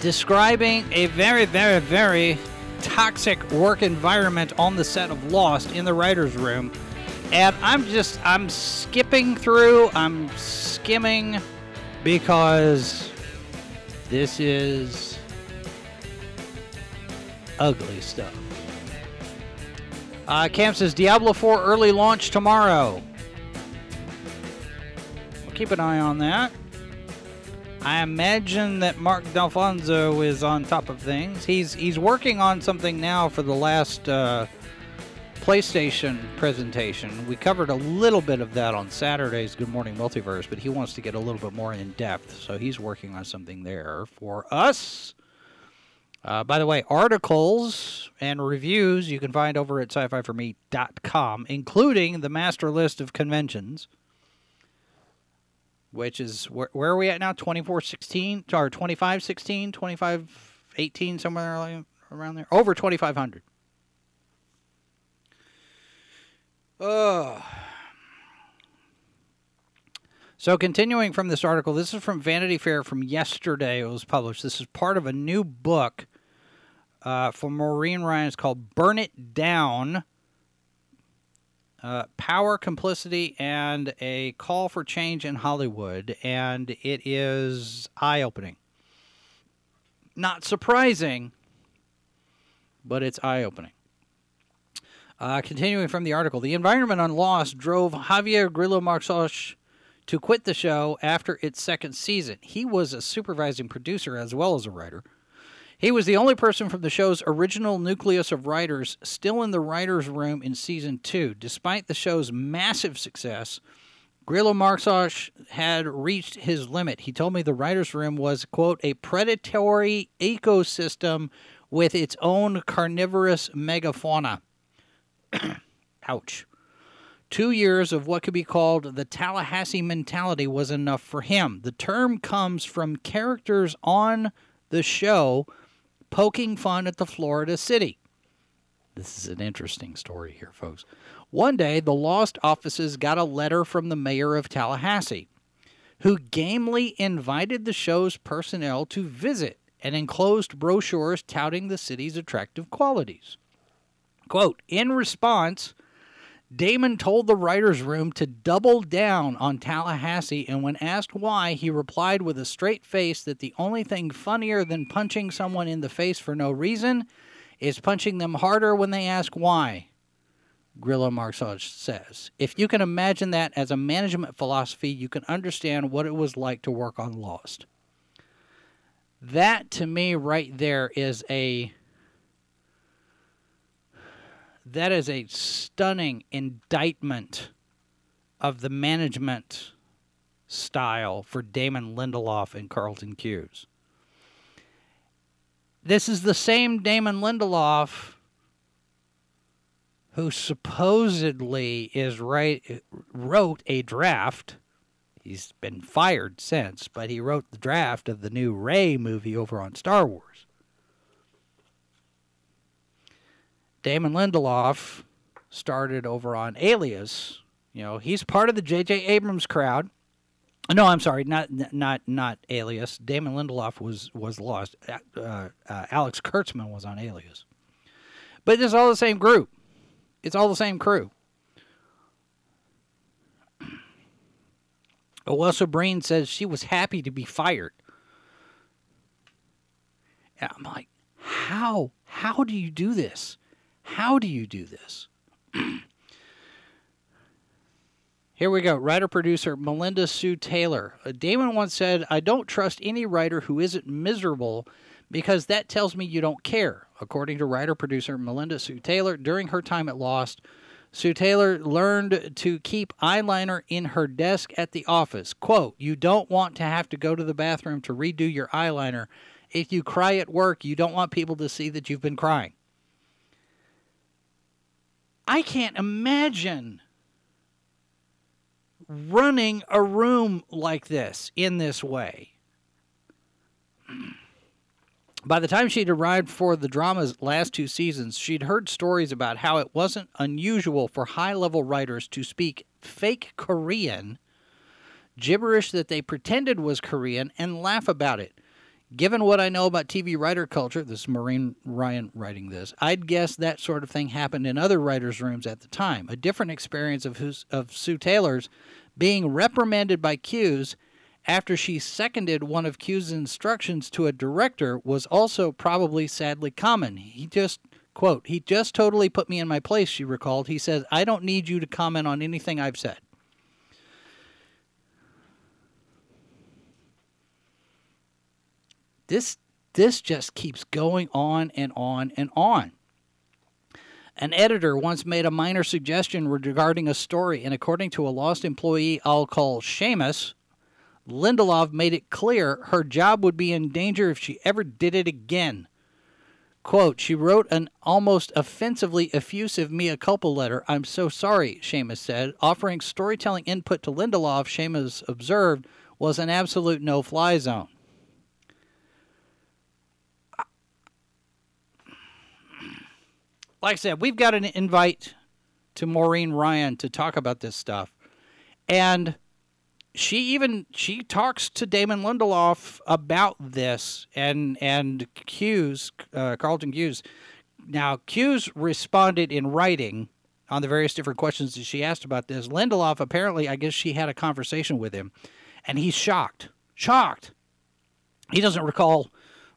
describing 0.00 0.84
a 0.92 1.06
very, 1.06 1.46
very, 1.46 1.80
very 1.80 2.38
toxic 2.84 3.42
work 3.50 3.82
environment 3.82 4.52
on 4.58 4.76
the 4.76 4.84
set 4.84 5.10
of 5.10 5.32
Lost 5.32 5.72
in 5.72 5.84
the 5.84 5.94
writers' 5.94 6.36
room. 6.36 6.70
And 7.32 7.56
I'm 7.62 7.84
just, 7.86 8.20
I'm 8.24 8.48
skipping 8.48 9.34
through, 9.34 9.90
I'm 9.94 10.28
skimming 10.36 11.40
because 12.04 13.10
this 14.10 14.38
is 14.38 15.18
ugly 17.58 18.00
stuff. 18.00 18.36
Uh, 20.28 20.48
Cam 20.52 20.74
says 20.74 20.94
Diablo 20.94 21.32
4 21.32 21.62
early 21.62 21.90
launch 21.90 22.30
tomorrow. 22.30 23.02
We'll 25.44 25.54
keep 25.54 25.70
an 25.70 25.80
eye 25.80 25.98
on 25.98 26.18
that. 26.18 26.52
I 27.84 28.02
imagine 28.02 28.78
that 28.78 28.98
Mark 28.98 29.30
D'Alfonso 29.34 30.22
is 30.22 30.42
on 30.42 30.64
top 30.64 30.88
of 30.88 31.00
things. 31.00 31.44
He's 31.44 31.74
he's 31.74 31.98
working 31.98 32.40
on 32.40 32.62
something 32.62 32.98
now 32.98 33.28
for 33.28 33.42
the 33.42 33.54
last 33.54 34.08
uh, 34.08 34.46
PlayStation 35.42 36.18
presentation. 36.38 37.26
We 37.26 37.36
covered 37.36 37.68
a 37.68 37.74
little 37.74 38.22
bit 38.22 38.40
of 38.40 38.54
that 38.54 38.74
on 38.74 38.88
Saturday's 38.88 39.54
Good 39.54 39.68
Morning 39.68 39.94
Multiverse, 39.96 40.48
but 40.48 40.58
he 40.58 40.70
wants 40.70 40.94
to 40.94 41.02
get 41.02 41.14
a 41.14 41.18
little 41.18 41.38
bit 41.38 41.52
more 41.52 41.74
in 41.74 41.90
depth, 41.92 42.40
so 42.40 42.56
he's 42.56 42.80
working 42.80 43.14
on 43.14 43.26
something 43.26 43.64
there 43.64 44.06
for 44.06 44.46
us. 44.50 45.14
Uh, 46.24 46.42
by 46.42 46.58
the 46.58 46.64
way, 46.64 46.84
articles 46.88 48.10
and 48.18 48.42
reviews 48.42 49.10
you 49.10 49.20
can 49.20 49.30
find 49.30 49.58
over 49.58 49.78
at 49.80 49.94
sci-fi4me.com, 49.94 51.44
including 51.50 52.22
the 52.22 52.30
master 52.30 52.70
list 52.70 53.02
of 53.02 53.12
conventions, 53.12 53.88
which 55.94 56.20
is 56.20 56.46
where, 56.50 56.68
where 56.72 56.90
are 56.90 56.96
we 56.96 57.08
at 57.08 57.20
now? 57.20 57.32
2416 57.32 58.44
or 58.52 58.68
2516, 58.68 59.72
2518, 59.72 61.18
somewhere 61.18 61.84
around 62.10 62.34
there, 62.34 62.46
over 62.50 62.74
2500. 62.74 63.42
Ugh. 66.80 67.42
So, 70.36 70.58
continuing 70.58 71.12
from 71.12 71.28
this 71.28 71.44
article, 71.44 71.72
this 71.72 71.94
is 71.94 72.02
from 72.02 72.20
Vanity 72.20 72.58
Fair 72.58 72.84
from 72.84 73.02
yesterday. 73.02 73.80
It 73.80 73.86
was 73.86 74.04
published. 74.04 74.42
This 74.42 74.60
is 74.60 74.66
part 74.66 74.98
of 74.98 75.06
a 75.06 75.12
new 75.12 75.42
book 75.42 76.06
uh, 77.02 77.32
Maureen 77.42 78.02
Ryan. 78.02 78.26
It's 78.26 78.36
called 78.36 78.74
Burn 78.74 78.98
It 78.98 79.32
Down 79.32 80.04
uh, 81.84 82.04
Power, 82.16 82.56
Complicity, 82.56 83.36
and 83.38 83.92
a 84.00 84.32
Call 84.32 84.70
for 84.70 84.82
Change 84.84 85.26
in 85.26 85.36
Hollywood. 85.36 86.16
And 86.22 86.70
it 86.82 87.06
is 87.06 87.90
eye 87.98 88.22
opening. 88.22 88.56
Not 90.16 90.44
surprising, 90.44 91.32
but 92.84 93.02
it's 93.02 93.20
eye 93.22 93.44
opening. 93.44 93.72
Uh, 95.20 95.42
continuing 95.42 95.88
from 95.88 96.04
the 96.04 96.12
article, 96.14 96.40
the 96.40 96.54
environment 96.54 97.02
on 97.02 97.12
Lost 97.12 97.58
drove 97.58 97.92
Javier 97.92 98.50
Grillo 98.50 98.80
Marxuach 98.80 99.54
to 100.06 100.18
quit 100.18 100.44
the 100.44 100.54
show 100.54 100.98
after 101.02 101.38
its 101.42 101.62
second 101.62 101.94
season. 101.94 102.38
He 102.40 102.64
was 102.64 102.94
a 102.94 103.02
supervising 103.02 103.68
producer 103.68 104.16
as 104.16 104.34
well 104.34 104.54
as 104.54 104.64
a 104.64 104.70
writer. 104.70 105.02
He 105.78 105.90
was 105.90 106.06
the 106.06 106.16
only 106.16 106.34
person 106.34 106.68
from 106.68 106.82
the 106.82 106.90
show's 106.90 107.22
original 107.26 107.78
nucleus 107.78 108.32
of 108.32 108.46
writers 108.46 108.96
still 109.02 109.42
in 109.42 109.50
the 109.50 109.60
writer's 109.60 110.08
room 110.08 110.42
in 110.42 110.54
season 110.54 110.98
two. 111.02 111.34
Despite 111.34 111.86
the 111.86 111.94
show's 111.94 112.32
massive 112.32 112.98
success, 112.98 113.60
Grillo 114.26 114.54
Marxuach 114.54 115.30
had 115.50 115.86
reached 115.86 116.36
his 116.36 116.68
limit. 116.68 117.00
He 117.00 117.12
told 117.12 117.34
me 117.34 117.42
the 117.42 117.52
writer's 117.52 117.92
room 117.92 118.16
was, 118.16 118.46
quote, 118.46 118.80
a 118.82 118.94
predatory 118.94 120.08
ecosystem 120.18 121.28
with 121.70 121.94
its 121.94 122.16
own 122.22 122.62
carnivorous 122.66 123.50
megafauna. 123.50 124.40
Ouch. 126.08 126.46
Two 127.28 127.50
years 127.50 127.92
of 127.92 128.06
what 128.06 128.22
could 128.22 128.32
be 128.32 128.44
called 128.44 128.96
the 128.96 129.04
Tallahassee 129.04 129.82
mentality 129.82 130.46
was 130.46 130.70
enough 130.70 131.02
for 131.02 131.22
him. 131.22 131.60
The 131.62 131.72
term 131.72 132.18
comes 132.18 132.64
from 132.64 132.96
characters 132.96 133.74
on 133.82 134.30
the 134.70 134.82
show 134.82 135.46
poking 136.10 136.56
fun 136.56 136.86
at 136.86 136.96
the 136.96 137.06
Florida 137.06 137.56
city. 137.56 137.98
This 138.94 139.18
is 139.18 139.28
an 139.28 139.40
interesting 139.40 139.96
story 139.96 140.32
here, 140.38 140.52
folks. 140.52 140.84
One 141.30 141.56
day, 141.56 141.80
the 141.80 141.94
Lost 141.94 142.38
offices 142.42 142.96
got 142.96 143.18
a 143.18 143.24
letter 143.24 143.64
from 143.64 143.88
the 143.88 143.96
mayor 143.96 144.36
of 144.36 144.48
Tallahassee, 144.48 145.28
who 146.00 146.18
gamely 146.18 146.94
invited 146.98 147.64
the 147.64 147.72
show's 147.72 148.16
personnel 148.16 148.86
to 148.86 149.02
visit 149.08 149.58
and 149.82 149.96
enclosed 149.96 150.58
brochures 150.58 151.22
touting 151.22 151.68
the 151.68 151.78
city's 151.78 152.16
attractive 152.16 152.70
qualities. 152.70 153.36
Quote, 154.28 154.62
in 154.68 154.92
response, 154.92 155.74
Damon 156.54 156.98
told 156.98 157.26
the 157.26 157.36
writer's 157.36 157.82
room 157.82 158.12
to 158.12 158.26
double 158.26 158.82
down 158.82 159.36
on 159.36 159.58
Tallahassee, 159.58 160.48
and 160.48 160.62
when 160.62 160.76
asked 160.76 161.14
why, 161.14 161.54
he 161.54 161.70
replied 161.70 162.22
with 162.22 162.38
a 162.38 162.44
straight 162.44 162.84
face 162.84 163.22
that 163.22 163.38
the 163.38 163.54
only 163.58 163.82
thing 163.82 164.10
funnier 164.10 164.64
than 164.64 164.86
punching 164.86 165.30
someone 165.30 165.68
in 165.68 165.80
the 165.80 165.88
face 165.88 166.18
for 166.18 166.34
no 166.34 166.50
reason 166.50 167.06
is 167.58 167.80
punching 167.80 168.18
them 168.18 168.34
harder 168.34 168.74
when 168.74 168.90
they 168.90 169.06
ask 169.06 169.34
why. 169.34 169.88
Grillo 170.78 171.10
Marxuach 171.10 171.74
says. 171.74 172.30
If 172.38 172.58
you 172.58 172.68
can 172.68 172.80
imagine 172.80 173.30
that 173.30 173.52
as 173.56 173.70
a 173.70 173.76
management 173.76 174.36
philosophy, 174.36 174.90
you 174.90 175.08
can 175.08 175.24
understand 175.28 175.90
what 175.90 176.06
it 176.06 176.14
was 176.14 176.36
like 176.36 176.62
to 176.62 176.70
work 176.70 176.98
on 176.98 177.12
Lost. 177.12 177.66
That 179.22 179.70
to 179.72 179.86
me 179.86 180.14
right 180.14 180.56
there 180.56 180.90
is 180.94 181.24
a 181.30 181.72
that 184.74 184.92
is 184.92 185.08
a 185.08 185.26
stunning 185.28 186.24
indictment 186.30 187.50
of 188.40 188.60
the 188.60 188.68
management 188.68 189.72
style 190.46 191.22
for 191.22 191.42
Damon 191.42 191.96
Lindelof 191.96 192.54
and 192.54 192.68
Carlton 192.68 193.14
Cuse. 193.14 193.66
This 195.82 196.08
is 196.08 196.22
the 196.22 196.34
same 196.34 196.82
Damon 196.82 197.20
Lindelof 197.20 198.14
who 200.12 200.30
supposedly 200.30 201.90
is 201.92 202.20
right 202.20 202.82
wrote 203.12 203.62
a 203.66 203.82
draft. 203.82 204.56
He's 205.22 205.52
been 205.60 205.80
fired 205.80 206.40
since, 206.40 206.88
but 206.88 207.10
he 207.10 207.20
wrote 207.20 207.50
the 207.50 207.58
draft 207.58 208.08
of 208.08 208.20
the 208.20 208.30
new 208.30 208.52
Rey 208.52 208.96
movie 208.96 209.36
over 209.36 209.60
on 209.60 209.74
Star 209.74 210.06
Wars. 210.06 210.33
Damon 213.84 214.14
Lindelof 214.14 215.04
started 215.50 216.06
over 216.06 216.34
on 216.34 216.56
Alias. 216.58 217.42
You 217.74 217.82
know, 217.82 217.98
he's 217.98 218.24
part 218.24 218.48
of 218.48 218.54
the 218.56 218.62
J.J. 218.62 219.04
Abrams 219.06 219.46
crowd. 219.46 219.90
No, 220.72 220.86
I'm 220.86 221.00
sorry, 221.00 221.24
not 221.24 221.48
not 221.74 222.00
not 222.06 222.38
Alias. 222.48 222.96
Damon 222.96 223.34
Lindelof 223.34 223.82
was 223.82 224.10
was 224.14 224.40
lost. 224.40 224.74
Uh, 224.88 225.50
uh, 225.68 225.86
Alex 225.90 226.22
Kurtzman 226.22 226.70
was 226.70 226.86
on 226.86 226.98
Alias, 226.98 227.44
but 228.46 228.58
it's 228.58 228.72
all 228.72 228.88
the 228.88 228.96
same 228.96 229.18
group. 229.18 229.50
It's 230.22 230.34
all 230.34 230.48
the 230.48 230.56
same 230.56 230.78
crew. 230.78 231.10
Elissa 235.26 235.66
Breen 235.66 236.00
says 236.00 236.30
she 236.30 236.46
was 236.46 236.62
happy 236.64 237.02
to 237.02 237.10
be 237.10 237.24
fired. 237.24 237.72
And 240.40 240.50
I'm 240.56 240.62
like, 240.62 240.88
how? 241.18 241.90
How 242.06 242.44
do 242.44 242.56
you 242.56 242.70
do 242.70 242.94
this? 242.94 243.36
How 243.84 244.18
do 244.18 244.26
you 244.26 244.46
do 244.46 244.64
this? 244.64 245.08
Here 248.34 248.50
we 248.50 248.62
go. 248.62 248.74
Writer 248.74 249.06
producer 249.06 249.56
Melinda 249.56 250.08
Hsu 250.08 250.34
Taylor. 250.34 250.94
Damon 251.18 251.54
once 251.54 251.72
said, 251.72 252.04
I 252.10 252.18
don't 252.18 252.48
trust 252.48 252.80
any 252.82 253.06
writer 253.06 253.42
who 253.42 253.60
isn't 253.60 253.86
miserable 253.86 254.66
because 255.10 255.46
that 255.46 255.68
tells 255.68 255.94
me 255.94 256.04
you 256.04 256.20
don't 256.20 256.42
care. 256.42 256.88
According 257.00 257.38
to 257.38 257.44
writer 257.44 257.76
producer 257.76 258.18
Melinda 258.18 258.58
Hsu 258.58 258.80
Taylor, 258.80 259.16
during 259.16 259.48
her 259.48 259.62
time 259.62 259.88
at 259.88 259.96
Lost, 259.96 260.40
Hsu 260.90 261.14
Taylor 261.14 261.58
learned 261.58 262.32
to 262.36 262.58
keep 262.60 262.92
eyeliner 263.00 263.62
in 263.68 263.84
her 263.84 264.06
desk 264.06 264.52
at 264.56 264.72
the 264.72 264.84
office. 264.86 265.34
Quote, 265.34 265.74
You 265.78 265.94
don't 265.94 266.30
want 266.30 266.56
to 266.56 266.62
have 266.64 266.88
to 266.88 266.96
go 266.96 267.14
to 267.14 267.22
the 267.22 267.34
bathroom 267.34 267.80
to 267.82 267.94
redo 267.94 268.32
your 268.32 268.48
eyeliner. 268.48 269.06
If 269.50 269.72
you 269.72 269.82
cry 269.82 270.16
at 270.16 270.30
work, 270.30 270.64
you 270.64 270.74
don't 270.74 270.92
want 270.92 271.12
people 271.12 271.36
to 271.36 271.48
see 271.48 271.68
that 271.68 271.88
you've 271.88 272.00
been 272.00 272.16
crying. 272.16 272.54
I 275.26 275.42
can't 275.42 275.76
imagine 275.76 276.80
running 278.88 279.62
a 279.68 279.82
room 279.82 280.44
like 280.50 280.88
this 280.88 281.32
in 281.36 281.58
this 281.58 281.82
way. 281.82 282.34
By 285.26 285.40
the 285.40 285.48
time 285.48 285.68
she'd 285.68 285.88
arrived 285.88 286.28
for 286.28 286.54
the 286.54 286.68
drama's 286.68 287.20
last 287.22 287.54
two 287.54 287.66
seasons, 287.66 288.18
she'd 288.18 288.42
heard 288.42 288.68
stories 288.68 289.10
about 289.10 289.38
how 289.38 289.56
it 289.56 289.70
wasn't 289.72 290.10
unusual 290.18 290.86
for 290.86 291.06
high 291.06 291.32
level 291.32 291.62
writers 291.64 292.06
to 292.08 292.22
speak 292.22 292.66
fake 292.82 293.32
Korean, 293.36 294.18
gibberish 295.18 295.70
that 295.70 295.88
they 295.88 296.02
pretended 296.02 296.60
was 296.60 296.80
Korean, 296.82 297.32
and 297.38 297.62
laugh 297.62 297.88
about 297.88 298.20
it. 298.20 298.38
Given 298.96 299.24
what 299.24 299.40
I 299.40 299.48
know 299.48 299.66
about 299.66 299.88
TV 299.88 300.16
writer 300.16 300.46
culture, 300.46 300.84
this 300.84 301.00
is 301.00 301.08
Maureen 301.08 301.56
Ryan 301.64 302.12
writing 302.14 302.50
this, 302.50 302.74
I'd 302.78 303.08
guess 303.08 303.34
that 303.36 303.58
sort 303.58 303.82
of 303.82 303.90
thing 303.90 304.08
happened 304.08 304.46
in 304.46 304.56
other 304.56 304.80
writers' 304.80 305.20
rooms 305.20 305.46
at 305.46 305.60
the 305.60 305.68
time. 305.68 306.06
A 306.08 306.16
different 306.16 306.52
experience 306.52 307.04
of, 307.04 307.16
who's, 307.16 307.44
of 307.50 307.72
Hsu 307.72 307.98
Taylor's 307.98 308.48
being 308.96 309.26
reprimanded 309.26 310.00
by 310.00 310.16
Cuse 310.16 310.76
after 311.26 311.56
she 311.56 311.78
seconded 311.80 312.44
one 312.44 312.66
of 312.66 312.78
Cuse' 312.78 313.10
instructions 313.10 313.90
to 313.90 314.06
a 314.06 314.12
director 314.12 314.78
was 314.84 315.06
also 315.06 315.50
probably 315.50 316.06
sadly 316.06 316.52
common. 316.52 316.98
He 316.98 317.26
just, 317.26 317.60
quote, 317.94 318.26
he 318.28 318.38
just 318.38 318.76
totally 318.76 319.08
put 319.08 319.28
me 319.28 319.40
in 319.40 319.48
my 319.48 319.58
place, 319.58 319.88
she 319.88 320.04
recalled. 320.04 320.46
He 320.46 320.58
says, 320.58 320.84
I 320.92 321.04
don't 321.04 321.24
need 321.24 321.48
you 321.48 321.58
to 321.58 321.66
comment 321.66 322.06
on 322.06 322.22
anything 322.22 322.60
I've 322.60 322.76
said. 322.76 322.98
This 329.06 329.38
this 329.74 330.00
just 330.00 330.34
keeps 330.34 330.64
going 330.64 331.08
on 331.12 331.50
and 331.56 331.72
on 331.74 332.12
and 332.16 332.30
on. 332.36 332.72
An 334.16 334.32
editor 334.32 334.76
once 334.76 335.04
made 335.04 335.26
a 335.26 335.30
minor 335.30 335.64
suggestion 335.64 336.28
regarding 336.28 336.86
a 336.86 336.94
story, 336.94 337.42
and 337.42 337.52
according 337.52 337.90
to 337.90 338.06
a 338.06 338.10
lost 338.10 338.44
employee 338.44 339.00
I'll 339.04 339.26
call 339.26 339.60
Seamus, 339.60 340.34
Lindelof 341.08 341.72
made 341.72 341.92
it 341.92 342.10
clear 342.10 342.60
her 342.66 342.84
job 342.84 343.24
would 343.24 343.36
be 343.36 343.52
in 343.52 343.70
danger 343.70 344.10
if 344.10 344.18
she 344.18 344.38
ever 344.44 344.62
did 344.62 344.94
it 344.94 345.08
again. 345.08 345.66
Quote, 346.62 346.98
she 346.98 347.14
wrote 347.14 347.46
an 347.50 347.68
almost 347.82 348.32
offensively 348.34 349.10
effusive 349.12 349.70
mea 349.70 349.96
culpa 349.98 350.28
letter. 350.28 350.64
I'm 350.66 350.84
so 350.84 351.10
sorry, 351.10 351.60
Seamus 351.62 351.98
said. 351.98 352.32
Offering 352.40 352.80
storytelling 352.80 353.44
input 353.44 353.82
to 353.82 353.92
Lindelof, 353.92 354.46
Seamus 354.46 355.06
observed, 355.06 355.66
was 355.98 356.18
an 356.18 356.30
absolute 356.30 356.80
no 356.80 357.02
fly 357.02 357.36
zone. 357.36 357.68
Like 363.64 363.72
I 363.72 363.76
said, 363.76 364.02
we've 364.02 364.14
got 364.14 364.34
an 364.34 364.44
invite 364.44 365.14
to 365.76 365.86
Maureen 365.86 366.32
Ryan 366.32 366.76
to 366.76 366.90
talk 366.90 367.16
about 367.16 367.40
this 367.40 367.56
stuff. 367.56 367.94
And 368.68 369.16
she 369.94 370.18
even 370.34 370.66
she 370.74 371.02
talks 371.02 371.48
to 371.48 371.64
Damon 371.64 372.02
Lindelof 372.02 372.80
about 372.86 373.36
this 373.40 374.06
and 374.14 374.58
and 374.60 375.06
Cuse 375.14 375.92
uh, 376.12 376.36
Carlton 376.36 376.72
Cuse. 376.72 377.02
Now 377.66 378.00
Cuse 378.04 378.54
responded 378.54 379.32
in 379.32 379.46
writing 379.46 380.10
on 380.50 380.60
the 380.60 380.68
various 380.68 380.92
different 380.92 381.18
questions 381.18 381.54
that 381.54 381.64
she 381.64 381.82
asked 381.82 382.04
about 382.04 382.28
this. 382.28 382.48
Lindelof 382.48 383.00
apparently, 383.00 383.48
I 383.48 383.56
guess 383.56 383.72
she 383.72 383.94
had 383.94 384.10
a 384.10 384.14
conversation 384.14 384.76
with 384.76 384.92
him, 384.92 385.10
and 385.66 385.78
he's 385.78 385.94
shocked, 385.94 386.50
shocked. 386.74 387.30
He 388.30 388.42
doesn't 388.42 388.62
recall 388.62 389.10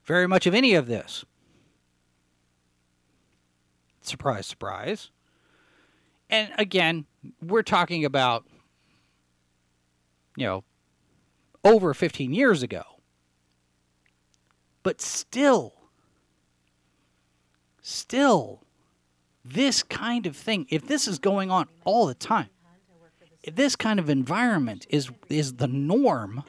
very 0.05 0.29
much 0.29 0.47
of 0.47 0.53
any 0.53 0.75
of 0.75 0.87
this. 0.87 1.25
Surprise, 4.07 4.47
surprise. 4.47 5.11
And 6.29 6.51
again, 6.57 7.05
we're 7.41 7.63
talking 7.63 8.03
about 8.03 8.45
you 10.37 10.45
know, 10.45 10.63
over 11.65 11.93
15 11.93 12.33
years 12.33 12.63
ago. 12.63 12.83
But 14.83 15.01
still, 15.01 15.73
still, 17.81 18.61
this 19.43 19.83
kind 19.83 20.25
of 20.25 20.37
thing, 20.37 20.67
if 20.69 20.87
this 20.87 21.09
is 21.09 21.19
going 21.19 21.51
on 21.51 21.67
all 21.83 22.05
the 22.05 22.13
time, 22.13 22.49
if 23.43 23.55
this 23.55 23.75
kind 23.75 23.99
of 23.99 24.09
environment 24.09 24.85
is 24.89 25.09
is 25.29 25.55
the 25.55 25.67
norm, 25.67 26.43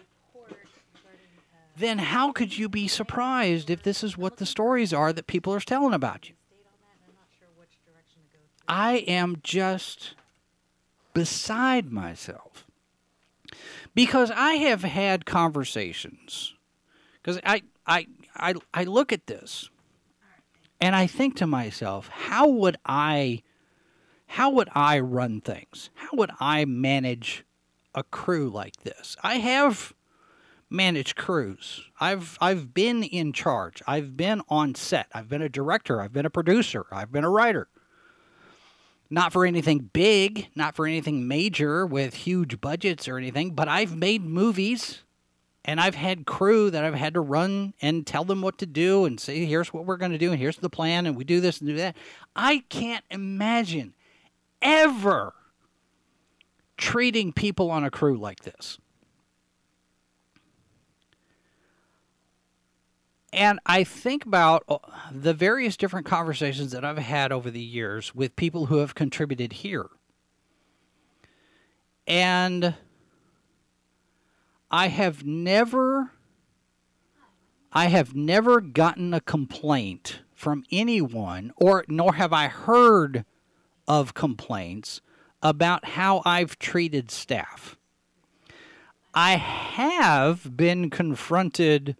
then 1.77 1.99
how 1.99 2.33
could 2.33 2.59
you 2.59 2.69
be 2.69 2.87
surprised 2.87 3.71
if 3.71 3.83
this 3.83 4.05
is 4.05 4.19
what 4.19 4.37
the 4.37 4.47
stories 4.47 4.93
are 4.93 5.13
that 5.13 5.27
people 5.27 5.55
are 5.55 5.61
telling 5.61 5.95
about 5.95 6.29
you? 6.29 6.35
I 8.69 8.99
am 9.09 9.39
just 9.43 10.14
beside 11.14 11.91
myself 11.91 12.66
because 13.95 14.31
I 14.31 14.53
have 14.55 14.83
had 14.83 15.25
conversations 15.25 16.55
because 17.21 17.41
I, 17.45 17.62
I 17.87 18.07
I 18.37 18.55
I 18.73 18.85
look 18.85 19.12
at 19.12 19.27
this 19.27 19.71
and 20.81 20.95
I 20.95 21.07
think 21.07 21.37
to 21.37 21.47
myself, 21.47 22.09
how 22.09 22.47
would 22.47 22.77
I 22.87 23.43
how 24.27 24.51
would 24.51 24.69
I 24.75 25.01
run 25.01 25.41
things? 25.41 25.91
How 25.95 26.11
would 26.12 26.31
I 26.39 26.66
manage 26.66 27.45
a 27.95 28.03
crew 28.03 28.51
like 28.51 28.77
this? 28.83 29.16
I 29.23 29.37
have 29.37 29.95
managed 30.71 31.16
crews. 31.16 31.83
I've 31.99 32.37
I've 32.41 32.75
been 32.75 33.03
in 33.03 33.33
charge. 33.33 33.83
I've 33.87 34.16
been 34.16 34.43
on 34.49 34.75
set. 34.75 35.09
I've 35.12 35.29
been 35.29 35.43
a 35.43 35.49
director. 35.49 36.01
I've 36.01 36.12
been 36.12 36.27
a 36.27 36.31
producer. 36.31 36.85
I've 36.93 37.11
been 37.11 37.25
a 37.25 37.31
writer. 37.31 37.69
Not 39.11 39.33
for 39.33 39.47
anything 39.47 39.91
big, 39.93 40.49
not 40.55 40.77
for 40.77 40.87
anything 40.87 41.27
major 41.27 41.87
with 41.87 42.15
huge 42.15 42.61
budgets 42.61 43.09
or 43.09 43.17
anything, 43.17 43.53
but 43.53 43.69
I've 43.69 43.97
made 43.97 44.23
movies 44.23 45.03
and 45.65 45.81
I've 45.81 45.95
had 45.95 46.27
crew 46.27 46.71
that 46.71 46.85
I've 46.85 46.95
had 46.95 47.15
to 47.15 47.21
run 47.21 47.75
and 47.81 48.07
tell 48.07 48.25
them 48.25 48.43
what 48.43 48.59
to 48.59 48.67
do 48.67 49.05
and 49.05 49.19
say, 49.19 49.45
here's 49.45 49.73
what 49.73 49.87
we're 49.87 49.97
going 49.97 50.13
to 50.13 50.19
do 50.19 50.31
and 50.31 50.41
here's 50.41 50.57
the 50.57 50.71
plan 50.71 51.07
and 51.07 51.17
we 51.17 51.25
do 51.25 51.41
this 51.41 51.61
and 51.61 51.69
do 51.69 51.77
that. 51.77 51.97
I 52.37 52.65
can't 52.69 53.05
imagine 53.11 53.95
ever 54.61 55.35
treating 56.77 57.33
people 57.33 57.71
on 57.71 57.85
a 57.85 57.91
crew 57.91 58.17
like 58.17 58.41
this. 58.41 58.79
And 63.33 63.61
I 63.66 63.85
think 63.85 64.24
about 64.24 64.64
uh, 64.68 64.79
the 65.12 65.35
various 65.35 65.76
different 65.76 66.07
conversations 66.07 66.72
that 66.72 66.85
I've 66.85 66.99
had 66.99 67.31
over 67.31 67.51
the 67.51 67.61
years 67.61 68.14
with 68.14 68.37
people 68.37 68.66
who 68.66 68.79
have 68.79 68.95
contributed 68.95 69.55
here. 69.55 69.89
And 72.07 72.74
I 74.70 74.89
have 74.89 75.24
never 75.24 76.12
I 77.70 77.87
have 77.87 78.14
never 78.14 78.62
gotten 78.62 79.12
a 79.12 79.20
complaint 79.20 80.20
from 80.33 80.64
anyone 80.72 81.53
or 81.57 81.85
nor 81.87 82.14
have 82.14 82.33
I 82.33 82.49
heard 82.49 83.26
of 83.87 84.14
complaints 84.14 85.03
about 85.43 85.85
how 85.85 86.22
I've 86.24 86.59
treated 86.59 87.11
staff. 87.11 87.76
I 89.14 89.33
have 89.37 90.57
been 90.57 90.91
confronted 90.91 91.97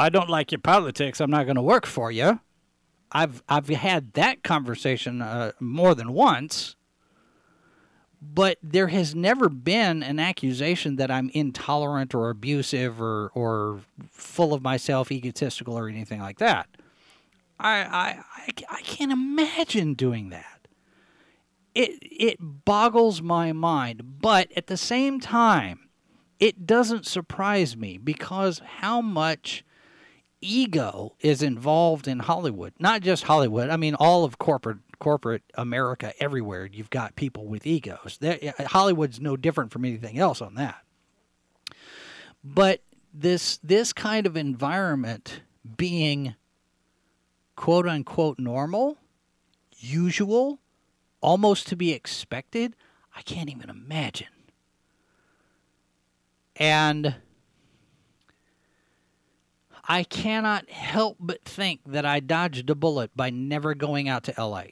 I 0.00 0.08
don't 0.08 0.30
like 0.30 0.50
your 0.50 0.60
politics. 0.60 1.20
I'm 1.20 1.30
not 1.30 1.44
going 1.44 1.56
to 1.56 1.62
work 1.62 1.84
for 1.84 2.10
you. 2.10 2.40
I've 3.12 3.42
I've 3.48 3.68
had 3.68 4.14
that 4.14 4.42
conversation 4.42 5.20
uh, 5.20 5.52
more 5.60 5.94
than 5.94 6.14
once, 6.14 6.74
but 8.22 8.56
there 8.62 8.86
has 8.88 9.14
never 9.14 9.50
been 9.50 10.02
an 10.02 10.18
accusation 10.18 10.96
that 10.96 11.10
I'm 11.10 11.30
intolerant 11.34 12.14
or 12.14 12.30
abusive 12.30 13.00
or 13.00 13.30
or 13.34 13.80
full 14.08 14.54
of 14.54 14.62
myself, 14.62 15.12
egotistical, 15.12 15.78
or 15.78 15.86
anything 15.88 16.20
like 16.20 16.38
that. 16.38 16.68
I 17.58 17.82
I 17.82 18.24
I, 18.36 18.48
I 18.70 18.80
can't 18.82 19.12
imagine 19.12 19.92
doing 19.92 20.30
that. 20.30 20.66
It 21.74 21.98
it 22.00 22.38
boggles 22.40 23.20
my 23.20 23.52
mind, 23.52 24.20
but 24.20 24.50
at 24.56 24.66
the 24.68 24.78
same 24.78 25.20
time, 25.20 25.90
it 26.38 26.66
doesn't 26.66 27.06
surprise 27.06 27.76
me 27.76 27.98
because 27.98 28.62
how 28.78 29.02
much 29.02 29.62
ego 30.40 31.14
is 31.20 31.42
involved 31.42 32.08
in 32.08 32.20
Hollywood. 32.20 32.74
Not 32.78 33.02
just 33.02 33.24
Hollywood. 33.24 33.70
I 33.70 33.76
mean, 33.76 33.94
all 33.94 34.24
of 34.24 34.38
corporate 34.38 34.78
corporate 34.98 35.42
America 35.54 36.12
everywhere. 36.20 36.68
You've 36.70 36.90
got 36.90 37.16
people 37.16 37.46
with 37.46 37.66
egos. 37.66 38.18
They're, 38.20 38.54
Hollywood's 38.66 39.20
no 39.20 39.36
different 39.36 39.72
from 39.72 39.84
anything 39.84 40.18
else 40.18 40.40
on 40.40 40.54
that. 40.54 40.82
But 42.44 42.82
this 43.12 43.58
this 43.62 43.92
kind 43.92 44.26
of 44.26 44.36
environment 44.36 45.42
being 45.76 46.34
quote 47.56 47.86
unquote 47.86 48.38
normal, 48.38 48.98
usual, 49.78 50.60
almost 51.20 51.66
to 51.68 51.76
be 51.76 51.92
expected, 51.92 52.76
I 53.14 53.22
can't 53.22 53.50
even 53.50 53.68
imagine. 53.68 54.28
And 56.56 57.16
I 59.92 60.04
cannot 60.04 60.70
help 60.70 61.16
but 61.18 61.44
think 61.44 61.80
that 61.84 62.06
I 62.06 62.20
dodged 62.20 62.70
a 62.70 62.76
bullet 62.76 63.10
by 63.16 63.30
never 63.30 63.74
going 63.74 64.08
out 64.08 64.22
to 64.22 64.34
LA. 64.38 64.66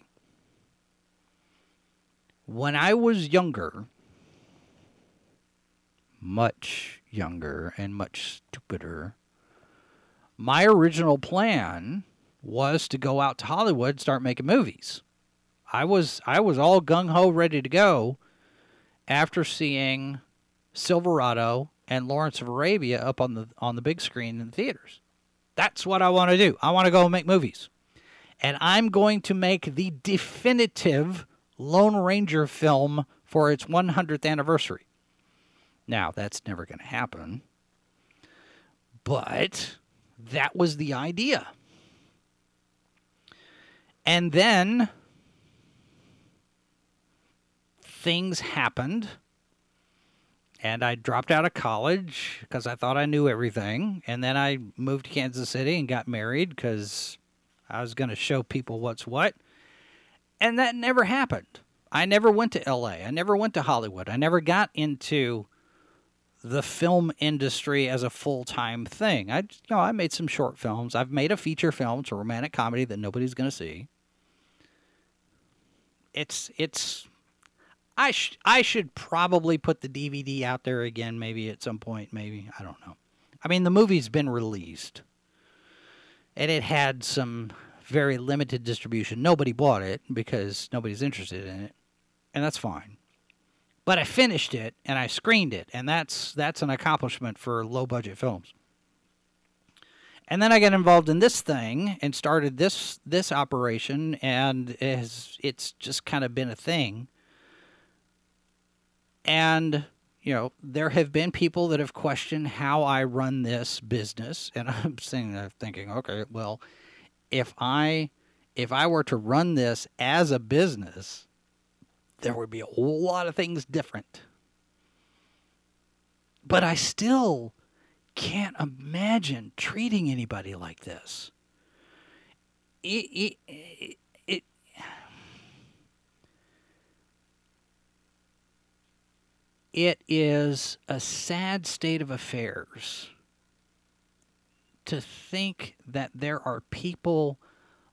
When 2.47 2.77
I 2.77 2.95
was 2.95 3.31
younger, 3.31 3.87
much 6.21 7.03
younger 7.11 7.75
and 7.77 7.97
much 7.97 8.43
stupider, 8.53 9.16
my 10.37 10.64
original 10.64 11.19
plan 11.19 12.05
was 12.41 12.87
to 12.87 12.97
go 12.97 13.21
out 13.21 13.39
to 13.39 13.47
Hollywood 13.47 13.95
and 13.95 14.01
start 14.01 14.23
making 14.23 14.47
movies. 14.47 15.03
I 15.73 15.85
was 15.85 16.21
I 16.27 16.39
was 16.39 16.59
all 16.59 16.81
gung 16.81 17.09
ho 17.09 17.29
ready 17.29 17.61
to 17.61 17.69
go 17.69 18.19
after 19.09 19.43
seeing 19.43 20.21
Silverado 20.73 21.73
and 21.89 22.07
Lawrence 22.07 22.41
of 22.41 22.47
Arabia 22.47 23.03
up 23.03 23.21
on 23.21 23.35
the 23.35 23.49
on 23.59 23.75
the 23.75 23.83
big 23.83 24.01
screen 24.01 24.41
in 24.41 24.51
the 24.51 24.57
theaters. 24.57 25.01
That's 25.59 25.85
what 25.85 26.03
I 26.03 26.09
want 26.11 26.31
to 26.31 26.37
do. 26.37 26.57
I 26.63 26.71
want 26.71 26.85
to 26.85 26.93
go 26.93 27.09
make 27.09 27.27
movies. 27.27 27.69
And 28.39 28.57
I'm 28.61 28.91
going 28.91 29.21
to 29.23 29.35
make 29.35 29.75
the 29.75 29.93
definitive 30.05 31.27
Lone 31.59 31.97
Ranger 31.97 32.47
film 32.47 33.07
for 33.25 33.51
its 33.51 33.65
100th 33.65 34.25
anniversary. 34.25 34.87
Now, 35.89 36.13
that's 36.13 36.43
never 36.47 36.65
going 36.65 36.79
to 36.79 36.85
happen. 36.85 37.43
But 39.03 39.79
that 40.17 40.55
was 40.55 40.77
the 40.77 40.95
idea. 40.95 41.49
And 44.07 44.31
then 44.31 44.91
things 47.83 48.39
happened. 48.39 49.09
And 50.63 50.85
I 50.85 50.97
dropped 50.97 51.31
out 51.31 51.45
of 51.45 51.55
college 51.55 52.39
because 52.41 52.67
I 52.67 52.75
thought 52.75 52.97
I 52.97 53.07
knew 53.07 53.29
everything. 53.29 54.03
And 54.07 54.25
then 54.25 54.37
I 54.37 54.59
moved 54.77 55.07
to 55.07 55.11
Kansas 55.11 55.49
City 55.49 55.79
and 55.79 55.87
got 55.87 56.09
married 56.09 56.51
because 56.51 57.19
I 57.71 57.81
was 57.81 57.95
going 57.95 58.11
to 58.11 58.17
show 58.17 58.43
people 58.43 58.81
what's 58.81 59.07
what. 59.07 59.35
And 60.41 60.59
that 60.59 60.75
never 60.75 61.05
happened. 61.05 61.61
I 61.93 62.05
never 62.07 62.31
went 62.31 62.53
to 62.53 62.63
LA. 62.67 62.89
I 63.07 63.11
never 63.11 63.37
went 63.37 63.55
to 63.55 63.63
Hollywood. 63.63 64.09
I 64.09 64.17
never 64.17 64.41
got 64.41 64.71
into 64.75 65.47
the 66.43 66.63
film 66.63 67.13
industry 67.19 67.89
as 67.89 68.03
a 68.03 68.11
full-time 68.11 68.85
thing. 68.85 69.31
I 69.31 69.39
you 69.39 69.71
know, 69.71 69.79
I 69.79 69.93
made 69.93 70.13
some 70.13 70.29
short 70.29 70.59
films. 70.59 70.95
I've 70.95 71.11
made 71.11 71.33
a 71.33 71.37
feature 71.37 71.73
film, 71.73 72.01
it's 72.01 72.13
a 72.13 72.15
romantic 72.15 72.53
comedy 72.53 72.85
that 72.85 72.99
nobody's 72.99 73.35
going 73.35 73.51
to 73.51 73.57
see. 73.57 73.89
It's 76.15 76.51
it's 76.57 77.09
I 77.99 78.13
sh- 78.13 78.39
I 78.45 78.63
should 78.63 78.95
probably 78.95 79.59
put 79.59 79.81
the 79.81 79.89
DVD 79.89 80.43
out 80.43 80.63
there 80.63 80.83
again 80.83 81.19
maybe 81.19 81.51
at 81.51 81.63
some 81.63 81.79
point 81.79 82.13
maybe. 82.13 82.49
I 82.59 82.63
don't 82.63 82.81
know. 82.87 82.97
I 83.43 83.49
mean, 83.49 83.65
the 83.65 83.71
movie's 83.71 84.09
been 84.09 84.31
released. 84.31 85.03
And 86.37 86.51
it 86.51 86.63
had 86.63 87.03
some 87.03 87.51
very 87.85 88.17
limited 88.17 88.63
distribution. 88.63 89.21
Nobody 89.21 89.53
bought 89.53 89.83
it 89.83 90.01
because 90.13 90.69
nobody's 90.73 91.03
interested 91.03 91.45
in 91.45 91.61
it. 91.65 91.75
And 92.33 92.45
that's 92.45 92.57
fine. 92.57 92.99
But 93.85 93.99
I 93.99 94.05
finished 94.05 94.55
it 94.55 94.75
and 94.85 94.99
I 94.99 95.07
screened 95.09 95.53
it, 95.55 95.69
and 95.73 95.89
that's 95.89 96.33
that's 96.35 96.63
an 96.63 96.71
accomplishment 96.71 97.39
for 97.39 97.65
low 97.65 97.87
budget 97.87 98.19
films. 98.19 98.53
And 100.29 100.43
then 100.43 100.53
I 100.53 100.61
got 100.61 100.75
involved 100.75 101.09
in 101.09 101.21
this 101.21 101.41
thing 101.41 101.97
and 102.03 102.15
started 102.15 102.59
this 102.59 103.01
this 103.07 103.33
operation, 103.33 104.17
and 104.17 104.71
it 104.79 104.99
has, 104.99 105.39
it's 105.43 105.73
just 105.73 106.05
kind 106.05 106.23
of 106.23 106.35
been 106.35 106.51
a 106.51 106.55
thing. 106.55 107.09
And 109.29 109.85
you 110.22 110.35
know, 110.35 110.53
there 110.62 110.91
have 110.91 111.12
been 111.12 111.31
people 111.31 111.68
that 111.68 111.81
have 111.81 111.93
questioned 111.93 112.49
how 112.49 112.83
I 112.83 113.05
run 113.05 113.43
this 113.43 113.79
business, 113.81 114.51
and 114.55 114.68
I'm 114.85 114.99
sitting 114.99 115.33
there 115.33 115.51
thinking, 115.61 115.91
okay, 115.91 116.24
well, 116.31 116.61
if 117.31 117.55
I 117.59 118.11
if 118.57 118.72
I 118.72 118.87
were 118.87 119.05
to 119.05 119.16
run 119.16 119.55
this 119.55 119.87
as 119.99 120.31
a 120.33 120.39
business, 120.39 121.29
there 122.22 122.35
would 122.35 122.51
be 122.51 122.61
a 122.61 122.66
whole 122.66 123.01
lot 123.03 123.29
of 123.29 123.37
things 123.37 123.64
different. 123.64 124.22
But 126.45 126.64
I 126.64 126.74
still 126.74 127.53
can't 128.14 128.57
imagine 128.59 129.53
treating 129.57 130.11
anybody 130.11 130.55
like 130.55 130.81
this. 130.81 131.31
It, 132.83 133.37
it, 133.47 133.99
it, 139.87 140.03
is 140.09 140.76
a 140.89 140.99
sad 140.99 141.64
state 141.64 142.03
of 142.03 142.11
affairs 142.11 143.11
to 144.85 145.01
think 145.01 145.76
that 145.87 146.11
there 146.14 146.41
are 146.41 146.62
people 146.70 147.39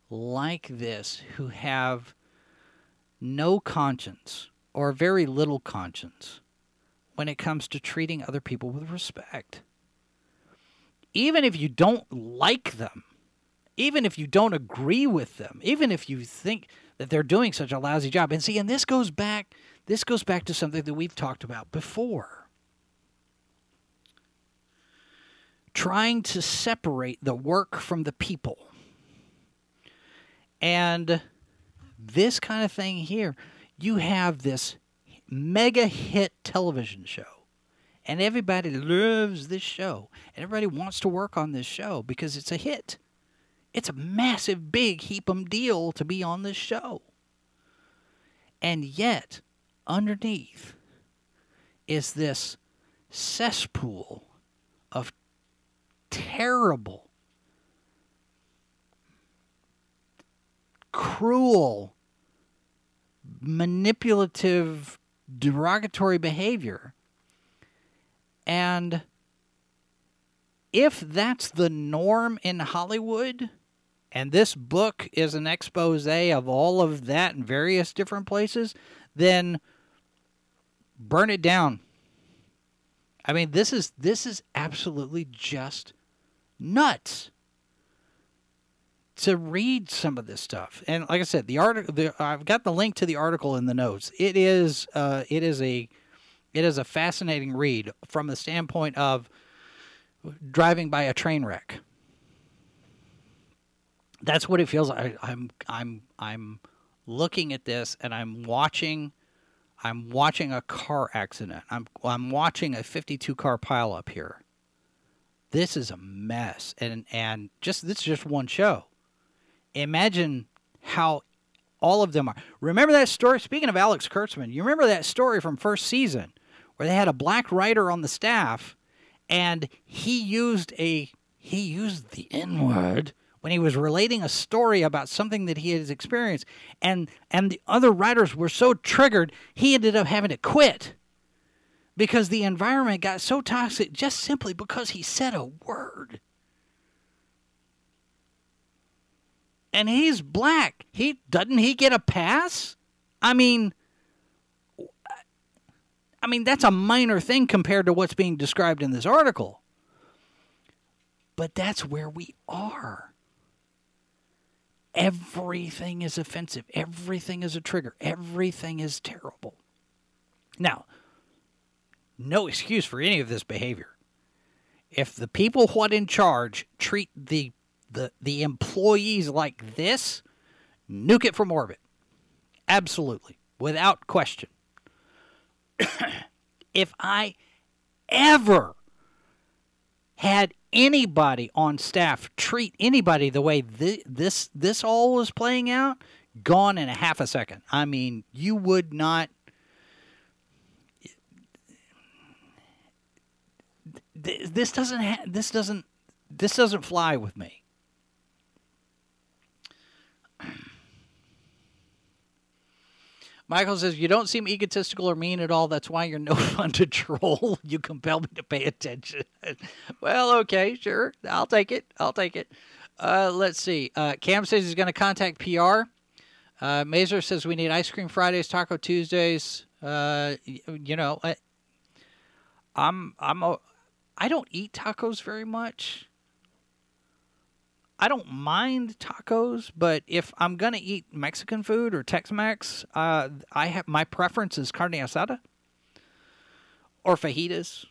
like 0.09 0.67
this 0.67 1.21
who 1.35 1.49
have 1.49 2.15
no 3.21 3.59
conscience 3.59 4.49
or 4.73 4.91
very 4.91 5.27
little 5.27 5.59
conscience 5.59 6.39
when 7.13 7.27
it 7.27 7.37
comes 7.37 7.67
to 7.67 7.79
treating 7.79 8.23
other 8.23 8.41
people 8.41 8.71
with 8.71 8.89
respect. 8.89 9.61
Even 11.13 11.43
if 11.43 11.55
you 11.55 11.69
don't 11.69 12.05
like 12.11 12.77
them, 12.77 13.03
even 13.77 14.05
if 14.05 14.17
you 14.17 14.25
don't 14.25 14.53
agree 14.53 15.05
with 15.05 15.37
them, 15.37 15.59
even 15.63 15.91
if 15.91 16.09
you 16.09 16.23
think 16.25 16.67
that 16.97 17.11
they're 17.11 17.23
doing 17.23 17.53
such 17.53 17.71
a 17.71 17.79
lousy 17.79 18.09
job. 18.09 18.31
And 18.31 18.43
see, 18.43 18.57
and 18.57 18.69
this 18.69 18.85
goes 18.85 19.11
back 19.11 19.53
this 19.85 20.03
goes 20.03 20.23
back 20.23 20.45
to 20.45 20.53
something 20.53 20.83
that 20.83 20.93
we've 20.93 21.15
talked 21.15 21.43
about 21.43 21.71
before. 21.71 22.47
Trying 25.73 26.23
to 26.23 26.41
separate 26.41 27.19
the 27.21 27.35
work 27.35 27.75
from 27.75 28.03
the 28.03 28.13
people. 28.13 28.57
And 30.61 31.21
this 31.99 32.39
kind 32.39 32.63
of 32.63 32.71
thing 32.71 32.97
here, 32.97 33.35
you 33.77 33.97
have 33.97 34.43
this 34.43 34.77
mega 35.29 35.87
hit 35.87 36.31
television 36.43 37.03
show. 37.03 37.23
And 38.05 38.21
everybody 38.21 38.69
loves 38.69 39.47
this 39.47 39.61
show. 39.61 40.09
And 40.35 40.43
everybody 40.43 40.67
wants 40.67 40.99
to 41.01 41.09
work 41.09 41.37
on 41.37 41.51
this 41.51 41.65
show 41.65 42.03
because 42.03 42.37
it's 42.37 42.51
a 42.51 42.57
hit. 42.57 42.97
It's 43.73 43.89
a 43.89 43.93
massive, 43.93 44.71
big 44.71 45.01
heap 45.01 45.29
'em 45.29 45.45
deal 45.45 45.91
to 45.91 46.05
be 46.05 46.23
on 46.23 46.43
this 46.43 46.55
show. 46.55 47.01
And 48.61 48.85
yet, 48.85 49.41
underneath 49.87 50.73
is 51.87 52.13
this 52.13 52.57
cesspool 53.09 54.23
of 54.91 55.13
terrible, 56.09 57.07
cruel, 60.91 61.93
manipulative, 63.39 64.97
derogatory 65.37 66.17
behavior. 66.17 66.93
And 68.47 69.03
if 70.71 70.99
that's 70.99 71.49
the 71.49 71.69
norm 71.69 72.37
in 72.43 72.59
Hollywood, 72.59 73.49
and 74.11 74.31
this 74.31 74.55
book 74.55 75.09
is 75.13 75.33
an 75.33 75.47
expose 75.47 76.07
of 76.07 76.47
all 76.47 76.81
of 76.81 77.05
that 77.05 77.35
in 77.35 77.43
various 77.43 77.93
different 77.93 78.25
places, 78.27 78.73
then 79.15 79.59
burn 80.99 81.29
it 81.29 81.41
down. 81.41 81.79
I 83.25 83.33
mean, 83.33 83.51
this 83.51 83.73
is 83.73 83.91
this 83.97 84.25
is 84.25 84.43
absolutely 84.53 85.25
just 85.29 85.93
nuts 86.59 87.31
to 89.17 89.37
read 89.37 89.89
some 89.89 90.17
of 90.17 90.27
this 90.27 90.41
stuff. 90.41 90.83
And 90.87 91.05
like 91.09 91.21
I 91.21 91.23
said, 91.23 91.47
the 91.47 91.57
article 91.57 92.11
I've 92.19 92.45
got 92.45 92.63
the 92.63 92.71
link 92.71 92.95
to 92.95 93.05
the 93.05 93.15
article 93.15 93.55
in 93.55 93.65
the 93.65 93.73
notes. 93.73 94.11
It 94.19 94.37
is 94.37 94.87
uh, 94.93 95.23
it 95.29 95.41
is 95.41 95.61
a 95.61 95.87
it 96.53 96.63
is 96.63 96.77
a 96.77 96.83
fascinating 96.83 97.53
read 97.53 97.91
from 98.07 98.27
the 98.27 98.35
standpoint 98.35 98.97
of 98.97 99.29
driving 100.51 100.89
by 100.89 101.03
a 101.03 101.13
train 101.13 101.45
wreck. 101.45 101.79
That's 104.21 104.49
what 104.49 104.59
it 104.59 104.67
feels 104.67 104.89
like. 104.89 105.17
I'm 105.21 105.49
I'm 105.67 106.01
I'm 106.19 106.59
looking 107.07 107.53
at 107.53 107.65
this 107.65 107.95
and 108.01 108.13
I'm 108.13 108.43
watching 108.43 109.13
I'm 109.83 110.09
watching 110.09 110.51
a 110.51 110.61
car 110.61 111.09
accident. 111.13 111.63
I'm 111.69 111.87
I'm 112.03 112.31
watching 112.31 112.75
a 112.75 112.83
52 112.83 113.35
car 113.35 113.57
pileup 113.57 114.09
here. 114.09 114.41
This 115.51 115.77
is 115.77 115.91
a 115.91 115.97
mess, 115.97 116.75
and 116.77 117.05
and 117.11 117.49
just 117.61 117.87
this 117.87 117.99
is 117.99 118.03
just 118.03 118.25
one 118.25 118.47
show. 118.47 118.85
Imagine 119.73 120.47
how 120.81 121.21
all 121.81 122.01
of 122.01 122.13
them 122.13 122.27
are. 122.27 122.35
Remember 122.61 122.93
that 122.93 123.09
story? 123.09 123.39
Speaking 123.39 123.69
of 123.69 123.77
Alex 123.77 124.07
Kurtzman, 124.07 124.51
you 124.51 124.63
remember 124.63 124.87
that 124.87 125.05
story 125.05 125.39
from 125.41 125.57
first 125.57 125.85
season 125.85 126.33
where 126.75 126.87
they 126.87 126.95
had 126.95 127.07
a 127.07 127.13
black 127.13 127.51
writer 127.51 127.91
on 127.91 128.01
the 128.01 128.07
staff, 128.07 128.75
and 129.29 129.67
he 129.83 130.21
used 130.21 130.73
a 130.79 131.11
he 131.37 131.61
used 131.61 132.11
the 132.11 132.27
N 132.31 132.67
word 132.67 133.13
when 133.45 133.51
he 133.51 133.59
was 133.59 133.75
relating 133.75 134.23
a 134.23 134.27
story 134.27 134.81
about 134.81 135.07
something 135.07 135.45
that 135.45 135.59
he 135.59 135.69
had 135.69 135.87
experienced 135.91 136.45
and 136.81 137.07
and 137.29 137.51
the 137.51 137.61
other 137.67 137.91
writers 137.91 138.35
were 138.35 138.49
so 138.49 138.73
triggered 138.73 139.31
he 139.53 139.75
ended 139.75 139.95
up 139.95 140.07
having 140.07 140.29
to 140.29 140.37
quit 140.37 140.95
because 141.95 142.29
the 142.29 142.41
environment 142.41 143.01
got 143.01 143.21
so 143.21 143.41
toxic 143.41 143.93
just 143.93 144.17
simply 144.17 144.51
because 144.51 144.89
he 144.89 145.03
said 145.03 145.35
a 145.35 145.45
word. 145.45 146.19
And 149.71 149.87
he's 149.89 150.23
black. 150.23 150.87
He 150.91 151.19
doesn't 151.29 151.59
he 151.59 151.75
get 151.75 151.93
a 151.93 151.99
pass? 151.99 152.75
I 153.21 153.35
mean 153.35 153.75
i 156.23 156.25
mean 156.25 156.43
that's 156.43 156.63
a 156.63 156.71
minor 156.71 157.19
thing 157.19 157.45
compared 157.45 157.85
to 157.85 157.93
what's 157.93 158.15
being 158.15 158.37
described 158.37 158.81
in 158.81 158.89
this 158.89 159.05
article. 159.05 159.61
But 161.35 161.53
that's 161.53 161.85
where 161.85 162.09
we 162.09 162.33
are 162.49 163.11
Everything 164.95 166.01
is 166.01 166.17
offensive. 166.17 166.65
Everything 166.73 167.43
is 167.43 167.55
a 167.55 167.61
trigger. 167.61 167.95
Everything 167.99 168.79
is 168.79 168.99
terrible. 168.99 169.55
Now, 170.57 170.85
no 172.17 172.47
excuse 172.47 172.85
for 172.85 173.01
any 173.01 173.19
of 173.19 173.27
this 173.27 173.43
behavior. 173.43 173.89
If 174.89 175.15
the 175.15 175.27
people 175.27 175.67
what 175.67 175.93
in 175.93 176.07
charge 176.07 176.65
treat 176.79 177.09
the 177.15 177.51
the 177.91 178.11
the 178.21 178.43
employees 178.43 179.29
like 179.29 179.75
this, 179.75 180.21
nuke 180.89 181.25
it 181.25 181.35
from 181.35 181.51
orbit. 181.51 181.79
Absolutely, 182.67 183.37
without 183.59 184.07
question. 184.07 184.49
if 186.73 186.93
I 186.99 187.35
ever 188.07 188.75
had 190.17 190.53
anybody 190.75 191.49
on 191.55 191.77
staff 191.79 192.29
treat 192.35 192.75
anybody 192.79 193.29
the 193.31 193.41
way 193.41 193.61
thi- 193.61 194.03
this 194.05 194.49
this 194.53 194.83
all 194.83 195.15
was 195.15 195.31
playing 195.31 195.69
out, 195.71 195.97
gone 196.43 196.77
in 196.77 196.89
a 196.89 196.93
half 196.93 197.19
a 197.19 197.27
second. 197.27 197.61
I 197.71 197.85
mean, 197.85 198.23
you 198.33 198.55
would 198.55 198.93
not. 198.93 199.29
This 204.15 204.71
doesn't. 204.71 205.01
Ha- 205.01 205.23
this 205.27 205.51
doesn't. 205.51 205.85
This 206.29 206.55
doesn't 206.55 206.81
fly 206.83 207.15
with 207.17 207.35
me. 207.37 207.63
Michael 213.47 213.77
says, 213.77 213.97
You 213.97 214.07
don't 214.07 214.27
seem 214.27 214.47
egotistical 214.47 215.09
or 215.09 215.15
mean 215.15 215.39
at 215.39 215.51
all. 215.51 215.67
That's 215.67 215.89
why 215.89 216.05
you're 216.05 216.19
no 216.19 216.35
fun 216.35 216.71
to 216.73 216.85
troll. 216.85 217.59
You 217.63 217.79
compel 217.79 218.21
me 218.21 218.27
to 218.35 218.43
pay 218.43 218.65
attention. 218.65 219.23
well, 220.01 220.37
okay, 220.39 220.75
sure. 220.75 221.13
I'll 221.29 221.47
take 221.47 221.71
it. 221.71 221.85
I'll 221.99 222.13
take 222.13 222.35
it. 222.35 222.51
Uh, 222.99 223.31
let's 223.33 223.61
see. 223.61 223.91
Uh, 223.95 224.13
Cam 224.19 224.45
says 224.45 224.63
he's 224.63 224.75
going 224.75 224.87
to 224.87 224.93
contact 224.93 225.39
PR. 225.39 225.83
Uh, 226.61 226.85
Mazer 226.85 227.21
says 227.21 227.45
we 227.45 227.55
need 227.55 227.69
ice 227.69 227.91
cream 227.91 228.07
Fridays, 228.07 228.47
Taco 228.47 228.77
Tuesdays. 228.77 229.65
Uh, 229.81 230.35
you 230.45 230.95
know, 230.95 231.19
I, 231.23 231.35
I'm 232.75 233.13
I'm 233.19 233.43
a, 233.43 233.59
I 234.17 234.29
don't 234.29 234.47
eat 234.49 234.73
tacos 234.73 235.21
very 235.21 235.43
much. 235.43 236.07
I 237.97 238.07
don't 238.07 238.29
mind 238.29 238.99
tacos, 238.99 239.71
but 239.75 240.03
if 240.05 240.33
I'm 240.37 240.57
gonna 240.57 240.79
eat 240.81 241.05
Mexican 241.11 241.63
food 241.63 241.95
or 241.95 242.03
Tex-Mex, 242.03 242.85
uh, 242.93 243.29
I 243.51 243.67
have 243.67 243.87
my 243.87 244.03
preference 244.03 244.57
is 244.57 244.71
carne 244.71 244.91
asada 244.91 245.39
or 247.03 247.15
fajitas, 247.15 247.85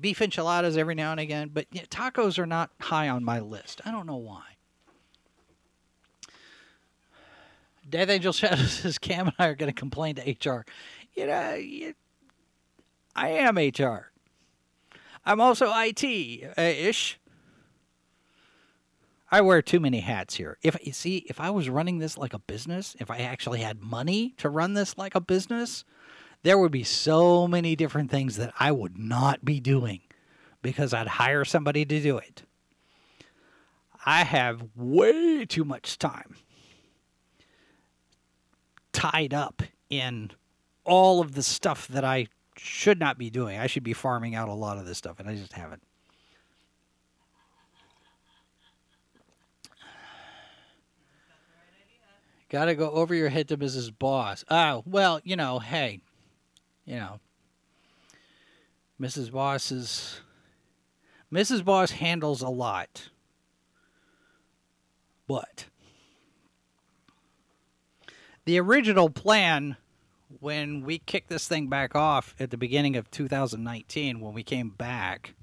beef 0.00 0.20
enchiladas 0.20 0.76
every 0.76 0.94
now 0.94 1.10
and 1.10 1.20
again. 1.20 1.50
But 1.52 1.66
yeah, 1.72 1.84
tacos 1.84 2.38
are 2.38 2.46
not 2.46 2.70
high 2.80 3.08
on 3.08 3.24
my 3.24 3.40
list. 3.40 3.80
I 3.84 3.90
don't 3.90 4.06
know 4.06 4.16
why. 4.16 4.42
Death 7.88 8.08
Angel 8.08 8.32
Shadow 8.32 8.62
says 8.62 8.98
Cam 8.98 9.26
and 9.26 9.36
I 9.38 9.48
are 9.48 9.54
going 9.54 9.72
to 9.72 9.78
complain 9.78 10.16
to 10.16 10.22
HR. 10.22 10.64
You 11.14 11.26
know, 11.26 11.54
you, 11.54 11.94
I 13.14 13.28
am 13.30 13.56
HR. 13.56 14.10
I'm 15.24 15.40
also 15.40 15.72
IT 15.74 16.52
uh, 16.56 16.62
ish. 16.62 17.18
I 19.30 19.40
wear 19.40 19.60
too 19.60 19.80
many 19.80 20.00
hats 20.00 20.36
here. 20.36 20.56
If 20.62 20.76
you 20.84 20.92
see, 20.92 21.18
if 21.28 21.40
I 21.40 21.50
was 21.50 21.68
running 21.68 21.98
this 21.98 22.16
like 22.16 22.32
a 22.32 22.38
business, 22.38 22.96
if 23.00 23.10
I 23.10 23.18
actually 23.18 23.60
had 23.60 23.82
money 23.82 24.34
to 24.38 24.48
run 24.48 24.74
this 24.74 24.96
like 24.96 25.14
a 25.14 25.20
business, 25.20 25.84
there 26.42 26.58
would 26.58 26.72
be 26.72 26.84
so 26.84 27.48
many 27.48 27.74
different 27.74 28.10
things 28.10 28.36
that 28.36 28.54
I 28.60 28.70
would 28.70 28.96
not 28.96 29.44
be 29.44 29.58
doing 29.58 30.00
because 30.62 30.94
I'd 30.94 31.08
hire 31.08 31.44
somebody 31.44 31.84
to 31.84 32.00
do 32.00 32.18
it. 32.18 32.42
I 34.04 34.22
have 34.22 34.62
way 34.76 35.44
too 35.44 35.64
much 35.64 35.98
time 35.98 36.36
tied 38.92 39.34
up 39.34 39.62
in 39.90 40.30
all 40.84 41.20
of 41.20 41.34
the 41.34 41.42
stuff 41.42 41.88
that 41.88 42.04
I 42.04 42.28
should 42.56 42.98
not 42.98 43.18
be 43.18 43.28
doing. 43.28 43.58
I 43.58 43.66
should 43.66 43.82
be 43.82 43.92
farming 43.92 44.34
out 44.34 44.48
a 44.48 44.54
lot 44.54 44.78
of 44.78 44.86
this 44.86 44.98
stuff, 44.98 45.18
and 45.18 45.28
I 45.28 45.34
just 45.34 45.52
haven't. 45.52 45.82
Got 52.56 52.64
to 52.64 52.74
go 52.74 52.90
over 52.90 53.14
your 53.14 53.28
head 53.28 53.48
to 53.48 53.58
Mrs. 53.58 53.92
Boss. 53.98 54.42
Oh, 54.50 54.82
well, 54.86 55.20
you 55.22 55.36
know, 55.36 55.58
hey, 55.58 56.00
you 56.86 56.96
know, 56.96 57.20
Mrs. 58.98 59.30
Boss 59.30 59.70
is. 59.70 60.22
Mrs. 61.30 61.62
Boss 61.62 61.90
handles 61.90 62.40
a 62.40 62.48
lot. 62.48 63.10
But 65.28 65.66
the 68.46 68.58
original 68.58 69.10
plan 69.10 69.76
when 70.40 70.80
we 70.80 70.96
kicked 70.96 71.28
this 71.28 71.46
thing 71.46 71.66
back 71.66 71.94
off 71.94 72.34
at 72.40 72.50
the 72.50 72.56
beginning 72.56 72.96
of 72.96 73.10
2019 73.10 74.18
when 74.18 74.32
we 74.32 74.42
came 74.42 74.70
back 74.70 75.34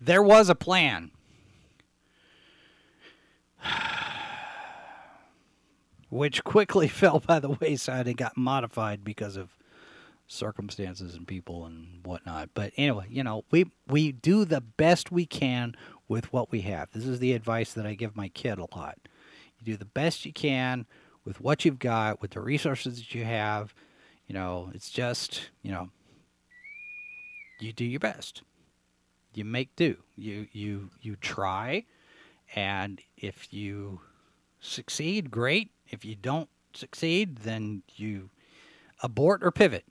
there 0.00 0.22
was 0.22 0.48
a 0.48 0.54
plan 0.54 1.10
which 6.10 6.44
quickly 6.44 6.88
fell 6.88 7.20
by 7.20 7.38
the 7.38 7.50
wayside 7.60 8.06
and 8.06 8.16
got 8.16 8.36
modified 8.36 9.02
because 9.04 9.36
of 9.36 9.56
circumstances 10.26 11.14
and 11.14 11.26
people 11.26 11.64
and 11.64 12.04
whatnot. 12.04 12.50
But 12.54 12.72
anyway 12.76 13.06
you 13.08 13.24
know 13.24 13.44
we 13.50 13.70
we 13.88 14.12
do 14.12 14.44
the 14.44 14.60
best 14.60 15.10
we 15.10 15.26
can 15.26 15.74
with 16.08 16.32
what 16.32 16.52
we 16.52 16.60
have. 16.62 16.90
This 16.92 17.06
is 17.06 17.18
the 17.18 17.32
advice 17.32 17.72
that 17.72 17.86
i 17.86 17.94
give 17.94 18.16
my 18.16 18.28
kid 18.28 18.58
a 18.58 18.66
lot. 18.76 18.98
You 19.58 19.72
do 19.72 19.76
the 19.76 19.84
best 19.84 20.24
you 20.24 20.32
can 20.32 20.86
with 21.24 21.40
what 21.40 21.64
you've 21.64 21.78
got 21.78 22.20
with 22.20 22.32
the 22.32 22.40
resources 22.40 22.98
that 22.98 23.14
you 23.14 23.24
have. 23.24 23.74
You 24.26 24.34
know 24.34 24.70
it's 24.74 24.90
just 24.90 25.50
you 25.62 25.70
know 25.70 25.90
you 27.60 27.72
do 27.72 27.84
your 27.84 28.00
best. 28.00 28.42
You 29.34 29.44
make 29.44 29.76
do. 29.76 29.96
You 30.16 30.46
you 30.52 30.90
you 31.00 31.16
try. 31.16 31.84
And 32.56 33.00
if 33.16 33.52
you 33.52 34.00
succeed 34.60 35.30
great 35.30 35.70
if 35.90 36.04
you 36.04 36.14
don't 36.14 36.48
succeed 36.72 37.36
then 37.38 37.82
you 37.96 38.30
abort 39.02 39.42
or 39.42 39.50
pivot 39.50 39.84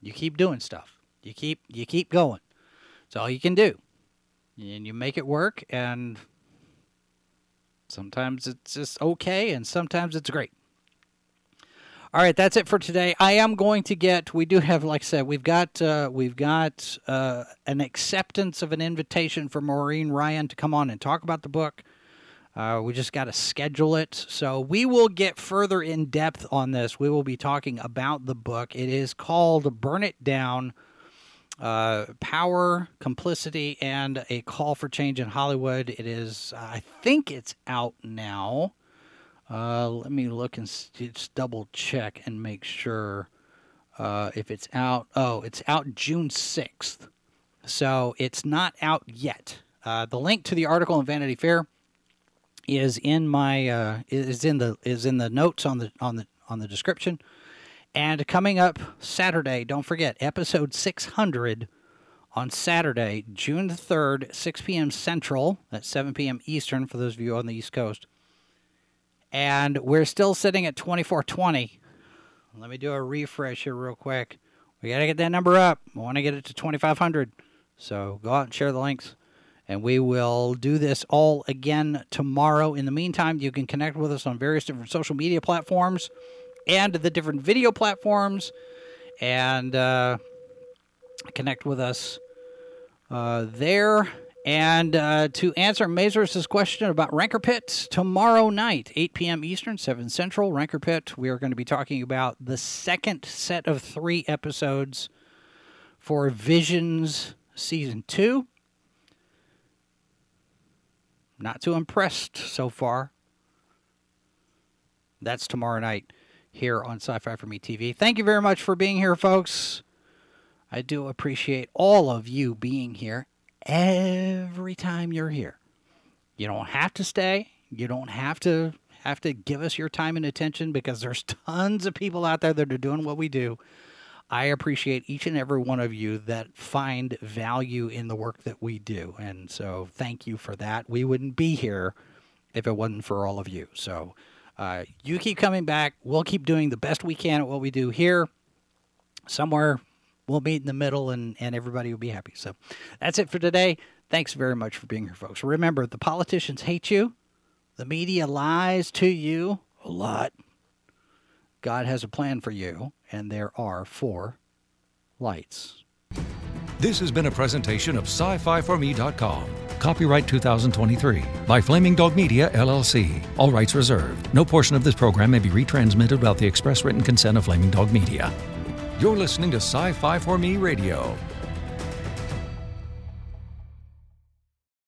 you 0.00 0.12
keep 0.12 0.36
doing 0.36 0.60
stuff 0.60 0.98
you 1.22 1.32
keep 1.32 1.60
you 1.68 1.86
keep 1.86 2.10
going 2.10 2.40
it's 3.06 3.16
all 3.16 3.30
you 3.30 3.40
can 3.40 3.54
do 3.54 3.78
and 4.58 4.86
you 4.86 4.94
make 4.94 5.16
it 5.16 5.26
work 5.26 5.64
and 5.70 6.18
sometimes 7.88 8.46
it's 8.46 8.74
just 8.74 9.00
okay 9.00 9.52
and 9.52 9.66
sometimes 9.66 10.14
it's 10.14 10.30
great 10.30 10.52
all 12.16 12.22
right, 12.22 12.34
that's 12.34 12.56
it 12.56 12.66
for 12.66 12.78
today. 12.78 13.14
I 13.20 13.32
am 13.32 13.56
going 13.56 13.82
to 13.82 13.94
get. 13.94 14.32
We 14.32 14.46
do 14.46 14.60
have, 14.60 14.82
like 14.82 15.02
I 15.02 15.04
said, 15.04 15.26
we've 15.26 15.42
got 15.42 15.82
uh, 15.82 16.08
we've 16.10 16.34
got 16.34 16.96
uh, 17.06 17.44
an 17.66 17.82
acceptance 17.82 18.62
of 18.62 18.72
an 18.72 18.80
invitation 18.80 19.50
for 19.50 19.60
Maureen 19.60 20.08
Ryan 20.08 20.48
to 20.48 20.56
come 20.56 20.72
on 20.72 20.88
and 20.88 20.98
talk 20.98 21.24
about 21.24 21.42
the 21.42 21.50
book. 21.50 21.82
Uh, 22.56 22.80
we 22.82 22.94
just 22.94 23.12
got 23.12 23.24
to 23.24 23.32
schedule 23.34 23.96
it, 23.96 24.14
so 24.14 24.58
we 24.58 24.86
will 24.86 25.08
get 25.08 25.38
further 25.38 25.82
in 25.82 26.06
depth 26.06 26.46
on 26.50 26.70
this. 26.70 26.98
We 26.98 27.10
will 27.10 27.22
be 27.22 27.36
talking 27.36 27.78
about 27.80 28.24
the 28.24 28.34
book. 28.34 28.74
It 28.74 28.88
is 28.88 29.12
called 29.12 29.80
"Burn 29.80 30.02
It 30.02 30.24
Down." 30.24 30.72
Uh, 31.60 32.06
power, 32.20 32.88
complicity, 32.98 33.78
and 33.80 34.24
a 34.28 34.42
call 34.42 34.74
for 34.74 34.88
change 34.88 35.20
in 35.20 35.28
Hollywood. 35.28 35.88
It 35.90 36.06
is, 36.06 36.52
I 36.56 36.82
think, 37.02 37.30
it's 37.30 37.54
out 37.66 37.94
now. 38.02 38.74
Uh, 39.50 39.88
let 39.88 40.12
me 40.12 40.28
look 40.28 40.58
and 40.58 40.66
just 40.66 41.34
double 41.34 41.68
check 41.72 42.22
and 42.26 42.42
make 42.42 42.62
sure 42.64 43.28
uh, 43.98 44.30
if 44.34 44.50
it's 44.50 44.68
out. 44.74 45.06
Oh, 45.16 45.40
it's 45.42 45.62
out 45.66 45.94
June 45.94 46.28
6th. 46.28 47.08
So 47.64 48.14
it's 48.18 48.44
not 48.44 48.74
out 48.82 49.04
yet. 49.06 49.60
Uh, 49.84 50.04
the 50.04 50.18
link 50.18 50.44
to 50.44 50.54
the 50.54 50.66
article 50.66 51.00
in 51.00 51.06
Vanity 51.06 51.36
Fair 51.36 51.66
is 52.66 52.98
in 52.98 53.28
my 53.28 53.68
uh, 53.68 54.00
is 54.08 54.44
in 54.44 54.58
the 54.58 54.76
is 54.82 55.06
in 55.06 55.18
the 55.18 55.30
notes 55.30 55.64
on 55.66 55.78
the 55.78 55.92
on 56.00 56.16
the 56.16 56.26
on 56.48 56.58
the 56.58 56.68
description. 56.68 57.20
And 57.94 58.26
coming 58.26 58.58
up 58.58 58.78
Saturday, 59.00 59.64
don't 59.64 59.82
forget 59.82 60.16
episode 60.20 60.74
600 60.74 61.68
on 62.34 62.50
Saturday, 62.50 63.24
June 63.32 63.68
the 63.68 63.74
3rd, 63.74 64.34
6 64.34 64.60
p.m. 64.60 64.90
Central, 64.90 65.60
at 65.72 65.86
7 65.86 66.12
p.m. 66.12 66.40
Eastern 66.44 66.86
for 66.86 66.98
those 66.98 67.14
of 67.14 67.20
you 67.20 67.34
on 67.34 67.46
the 67.46 67.54
East 67.54 67.72
Coast 67.72 68.06
and 69.32 69.76
we're 69.78 70.06
still 70.06 70.34
sitting 70.34 70.64
at 70.66 70.76
2420. 70.76 71.78
Let 72.56 72.70
me 72.70 72.78
do 72.78 72.92
a 72.92 73.02
refresh 73.02 73.64
here 73.64 73.74
real 73.74 73.94
quick. 73.94 74.38
We 74.80 74.88
got 74.88 75.00
to 75.00 75.06
get 75.06 75.18
that 75.18 75.28
number 75.28 75.56
up. 75.56 75.80
I 75.94 75.98
want 75.98 76.16
to 76.16 76.22
get 76.22 76.32
it 76.32 76.44
to 76.46 76.54
2500. 76.54 77.32
So 77.76 78.18
go 78.22 78.32
out 78.32 78.44
and 78.46 78.54
share 78.54 78.72
the 78.72 78.80
links. 78.80 79.14
And 79.68 79.82
we 79.82 79.98
will 79.98 80.54
do 80.54 80.78
this 80.78 81.04
all 81.08 81.44
again 81.48 82.04
tomorrow. 82.10 82.74
In 82.74 82.84
the 82.84 82.92
meantime, 82.92 83.38
you 83.38 83.50
can 83.50 83.66
connect 83.66 83.96
with 83.96 84.12
us 84.12 84.26
on 84.26 84.38
various 84.38 84.64
different 84.64 84.90
social 84.90 85.16
media 85.16 85.40
platforms 85.40 86.08
and 86.66 86.92
the 86.94 87.10
different 87.10 87.40
video 87.40 87.72
platforms 87.72 88.52
and 89.20 89.74
uh, 89.74 90.18
connect 91.34 91.64
with 91.64 91.80
us 91.80 92.18
uh, 93.10 93.46
there. 93.48 94.08
And 94.44 94.94
uh, 94.94 95.28
to 95.32 95.52
answer 95.54 95.88
Mazur's 95.88 96.46
question 96.46 96.88
about 96.88 97.12
Ranker 97.12 97.40
Pit, 97.40 97.88
tomorrow 97.90 98.48
night, 98.48 98.92
8 98.94 99.12
p.m. 99.12 99.44
Eastern, 99.44 99.76
7 99.76 100.08
Central, 100.08 100.52
Ranker 100.52 100.78
Pit, 100.78 101.18
we 101.18 101.28
are 101.28 101.38
going 101.38 101.50
to 101.50 101.56
be 101.56 101.64
talking 101.64 102.00
about 102.00 102.36
the 102.40 102.56
second 102.56 103.24
set 103.24 103.66
of 103.66 103.82
three 103.82 104.24
episodes 104.28 105.08
for 105.98 106.30
Visions 106.30 107.34
Season 107.56 108.04
2. 108.06 108.46
Not 111.38 111.60
too 111.60 111.74
impressed 111.74 112.36
so 112.36 112.68
far. 112.68 113.12
That's 115.20 115.46
tomorrow 115.46 115.80
night 115.80 116.12
here 116.50 116.82
on 116.82 116.96
Sci 116.96 117.18
Fi 117.18 117.36
for 117.36 117.46
Me 117.46 117.58
TV. 117.58 117.94
Thank 117.94 118.18
you 118.18 118.24
very 118.24 118.42
much 118.42 118.62
for 118.62 118.74
being 118.74 118.96
here, 118.96 119.16
folks. 119.16 119.82
I 120.70 120.82
do 120.82 121.08
appreciate 121.08 121.70
all 121.74 122.10
of 122.10 122.26
you 122.26 122.54
being 122.54 122.94
here 122.94 123.26
every 123.64 124.74
time 124.74 125.12
you're 125.12 125.30
here. 125.30 125.58
You 126.36 126.46
don't 126.46 126.68
have 126.68 126.92
to 126.94 127.04
stay. 127.04 127.52
You 127.70 127.86
don't 127.88 128.08
have 128.08 128.40
to 128.40 128.72
have 129.04 129.20
to 129.20 129.32
give 129.32 129.62
us 129.62 129.78
your 129.78 129.88
time 129.88 130.16
and 130.16 130.26
attention 130.26 130.72
because 130.72 131.00
there's 131.00 131.22
tons 131.46 131.86
of 131.86 131.94
people 131.94 132.24
out 132.24 132.40
there 132.40 132.52
that 132.52 132.72
are 132.72 132.78
doing 132.78 133.04
what 133.04 133.16
we 133.16 133.28
do. 133.28 133.58
I 134.28 134.46
appreciate 134.46 135.04
each 135.06 135.26
and 135.26 135.36
every 135.36 135.60
one 135.60 135.78
of 135.78 135.94
you 135.94 136.18
that 136.18 136.56
find 136.56 137.16
value 137.20 137.88
in 137.88 138.08
the 138.08 138.16
work 138.16 138.42
that 138.42 138.60
we 138.60 138.78
do. 138.78 139.14
And 139.18 139.50
so 139.50 139.88
thank 139.92 140.26
you 140.26 140.36
for 140.36 140.56
that. 140.56 140.90
We 140.90 141.04
wouldn't 141.04 141.36
be 141.36 141.54
here 141.54 141.94
if 142.52 142.66
it 142.66 142.76
wasn't 142.76 143.04
for 143.04 143.26
all 143.26 143.38
of 143.38 143.48
you. 143.48 143.68
So 143.74 144.14
uh, 144.58 144.84
you 145.04 145.18
keep 145.18 145.38
coming 145.38 145.64
back. 145.64 145.94
We'll 146.02 146.24
keep 146.24 146.44
doing 146.44 146.70
the 146.70 146.76
best 146.76 147.04
we 147.04 147.14
can 147.14 147.42
at 147.42 147.46
what 147.46 147.60
we 147.60 147.70
do 147.70 147.90
here. 147.90 148.28
Somewhere 149.28 149.80
we'll 150.26 150.40
meet 150.40 150.62
in 150.62 150.66
the 150.66 150.72
middle 150.72 151.10
and, 151.10 151.36
and 151.38 151.54
everybody 151.54 151.92
will 151.92 151.98
be 151.98 152.08
happy. 152.08 152.32
So 152.34 152.56
that's 153.00 153.18
it 153.18 153.30
for 153.30 153.38
today. 153.38 153.78
Thanks 154.10 154.34
very 154.34 154.56
much 154.56 154.76
for 154.76 154.86
being 154.86 155.04
here, 155.04 155.14
folks. 155.14 155.42
Remember, 155.42 155.86
the 155.86 155.98
politicians 155.98 156.62
hate 156.62 156.90
you, 156.90 157.14
the 157.76 157.84
media 157.84 158.26
lies 158.26 158.90
to 158.92 159.06
you 159.06 159.60
a 159.84 159.90
lot. 159.90 160.32
God 161.60 161.86
has 161.86 162.04
a 162.04 162.08
plan 162.08 162.40
for 162.40 162.52
you, 162.52 162.92
and 163.12 163.30
there 163.30 163.50
are 163.54 163.84
four 163.84 164.38
lights. 165.18 165.84
This 166.78 166.98
has 167.00 167.10
been 167.10 167.26
a 167.26 167.30
presentation 167.30 167.96
of 167.96 168.04
SciFiForMe.com. 168.04 169.48
Copyright 169.78 170.26
2023 170.26 171.22
by 171.46 171.60
Flaming 171.60 171.94
Dog 171.94 172.16
Media, 172.16 172.50
LLC. 172.50 173.24
All 173.38 173.50
rights 173.50 173.74
reserved. 173.74 174.32
No 174.34 174.44
portion 174.44 174.76
of 174.76 174.84
this 174.84 174.94
program 174.94 175.30
may 175.30 175.38
be 175.38 175.48
retransmitted 175.48 176.18
without 176.18 176.38
the 176.38 176.46
express 176.46 176.84
written 176.84 177.02
consent 177.02 177.38
of 177.38 177.44
Flaming 177.44 177.70
Dog 177.70 177.92
Media. 177.92 178.32
You're 178.98 179.16
listening 179.16 179.50
to 179.52 179.58
Sci 179.58 179.92
Fi 179.92 180.18
for 180.18 180.38
Me 180.38 180.56
Radio. 180.56 181.16